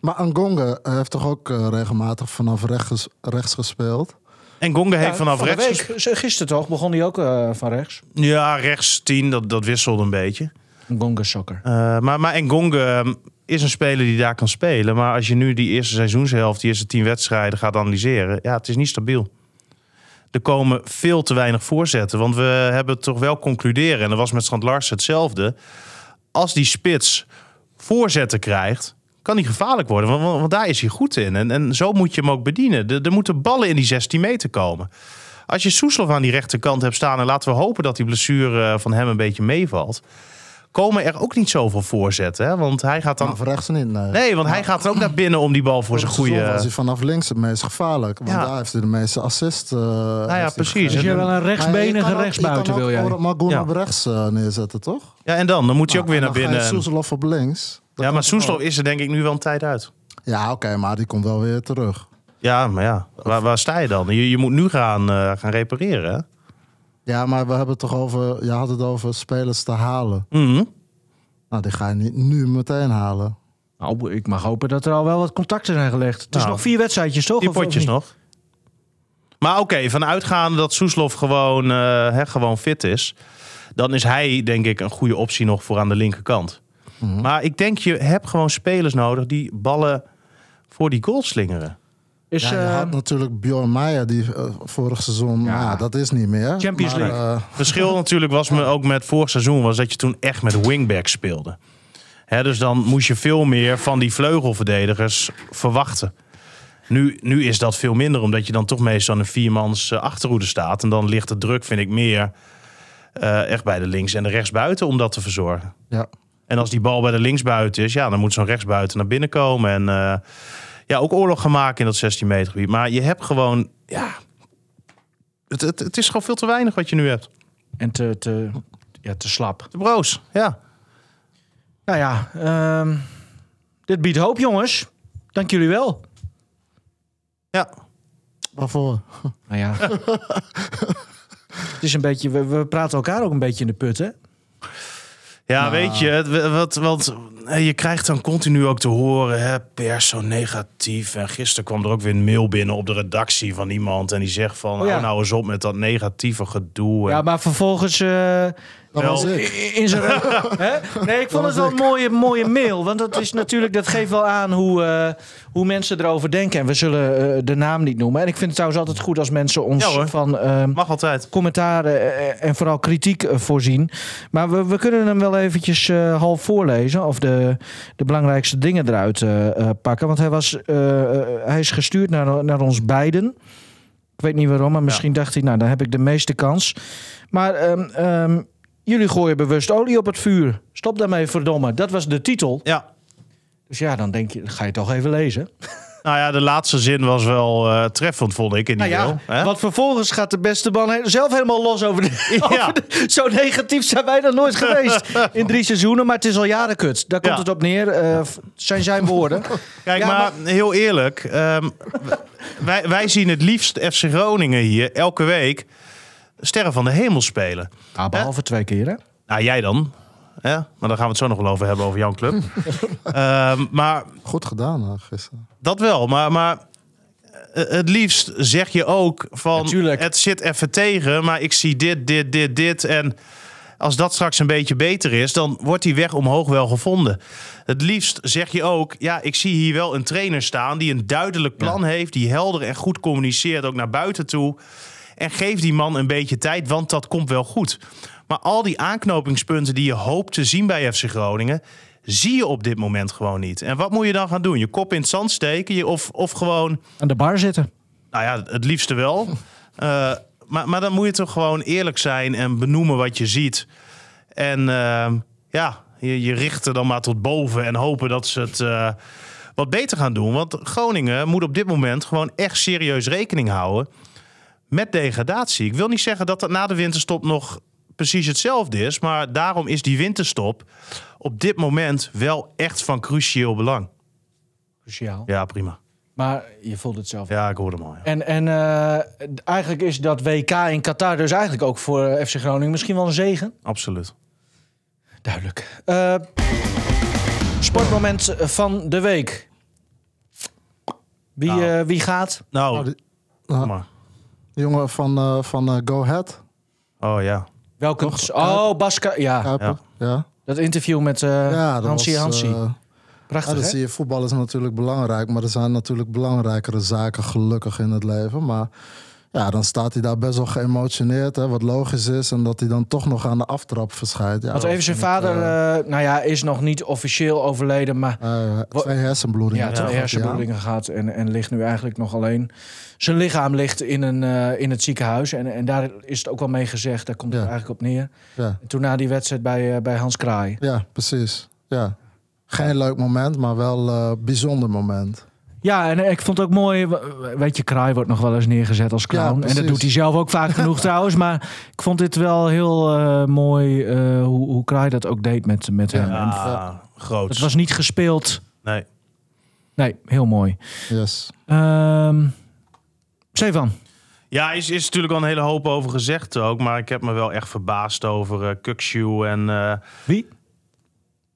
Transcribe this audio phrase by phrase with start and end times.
[0.00, 4.16] Maar Angonga heeft toch ook eh, regelmatig vanaf rechts, rechts gespeeld.
[4.58, 5.86] En Gonga heeft Ja, vanaf van rechts...
[5.86, 6.16] week.
[6.18, 8.00] Gisteren toch begon hij ook eh, van rechts.
[8.14, 10.52] Ja, rechts 10, dat, dat wisselt een beetje.
[10.98, 11.60] Gonga Soccer.
[11.64, 13.14] Eh, maar, maar Engonge ehm,
[13.46, 14.94] is een speler die daar kan spelen.
[14.96, 18.38] Maar als je nu die eerste seizoenshelft, die eerste tien wedstrijden gaat analyseren...
[18.42, 19.28] Ja, het is niet stabiel.
[20.30, 22.18] Er komen veel te weinig voorzetten.
[22.18, 25.54] Want we hebben toch wel concluderen, en dat was met Strand Larsen hetzelfde...
[26.30, 27.26] als die spits
[27.76, 30.10] voorzetten krijgt, kan hij gevaarlijk worden.
[30.20, 31.36] Want, daar is hij goed in.
[31.36, 33.02] En, en zo moet je hem ook bedienen.
[33.02, 34.90] Er, moeten ballen in die 16 meter komen.
[35.46, 37.20] Als je Soeslof aan die rechterkant hebt staan...
[37.20, 40.02] en laten we hopen dat die blessure van hem een beetje meevalt...
[40.70, 42.46] komen er ook niet zoveel voorzetten.
[42.46, 42.56] Hè?
[42.56, 43.36] Want hij gaat dan...
[43.36, 44.10] Vanaf rechts niet, nee.
[44.10, 46.46] Nee, want hij gaat er ook naar binnen om die bal voor zijn seizoen was
[46.48, 46.70] hij goede...
[46.70, 48.18] vanaf links het meest gevaarlijk.
[48.18, 48.46] Want Ja.
[48.46, 49.72] daar heeft hij de meeste assist.
[49.72, 50.92] eh, Nou ja, precies.
[50.92, 53.02] Dus En- wel een je rechtsbenige rechtsbuiten je wil jij?
[53.18, 53.60] Magoen Ja.
[53.60, 55.02] op rechts eh, neerzetten, toch?
[55.24, 55.66] Ja, en dan?
[55.66, 56.66] Dan moet hij ook weer Nou, naar je binnen.
[56.66, 57.80] Soeslof op links.
[57.94, 59.92] Dat Ja, maar Soeslof is er denk ik nu wel een tijd uit.
[60.24, 62.06] Ja, oké, maar die komt wel weer terug.
[62.38, 64.06] Ja, maar ja, waar, waar sta je dan?
[64.06, 66.26] Je, je moet nu gaan, eh, gaan repareren.
[67.08, 68.44] Ja, maar we hebben het toch over...
[68.44, 70.26] Je had het over spelers te halen.
[70.30, 70.62] Mhm.
[71.48, 73.36] Nou, die ga je niet nu meteen halen.
[73.78, 76.22] Nou, ik mag hopen dat er al wel wat contacten zijn gelegd.
[76.22, 77.40] Het is Nou, nog vier wedstrijdjes, toch?
[77.40, 78.16] Die potjes nog.
[79.38, 83.14] Maar oké, vanuitgaande dat Soeslof gewoon, hè, gewoon fit is...
[83.74, 86.60] dan is hij denk ik een goede optie nog voor aan de linkerkant.
[86.98, 87.20] Mhm.
[87.20, 90.02] Maar ik denk, je hebt gewoon spelers nodig die ballen
[90.68, 91.78] voor die goal slingeren.
[92.28, 95.44] Is, ja, je eh, had natuurlijk Bjorn Meijer, die eh, vorig seizoen...
[95.44, 95.60] Ja.
[95.60, 95.76] Ja.
[95.76, 96.54] dat is niet meer.
[96.58, 97.34] Champions Maar, League.
[97.34, 99.62] eh, verschil natuurlijk was me ook met vorig seizoen...
[99.62, 101.58] was dat je toen echt met wingbacks speelde.
[102.24, 106.14] Hè, dus dan moest je veel meer van die vleugelverdedigers verwachten.
[106.88, 110.46] Nu, nu is dat veel minder, omdat je dan toch meestal aan een viermans achterhoede
[110.46, 110.82] staat.
[110.82, 112.30] En dan ligt de druk, vind ik, meer
[113.12, 115.72] eh, echt bij de links- en de rechtsbuiten om dat te verzorgen.
[115.88, 116.06] ja.
[116.46, 119.28] En als die bal bij de linksbuiten is, ja, dan moet zo'n rechtsbuiten naar binnen
[119.28, 119.70] komen.
[119.70, 120.14] En eh,
[120.88, 122.68] ja, ook oorlog gaan maken in dat 16 meter gebied.
[122.68, 124.14] Maar je hebt gewoon, ja,
[125.48, 127.30] het, het, het is gewoon veel te weinig wat je nu hebt.
[127.76, 128.50] En te, te,
[129.00, 129.66] ja, te slap.
[129.70, 130.58] De broos, ja.
[131.84, 132.96] Nou ja, ehm,
[133.84, 134.86] dit biedt hoop, jongens.
[135.30, 136.00] Dank jullie wel.
[137.50, 137.68] Ja,
[138.58, 139.00] Waarvoor?
[139.48, 139.74] Nou ja.
[141.74, 144.08] het is een beetje, we, we praten elkaar ook een beetje in de put, hè?
[145.46, 145.70] ja Nou.
[145.70, 147.16] weet je, wat, want eh,
[147.56, 151.14] je krijgt dan continu ook te horen, hè, pers zo negatief.
[151.14, 154.12] En gisteren kwam er ook weer een mail binnen op de redactie van iemand.
[154.12, 154.90] En die zegt van, Oh ja.
[154.90, 157.08] hou nou eens op met dat negatieve gedoe.
[157.10, 158.00] En- Ja, maar vervolgens...
[158.00, 158.46] eh,
[158.92, 159.12] Dat Wel.
[159.12, 159.48] was ik.
[159.74, 160.02] in zijn
[160.58, 160.70] Hè?
[161.04, 162.84] Nee, ik vond het wel een mooie, mooie mail.
[162.84, 165.22] Want dat is natuurlijk, dat geeft wel aan hoe, eh,
[165.52, 166.60] hoe mensen erover denken.
[166.60, 168.20] En we zullen eh, de naam niet noemen.
[168.22, 171.28] En ik vind het trouwens altijd goed als mensen ons Ja, van ehm, Mag altijd.
[171.28, 173.90] commentaren eh, en vooral kritiek eh, voorzien.
[174.30, 177.06] Maar we, we kunnen hem wel eventjes eh, half voorlezen.
[177.06, 177.37] Of de,
[177.96, 180.06] de belangrijkste dingen eruit eh, eh, pakken.
[180.06, 183.36] Want hij, was, eh, eh, hij is gestuurd naar, naar ons beiden.
[184.16, 186.74] Ik weet niet waarom, maar misschien dacht hij, nou, dan heb ik de meeste kans.
[187.30, 188.42] Maar ehm, ehm,
[188.82, 190.60] jullie gooien bewust olie op het vuur.
[190.72, 191.74] Stop daarmee, verdomme.
[191.74, 192.60] Dat was de titel.
[192.62, 192.86] Ja.
[193.68, 195.48] Dus ja, dan denk je, dan ga je toch even lezen.
[196.08, 199.44] Nou ja, de laatste zin was wel eh, treffend, vond ik, in die Nou ja,
[199.44, 202.08] want vervolgens gaat de beste man he- zelf helemaal los over de,
[202.40, 202.44] Ja.
[202.68, 205.00] over de- Zo negatief zijn wij nog nooit geweest
[205.32, 206.06] in drie seizoenen.
[206.06, 207.04] Maar het is al jaren kut.
[207.08, 207.38] Daar komt Ja.
[207.38, 207.88] het op neer.
[207.88, 208.20] eh,
[208.54, 209.42] zijn zijn woorden.
[209.84, 211.24] Kijk, maar, heel eerlijk.
[211.24, 211.68] ehm,
[212.58, 215.66] wij, wij zien het liefst FC Groningen hier elke week
[216.40, 217.68] sterren van de hemel spelen.
[217.94, 218.94] Ah, behalve twee keer, hè?
[219.26, 219.92] Nou, jij dan.
[220.40, 220.54] Hè?
[220.54, 222.42] Maar daar gaan we het zo nog wel over hebben, over jouw club.
[223.02, 225.48] Ehm, maar Goed gedaan hè, gisteren.
[225.60, 226.06] dat wel.
[226.06, 226.58] Maar, maar
[227.52, 229.74] eh, het liefst zeg je ook van...
[229.84, 232.84] Het zit even tegen, maar ik zie dit, dit, dit, dit.
[232.84, 233.16] En
[233.78, 235.32] als dat straks een beetje beter is...
[235.32, 237.20] dan wordt die weg omhoog wel gevonden.
[237.64, 238.94] Het liefst zeg je ook...
[238.98, 240.78] ja, ik zie hier wel een trainer staan...
[240.78, 242.12] die een duidelijk plan heeft...
[242.12, 244.56] die helder en goed communiceert, ook naar buiten toe...
[245.18, 247.78] En geef die man een beetje tijd, want dat komt wel goed.
[248.28, 251.62] Maar al die aanknopingspunten die je hoopt te zien bij FC Groningen,
[252.02, 253.62] zie je op dit moment gewoon niet.
[253.62, 254.58] En wat moet je dan gaan doen?
[254.58, 257.70] Je kop in het zand steken je, of, of gewoon, Aan de bar zitten.
[258.10, 259.28] nou ja, het liefste wel.
[259.78, 260.12] Eh,
[260.46, 263.66] maar, maar dan moet je toch gewoon eerlijk zijn en benoemen wat je ziet.
[264.28, 265.12] En eh,
[265.50, 268.90] ja, je, je richt er dan maar tot boven en hopen dat ze het eh,
[269.54, 270.32] wat beter gaan doen.
[270.32, 273.92] Want Groningen moet op dit moment gewoon echt serieus rekening houden
[274.68, 275.66] met degradatie.
[275.66, 277.60] Ik wil niet zeggen dat dat na de winterstop nog
[277.98, 278.98] precies hetzelfde is.
[279.00, 280.64] Maar daarom is die winterstop
[281.18, 283.88] op dit moment wel echt van cruciaal belang.
[284.82, 285.22] Cruciaal.
[285.26, 285.78] Ja, prima.
[286.14, 287.28] Maar je voelt het zelf.
[287.28, 287.94] Ja, ik hoorde hem al.
[287.94, 288.04] ja.
[288.04, 292.34] En, en eh, eigenlijk is dat WK in Qatar dus eigenlijk ook voor eh, FC
[292.36, 293.54] Groningen misschien wel een zegen.
[293.62, 294.14] Absoluut.
[295.22, 295.82] Duidelijk.
[295.84, 296.14] Eh,
[297.60, 299.48] sportmoment van de week.
[301.32, 301.64] Wie, Nou.
[301.64, 302.44] eh, wie gaat?
[302.50, 302.94] Nou, Nou, die-
[303.46, 303.86] kom nou, maar.
[304.54, 306.42] Jongen van, eh, van eh, Go Ahead.
[307.00, 307.46] Oh ja.
[307.78, 308.04] Welke?
[308.04, 308.32] Toch?
[308.32, 309.12] Oh, Baska.
[309.16, 309.78] Ja, Kuiper.
[309.98, 310.24] Ja.
[310.44, 312.48] dat interview met eh Ja, dat Hansie was, Hansie.
[312.54, 312.70] eh,
[313.26, 313.66] Prachtig, Ja, hè?
[313.68, 318.04] zie je, voetbal is natuurlijk belangrijk, maar er zijn natuurlijk belangrijkere zaken gelukkig in het
[318.04, 318.44] leven.
[318.44, 318.68] Maar
[319.32, 322.32] ja, dan staat hij daar best wel geëmotioneerd, hè, wat logisch is.
[322.32, 324.42] En dat hij dan toch nog aan de aftrap verschijnt.
[324.42, 328.16] Ja, Want even zijn vader, eh, eh, nou ja, is nog niet officieel overleden, maar
[328.20, 329.66] eh, twee hersenbloedingen.
[329.66, 332.50] ja, twee hersenbloedingen gehad en, en ligt nu eigenlijk nog alleen.
[332.96, 334.22] Zijn lichaam ligt in, een,
[334.58, 337.46] in het ziekenhuis en, en daar is het ook wel mee gezegd, daar komt het
[337.46, 338.08] eigenlijk op neer.
[338.66, 340.56] toen na die wedstrijd bij, bij Hans Kraai.
[340.60, 341.48] ja, precies.
[341.66, 341.96] Ja.
[342.46, 345.26] Geen leuk moment, maar wel een bijzonder moment.
[345.60, 346.86] Ja, en ik vond het ook mooi.
[347.36, 349.42] Weet je, Kraai wordt nog wel eens neergezet als clown.
[349.42, 351.14] en dat doet hij zelf ook vaak genoeg trouwens.
[351.16, 351.34] Maar
[351.72, 355.70] ik vond dit wel heel eh, mooi eh, hoe, hoe Kraai dat ook deed met,
[355.70, 356.02] met hem.
[356.02, 357.28] En Ja, groot.
[357.28, 358.40] het was niet gespeeld.
[358.62, 358.84] Nee.
[359.74, 360.56] Nee, heel mooi.
[360.88, 361.30] Yes.
[361.46, 362.26] Ehm
[363.32, 363.70] Stefan.
[364.28, 366.60] Ja, is, is natuurlijk al een hele hoop over gezegd ook.
[366.60, 369.26] Maar ik heb me wel echt verbaasd over Kukshu.
[369.26, 369.72] En eh,
[370.04, 370.28] Wie?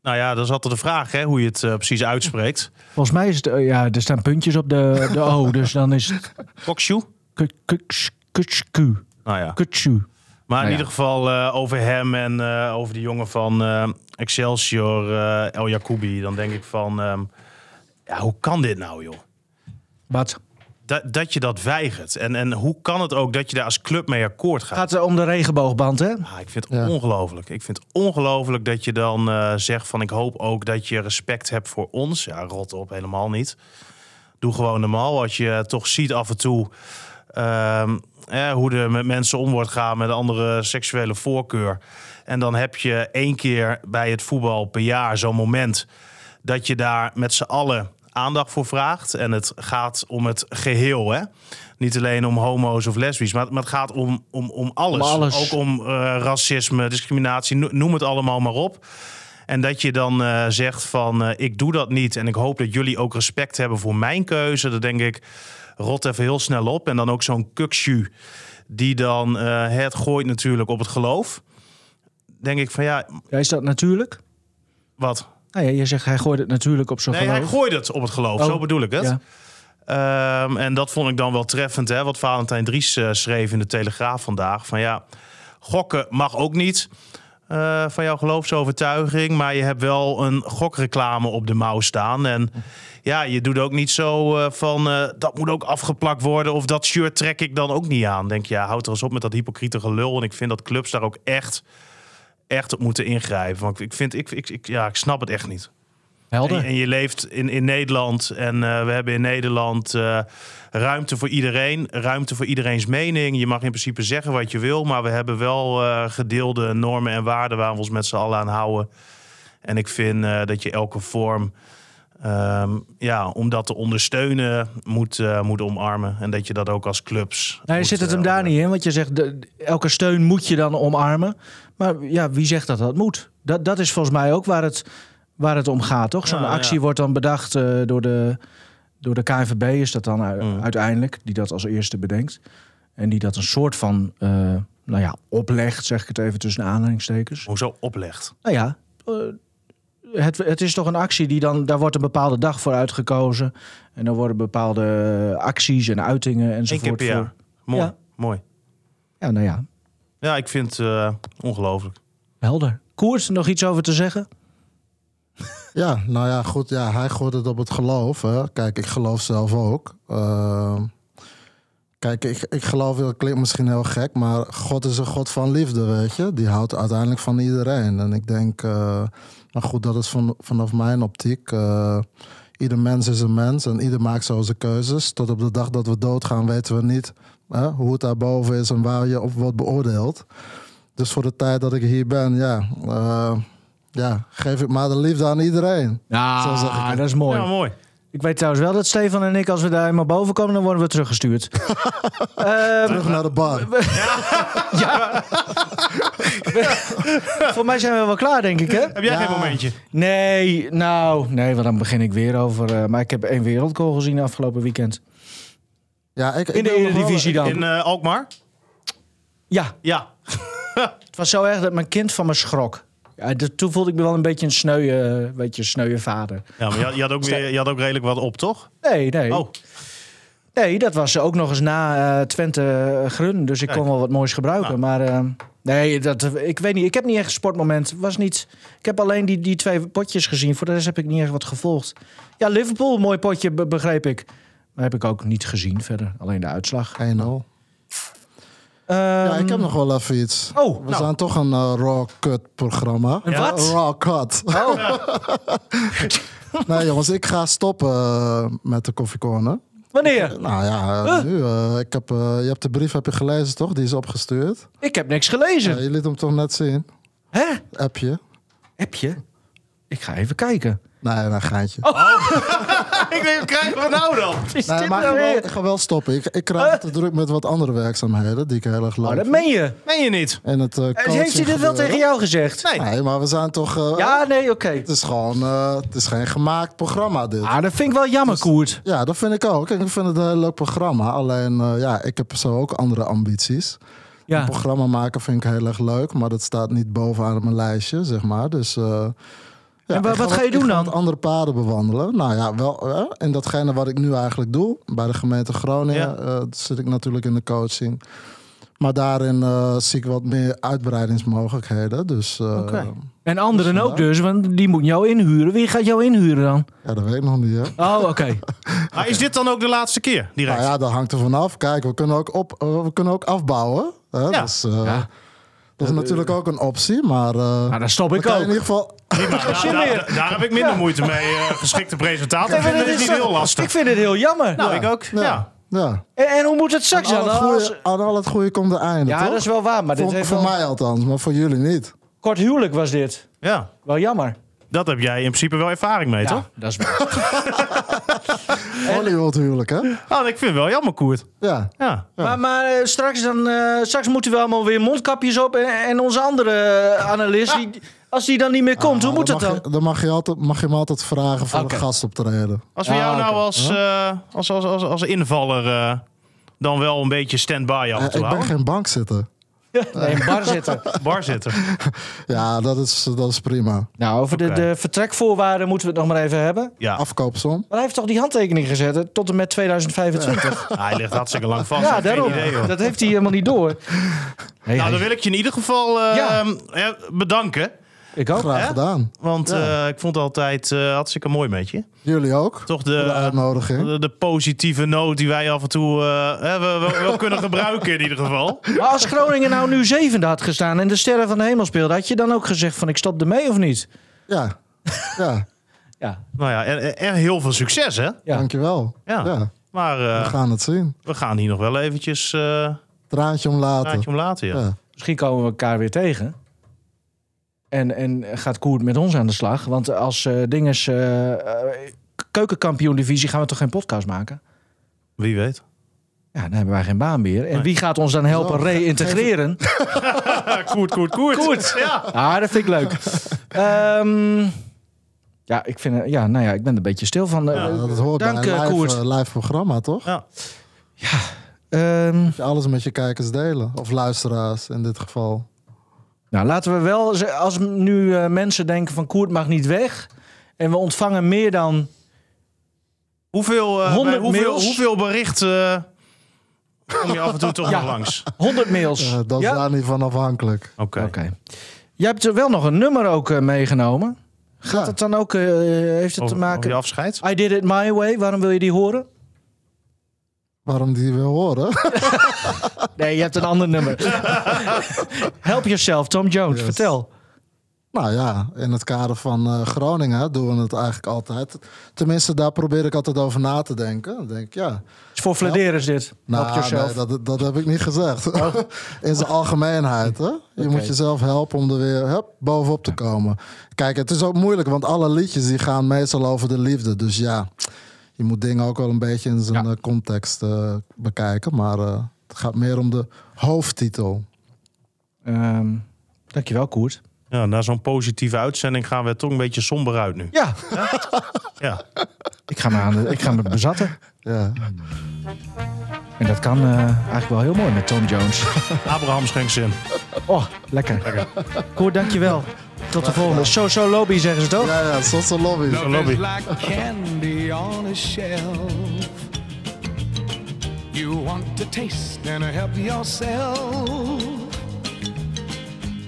[0.03, 2.71] Nou ja, dat is altijd de vraag hè, hoe je het eh, precies uitspreekt.
[2.93, 3.47] Volgens mij is het...
[3.47, 5.51] eh, ja, er staan puntjes op de, de O.
[5.61, 6.33] Dus dan is het...
[6.65, 7.01] Kokshu?
[7.35, 8.97] Kut- kuts- Kutsku.
[9.25, 9.51] Nou ja.
[9.55, 9.91] Kutsu.
[9.91, 10.05] Maar in
[10.47, 10.71] Nou ja.
[10.71, 12.41] ieder geval eh, over hem en
[12.71, 13.63] over die jongen van
[14.15, 15.17] Excelsior,
[15.51, 16.21] El Jacoubi.
[16.21, 17.21] Dan denk ik van, ehm,
[18.05, 19.19] ja, hoe kan dit nou joh?
[20.07, 20.41] Wat?
[20.93, 22.17] Dat, dat je dat weigert.
[22.17, 24.79] En, en hoe kan het ook dat je daar als club mee akkoord gaat?
[24.79, 26.09] gaat het om de regenboogband, hè?
[26.09, 26.89] Ah, ik vind het Ja.
[26.89, 27.49] ongelooflijk.
[27.49, 31.01] Ik vind het ongelooflijk dat je dan eh, zegt van ik hoop ook dat je
[31.01, 32.25] respect hebt voor ons.
[32.25, 33.57] Ja, rot op, helemaal niet.
[34.39, 35.21] Doe gewoon normaal.
[35.23, 36.69] Als je toch ziet af en toe
[37.31, 41.79] ehm, eh, hoe er met mensen om wordt gaan met andere seksuele voorkeur.
[42.25, 45.87] En dan heb je één keer bij het voetbal per jaar zo'n moment
[46.43, 49.15] dat je daar met z'n allen aandacht voor vraagt.
[49.15, 51.23] En het gaat om het geheel, hè?
[51.79, 55.01] Niet alleen om homo's of lesbisch, maar, maar het gaat om, om, om, alles.
[55.07, 55.53] Om alles.
[55.53, 55.87] Ook om eh,
[56.19, 58.87] racisme, discriminatie, no- noem het allemaal maar op.
[59.47, 62.59] En dat je dan eh, zegt van eh, ik doe dat niet en ik hoop
[62.59, 64.69] dat jullie ook respect hebben voor mijn keuze.
[64.69, 65.23] Dan denk ik,
[65.77, 66.89] rot even heel snel op.
[66.89, 68.13] En dan ook zo'n kuksju
[68.67, 71.43] die dan het gooit natuurlijk op het geloof.
[72.41, 74.21] Denk ik van ja, Ja, is dat natuurlijk?
[74.97, 75.29] wat?
[75.53, 77.39] Nou ja, je zegt hij gooit het natuurlijk op zo'n Nee, geloof.
[77.39, 79.05] hij gooit het op het geloof, Oh, zo bedoel ik het.
[79.05, 79.21] Ja.
[79.87, 83.59] Ehm, en dat vond ik dan wel treffend, hè, wat Valentijn Dries eh, schreef in
[83.59, 84.67] de Telegraaf vandaag.
[84.67, 85.05] Van ja,
[85.59, 86.89] gokken mag ook niet
[87.49, 92.27] eh, van jouw geloofsovertuiging, maar je hebt wel een gokreclame op de mouw staan.
[92.27, 92.53] En
[93.03, 94.85] ja, je doet ook niet zo eh, van
[95.19, 98.29] dat moet ook afgeplakt worden of dat shirt trek ik dan ook niet aan.
[98.29, 100.17] Denk je, ja, houd er eens op met dat hypocriete gelul.
[100.17, 101.63] En ik vind dat clubs daar ook echt,
[102.53, 103.63] echt op moeten ingrijpen.
[103.63, 105.71] Want ik vind, ik, ik, ik, ja, ik snap het echt niet.
[106.29, 106.59] Helder.
[106.59, 110.19] En, en je leeft in, in Nederland en eh, we hebben in Nederland eh,
[110.71, 113.39] ruimte voor iedereen, ruimte voor iedereen's mening.
[113.39, 117.13] Je mag in principe zeggen wat je wil, maar we hebben wel eh, gedeelde normen
[117.13, 118.89] en waarden waar we ons met z'n allen aan houden.
[119.61, 121.53] En ik vind dat je elke vorm,
[122.23, 126.17] ehm, ja, om dat te ondersteunen, moet, eh, moet omarmen.
[126.21, 127.61] En dat je dat ook als clubs.
[127.65, 128.69] Nee, moet, zit het hem eh, daar niet in?
[128.69, 131.37] Want je zegt, de, elke steun moet je dan omarmen.
[131.77, 133.31] Maar ja, wie zegt dat dat moet?
[133.43, 134.85] Dat, dat is volgens mij ook waar het,
[135.35, 136.29] waar het om gaat, toch?
[136.29, 136.53] Zo'n Ja, ja.
[136.53, 138.37] actie wordt dan bedacht eh, door, de,
[139.01, 140.63] door de KNVB, is dat dan Mm.
[140.63, 142.41] uiteindelijk, die dat als eerste bedenkt.
[142.95, 144.13] En die dat een soort van,
[144.85, 147.45] nou ja, oplegt, zeg ik het even tussen aanhalingstekens.
[147.45, 148.35] Hoezo oplegt?
[148.43, 148.77] Nou ja,
[150.13, 153.53] het, het is toch een actie die dan, daar wordt een bepaalde dag voor uitgekozen.
[153.95, 156.83] En dan worden bepaalde acties en uitingen Eén enzovoort.
[156.87, 157.23] keer per jaar.
[157.25, 157.33] voor-
[157.65, 157.95] Mooi, Ja.
[158.17, 158.41] mooi.
[159.19, 159.65] Ja, nou ja,
[160.19, 161.97] Ja, ik vind het eh, ongelooflijk.
[162.39, 162.81] helder.
[162.95, 164.29] Koers, nog iets over te zeggen?
[165.75, 166.69] Ja, nou ja, goed.
[166.69, 168.23] Ja, hij gooit het op het geloof.
[168.23, 168.51] Hè.
[168.53, 169.95] Kijk, ik geloof zelf ook.
[170.09, 170.83] Ehm,
[171.99, 175.51] kijk, ik, ik geloof, dat klinkt misschien heel gek, maar God is een God van
[175.51, 176.33] liefde, weet je.
[176.33, 177.99] Die houdt uiteindelijk van iedereen.
[178.01, 179.03] En ik denk, eh,
[179.53, 181.51] maar goed, dat is van, vanaf mijn optiek.
[181.53, 181.99] eh,
[182.57, 185.13] ieder mens is een mens en ieder maakt zo zijn keuzes.
[185.13, 187.13] Tot op de dag dat we doodgaan weten we niet
[187.49, 190.25] hè, hoe het daarboven is en waar je op wordt beoordeeld.
[190.95, 193.33] Dus voor de tijd dat ik hier ben, ja, eh,
[193.91, 196.01] ja geef ik maar de liefde aan iedereen.
[196.09, 196.97] Ja, Zo zeg ik het.
[196.97, 197.39] dat is mooi.
[197.41, 197.73] Ja, mooi.
[198.13, 200.63] Ik weet trouwens wel dat Stefan en ik, als we daar eenmaal boven komen, dan
[200.63, 201.49] worden we teruggestuurd.
[202.37, 203.67] Ehm, Terug naar de bar.
[204.81, 205.25] ja.
[207.53, 208.81] Voor mij zijn we wel klaar, denk ik, hè?
[208.81, 209.17] Heb jij Ja.
[209.21, 209.71] geen momentje?
[209.91, 212.75] Nee, nou, nee, want dan begin ik weer over.
[212.83, 215.01] eh, maar ik heb één wereldgoal gezien afgelopen weekend.
[216.13, 217.47] Ja, ik, ik In de Eredivisie dan.
[217.47, 218.27] In eh, Alkmaar?
[219.49, 220.07] Ja, Ja.
[220.75, 222.85] het was zo erg dat mijn kind van me schrok.
[223.29, 226.43] Ja, de- toen voelde ik me wel een beetje een sneuwe, weet je, sneuwe vader.
[226.59, 228.71] Ja, maar je, had- je, had ook weer, je had ook redelijk wat op, toch?
[228.81, 229.37] Nee, nee.
[229.37, 229.49] Oh,
[230.55, 232.63] Nee, dat was ook nog eens na eh, Twente
[233.05, 233.45] eh, Grun.
[233.45, 234.69] Dus ik kon wel wat moois gebruiken.
[234.69, 234.79] Nou.
[234.81, 235.21] Maar eh,
[235.63, 236.85] nee, dat, ik weet niet.
[236.85, 237.95] Ik heb niet echt een sportmoment.
[237.97, 238.47] Was niet,
[238.79, 240.55] ik heb alleen die, die twee potjes gezien.
[240.55, 241.93] Voor de rest heb ik niet echt wat gevolgd.
[242.39, 244.25] Ja, Liverpool, mooi potje, be- begreep ik.
[244.75, 246.13] Maar heb ik ook niet gezien verder.
[246.19, 246.97] Alleen de uitslag.
[247.01, 247.45] 1-0.
[248.95, 250.53] Ja, ik heb nog wel even iets.
[250.55, 251.03] Ehm, Oh, We nou.
[251.03, 253.21] zijn toch een eh, raw cut programma.
[253.25, 253.61] Een wat?
[253.73, 254.43] Raw cut.
[254.45, 254.75] Oh,
[256.67, 259.59] nee jongens, ik ga stoppen eh, met de koffiecorner.
[259.91, 260.37] wanneer?
[260.41, 261.25] Nou ja, Huh?
[261.25, 261.43] nu.
[261.45, 263.73] eh, ik heb, eh, je hebt de brief heb je gelezen toch?
[263.73, 264.69] Die is opgestuurd.
[264.81, 265.83] Ik heb niks Ja, gelezen.
[265.83, 266.87] je liet hem toch net zien?
[267.31, 267.45] Hè?
[267.73, 268.19] Appje.
[268.77, 269.15] Heb je?
[269.89, 270.81] Ik ga even kijken.
[271.03, 271.81] Nee, nee, geintje.
[273.17, 274.35] ik denk, wat krijgen we nou dan?
[274.55, 275.45] Is nee, dit maar ik nou ga, wel, weer?
[275.45, 276.15] ik ga wel stoppen.
[276.15, 279.17] Ik, ik krijg te druk met wat andere werkzaamheden die ik heel erg leuk Oh,
[279.17, 279.37] dat vind.
[279.37, 279.73] meen je.
[279.87, 280.41] Meen je niet?
[280.43, 282.63] En het, eh, Eh, Heeft hij dit wel tegen jou gezegd?
[282.71, 282.81] Nee.
[282.91, 283.77] Nee, maar we zijn toch...
[283.77, 284.69] eh, Ja, nee, oké.
[284.69, 285.43] Het is gewoon...
[285.43, 287.43] eh, het is geen gemaakt programma dit.
[287.43, 288.81] Ah, dat vind ik wel jammer, Koert.
[288.85, 289.71] Ja, dat vind ik ook.
[289.71, 291.11] Ik vind het een heel leuk programma.
[291.11, 293.79] Alleen, eh, ja, ik heb zo ook andere ambities.
[294.27, 294.41] Ja.
[294.41, 298.05] Een programma maken vind ik heel erg leuk, maar dat staat niet bovenaan mijn lijstje,
[298.05, 298.49] zeg maar.
[298.49, 299.05] Dus, eh,
[299.93, 300.93] ja, En wat ga je doen dan?
[300.93, 302.17] andere paden bewandelen.
[302.17, 304.77] Nou ja, wel eh, in datgene wat ik nu eigenlijk doe.
[304.95, 308.03] Bij de gemeente Groningen eh, zit ik natuurlijk in de coaching.
[308.79, 312.07] Maar daarin eh, zie ik wat meer uitbreidingsmogelijkheden.
[312.07, 312.87] Dus eh, Oké.
[313.23, 315.53] En anderen Dus ook dus, want die moeten jou inhuren.
[315.53, 316.65] Wie gaat jou inhuren dan?
[316.85, 317.57] ja, dat weet ik nog niet.
[317.57, 317.85] Hè?
[317.85, 318.39] Oh, oké.
[318.95, 320.59] Maar is dit dan ook de laatste keer direct?
[320.59, 321.57] Nou ja, dat hangt er vanaf.
[321.57, 323.91] Kijk, we kunnen ook, op, we kunnen ook afbouwen.
[324.11, 324.29] Hè?
[324.29, 324.41] Ja.
[324.41, 325.09] Dus, eh, Ja.
[325.77, 327.29] Dat is natuurlijk ook een optie, maar...
[327.35, 328.35] eh, Nou, dan stop ik ook.
[328.35, 328.95] in ieder geval...
[329.09, 329.37] Prima,
[330.15, 331.11] daar, heb ik minder moeite mee.
[331.37, 332.51] eh, geschikte presentator.
[332.51, 333.65] Nee, Ik vind dat het is niet zo- heel lastig.
[333.65, 334.57] Ik vind het heel jammer.
[334.57, 335.05] Nou, ik ook.
[335.05, 335.21] Ja.
[335.23, 335.51] Ja.
[335.69, 336.05] ja.
[336.15, 337.29] En, en hoe moet het straks Aan, dan?
[337.29, 339.29] al het Als- goede, aan al het goede komt er einde, Ja, toch?
[339.29, 340.51] dat is wel waar, maar dit voor heeft voor wel...
[340.51, 341.95] mij althans, maar voor jullie niet.
[342.21, 343.29] Kort huwelijk was dit.
[343.41, 343.69] ja.
[343.85, 344.35] Wel jammer.
[344.71, 346.51] Dat heb jij in principe wel ervaring mee, toch?
[346.55, 346.97] dat is waar.
[348.95, 349.81] Hollywood huwelijk, hè?
[350.09, 351.25] Nou, ik vind het wel jammer, Koert.
[351.41, 351.69] Ja.
[351.79, 352.07] Ja.
[352.17, 355.57] Maar, maar eh, straks, dan, eh, straks moeten we allemaal weer mondkapjes op.
[355.57, 357.71] En, en onze andere eh, analist, die,
[358.09, 359.55] als die dan niet meer komt, hoe Ah, moet dat dan?
[359.63, 361.75] Je, dan mag je, altijd, mag je hem altijd vragen voor Oké.
[361.75, 362.63] een gastoptreden.
[362.75, 363.39] Als we Ah, jou nou oké.
[363.41, 365.99] als, eh, als, als, als, als invaller eh,
[366.59, 368.45] dan wel een beetje stand-by af Eh, en toe ik ben houden.
[368.57, 369.25] geen bankzitter.
[369.93, 370.83] Nee, een bar zitten.
[371.03, 371.53] Bar zitten.
[372.27, 373.87] Ja, dat is, dat is prima.
[373.97, 376.73] Nou, over de, de vertrekvoorwaarden moeten we het nog maar even hebben.
[376.79, 376.95] Ja.
[376.95, 377.51] Afkoopsom.
[377.53, 380.71] Maar hij heeft toch die handtekening gezet hè, tot en met 2025?
[380.71, 381.83] Ah, hij ligt hartstikke lang vast.
[381.89, 382.31] Ja, daarom.
[382.31, 383.75] idee, dat heeft hij helemaal niet door.
[384.63, 386.45] Hey, Nou, dan wil ik je in ieder geval Ja.
[386.73, 387.71] eh, bedanken.
[388.15, 388.39] Ik ook.
[388.39, 388.67] Graag Hè?
[388.67, 389.11] gedaan.
[389.21, 389.83] Want Ja.
[389.83, 391.85] eh, ik vond het altijd eh, hartstikke mooi met je.
[392.01, 392.63] Jullie ook.
[392.67, 393.85] Toch de de, uitnodiging.
[393.87, 397.39] de, de positieve noot die wij af en toe eh, hè, we, we, wel kunnen
[397.39, 398.61] gebruiken in ieder geval.
[398.79, 401.95] Maar als Groningen nou nu zevende had gestaan en de sterren van de hemel speelde,
[401.95, 403.89] had je dan ook gezegd van ik stop ermee of niet?
[404.27, 404.59] Ja.
[405.17, 405.47] ja,
[405.99, 408.05] Ja, Nou ja, en, en heel veel succes hè.
[408.05, 408.37] ja.
[408.37, 408.95] dankjewel.
[409.07, 409.23] Ja.
[409.25, 409.51] Ja.
[409.71, 410.95] Maar eh, We gaan het zien.
[411.03, 412.69] we gaan hier nog wel eventjes eh
[413.09, 413.93] Traantje om later.
[413.93, 414.47] raadje om laten.
[414.49, 414.59] Ja.
[414.59, 414.77] Ja.
[414.93, 416.35] Misschien komen we elkaar weer tegen.
[417.73, 419.65] En, en gaat Koert met ons aan de slag?
[419.65, 421.39] Want als eh dinges eh, eh,
[422.31, 424.41] keukenkampioen divisie gaan we toch geen podcast maken?
[425.15, 425.63] Wie weet.
[426.33, 427.47] Ja, dan hebben wij geen baan meer.
[427.47, 427.63] En Nee.
[427.63, 429.57] wie gaat ons dan helpen Zo, reïntegreren?
[430.73, 431.37] koert, koert, koert.
[431.37, 431.75] Koert.
[431.79, 431.95] Ja.
[431.97, 432.97] Ah, dat vind ik leuk.
[433.49, 434.39] Ehm,
[435.45, 437.45] ja, ik vind, ja, nou ja, ik ben er een beetje stil van.
[437.45, 439.03] Ja, Dat hoort Dank, bij een live, Koert.
[439.05, 440.05] live programma, toch?
[440.05, 440.25] Ja.
[441.69, 443.73] ehm, Dat je alles met je kijkers delen.
[443.75, 445.47] Of luisteraars in dit geval.
[446.33, 450.09] Nou, laten we wel, als nu eh, mensen denken van Koert mag niet weg.
[450.57, 451.87] En we ontvangen meer dan
[453.31, 454.65] Hoeveel, eh, 100 bij hoeveel, mails.
[454.65, 455.49] hoeveel berichten
[456.87, 457.79] eh, kom je af en toe toch Ja.
[457.81, 458.23] nog langs?
[458.37, 459.13] 100 mails.
[459.13, 459.55] Eh, dat is ja?
[459.55, 460.73] daar niet van afhankelijk.
[460.77, 461.03] Oké.
[461.03, 461.31] Oké.
[461.95, 464.17] Jij hebt er wel nog een nummer ook meegenomen.
[464.59, 464.87] Gaat Ja.
[464.87, 466.71] het dan ook, eh, heeft het Over, te over maken...
[466.71, 467.21] je afscheid?
[467.31, 469.07] I did it my way, waarom wil je die horen?
[470.63, 471.69] Waarom die wil horen?
[472.97, 473.97] Nee, je hebt een ander nummer.
[475.41, 476.65] Help yourself, Tom Jones, Yes.
[476.65, 477.09] vertel.
[477.93, 481.59] Nou ja, in het kader van eh, Groningen doen we het eigenlijk altijd.
[481.95, 484.17] Tenminste, daar probeer ik altijd over na te denken.
[484.17, 484.83] Dan denk ik, ja.
[485.15, 486.13] is voor Flederis dit.
[486.27, 488.27] Help Nou, nee, dat, dat heb ik niet gezegd.
[489.03, 490.19] In zijn algemeenheid.
[490.19, 490.31] Hè?
[490.55, 493.37] Je moet jezelf helpen om er weer hup, bovenop te komen.
[493.75, 496.97] Kijk, het is ook moeilijk, want alle liedjes die gaan meestal over de liefde.
[496.97, 497.49] Dus ja,
[498.15, 499.71] je moet dingen ook wel een beetje in zijn Ja.
[499.71, 501.55] eh, context eh, bekijken.
[501.55, 504.25] Maar eh, het gaat meer om de hoofdtitel.
[505.25, 505.67] Ehm,
[506.27, 507.01] dankjewel, Koert.
[507.29, 510.29] Ja, na zo'n positieve uitzending gaan we er toch een beetje somber uit nu.
[510.31, 510.55] Ja,
[511.59, 511.83] Ja.
[512.47, 513.99] ik ga me, aan de, ik ga me bezatten.
[514.21, 514.53] Ja.
[516.23, 518.43] En dat kan eh, eigenlijk wel heel mooi met Tom Jones.
[518.87, 519.73] Abraham schenkt zin.
[520.25, 521.27] Oh, lekker.
[521.75, 522.45] Koert, dankjewel.
[522.89, 523.45] Tot de volgende.
[523.45, 524.67] So So Lobby zeggen ze toch?
[524.67, 525.77] Ja, ja, zoals een lobby.
[525.87, 526.11] Lobby.
[526.11, 528.73] like candy on a shelf.
[530.91, 534.23] You want to taste and help yourself.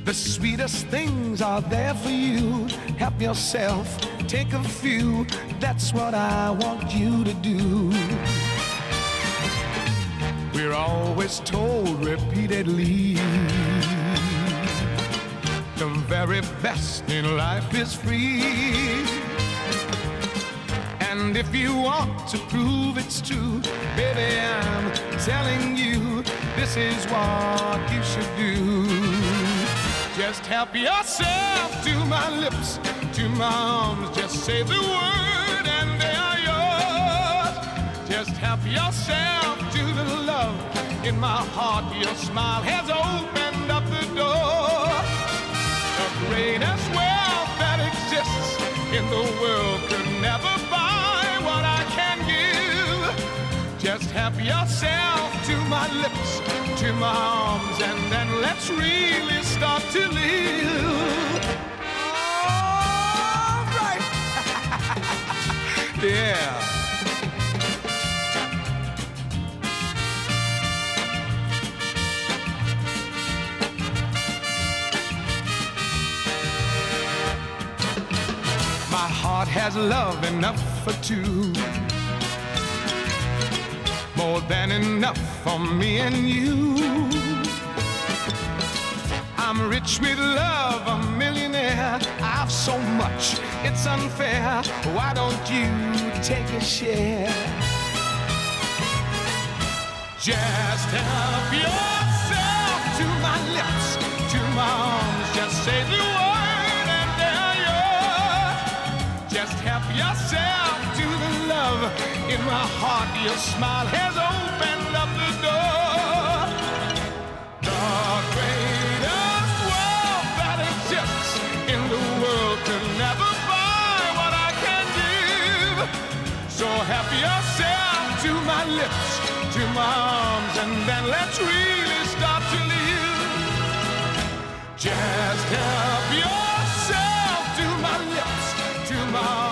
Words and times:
The 0.04 0.12
sweetest 0.12 0.90
things 0.90 1.42
are 1.42 1.62
there 1.68 1.94
for 2.02 2.10
you. 2.10 2.66
Help 2.96 3.20
yourself, 3.20 3.88
take 4.26 4.56
a 4.56 4.62
few. 4.62 5.26
That's 5.58 5.92
what 5.92 6.14
I 6.14 6.50
want 6.50 6.94
you 6.94 7.24
to 7.24 7.32
do. 7.32 7.90
We're 10.54 10.72
always 10.72 11.40
told 11.40 12.04
repeatedly 12.04 13.14
the 15.76 15.88
very 16.06 16.42
best 16.62 17.10
in 17.10 17.36
life 17.36 17.74
is 17.74 17.92
free. 17.92 18.40
And 21.00 21.36
if 21.36 21.52
you 21.52 21.74
want 21.74 22.28
to 22.28 22.38
prove 22.52 22.98
it's 22.98 23.20
true, 23.20 23.60
baby, 23.96 24.38
I'm 24.38 24.92
telling 25.18 25.76
you, 25.76 26.22
this 26.54 26.76
is 26.76 27.04
what 27.06 27.80
you 27.92 28.02
should 28.04 28.30
do. 28.36 28.86
Just 30.16 30.46
help 30.46 30.72
yourself 30.76 31.82
to 31.82 31.94
my 32.04 32.30
lips, 32.30 32.78
to 33.14 33.28
my 33.30 33.52
arms. 33.52 34.16
Just 34.16 34.44
say 34.44 34.62
the 34.62 34.80
word 34.80 35.66
and 35.66 36.00
they. 36.00 36.33
Just 38.16 38.36
help 38.36 38.64
yourself 38.64 39.58
to 39.72 39.82
the 39.98 40.04
love 40.22 40.54
in 41.04 41.18
my 41.18 41.42
heart. 41.56 41.84
Your 41.96 42.14
smile 42.14 42.62
has 42.62 42.86
opened 42.88 43.68
up 43.72 43.82
the 43.90 44.06
door. 44.14 44.86
The 45.98 46.08
greatest 46.28 46.86
wealth 46.94 47.50
that 47.58 47.82
exists 47.90 48.54
in 48.94 49.04
the 49.10 49.26
world 49.42 49.80
could 49.90 50.06
never 50.22 50.54
buy 50.70 51.26
what 51.42 51.64
I 51.66 51.82
can 51.98 52.18
give. 52.30 53.80
Just 53.80 54.08
help 54.12 54.36
yourself 54.38 55.26
to 55.48 55.56
my 55.66 55.90
lips, 55.98 56.38
to 56.82 56.92
my 56.92 57.16
arms, 57.18 57.82
and 57.82 57.98
then 58.12 58.28
let's 58.40 58.70
really 58.70 59.42
start 59.42 59.82
to 59.90 60.06
live. 60.06 61.42
All 62.46 63.66
right. 63.74 64.06
yeah. 66.00 66.73
Heart 79.44 79.48
has 79.48 79.76
love 79.76 80.24
enough 80.24 80.60
for 80.84 80.92
two. 81.02 81.52
More 84.16 84.40
than 84.42 84.70
enough 84.72 85.18
for 85.42 85.58
me 85.58 85.98
and 85.98 86.16
you. 86.16 86.76
I'm 89.36 89.68
rich 89.68 90.00
with 90.00 90.18
love, 90.18 90.82
a 90.86 91.18
millionaire. 91.18 91.98
I've 92.20 92.50
so 92.50 92.78
much, 93.02 93.38
it's 93.64 93.86
unfair. 93.86 94.62
Why 94.94 95.12
don't 95.14 95.44
you 95.50 95.68
take 96.22 96.48
a 96.50 96.60
share? 96.60 97.34
Just 100.18 100.88
help 100.88 101.48
yourself 101.52 102.80
to 102.98 103.06
my 103.26 103.38
lips, 103.56 103.88
to 104.32 104.40
my 104.58 104.70
arms. 104.92 105.36
Just 105.36 105.64
say 105.64 105.82
the 105.90 105.98
word 105.98 106.33
Just 109.44 109.60
help 109.60 109.84
yourself 109.92 110.76
to 110.96 111.04
the 111.04 111.32
love 111.52 111.80
in 112.32 112.40
my 112.48 112.64
heart. 112.80 113.12
Your 113.22 113.36
smile 113.36 113.84
has 113.92 114.16
opened 114.16 114.96
up 114.96 115.10
the 115.20 115.32
door. 115.44 116.48
The 117.60 117.76
greatest 118.32 119.56
that 120.40 120.58
exists 120.64 121.36
in 121.68 121.80
the 121.92 122.00
world 122.24 122.58
never 122.96 123.30
buy 123.44 124.00
what 124.16 124.32
I 124.32 124.50
can 124.64 124.84
give. 124.96 125.78
So 126.48 126.64
help 126.64 127.08
yourself 127.12 128.24
to 128.24 128.32
my 128.48 128.64
lips, 128.80 129.08
to 129.56 129.62
my 129.76 129.92
arms, 130.24 130.54
and 130.64 130.72
then 130.88 131.04
let's 131.12 131.36
really 131.36 132.02
start 132.16 132.42
to 132.48 132.58
live. 132.72 133.28
Just 134.80 135.46
help 135.52 136.43
tomorrow. 139.14 139.43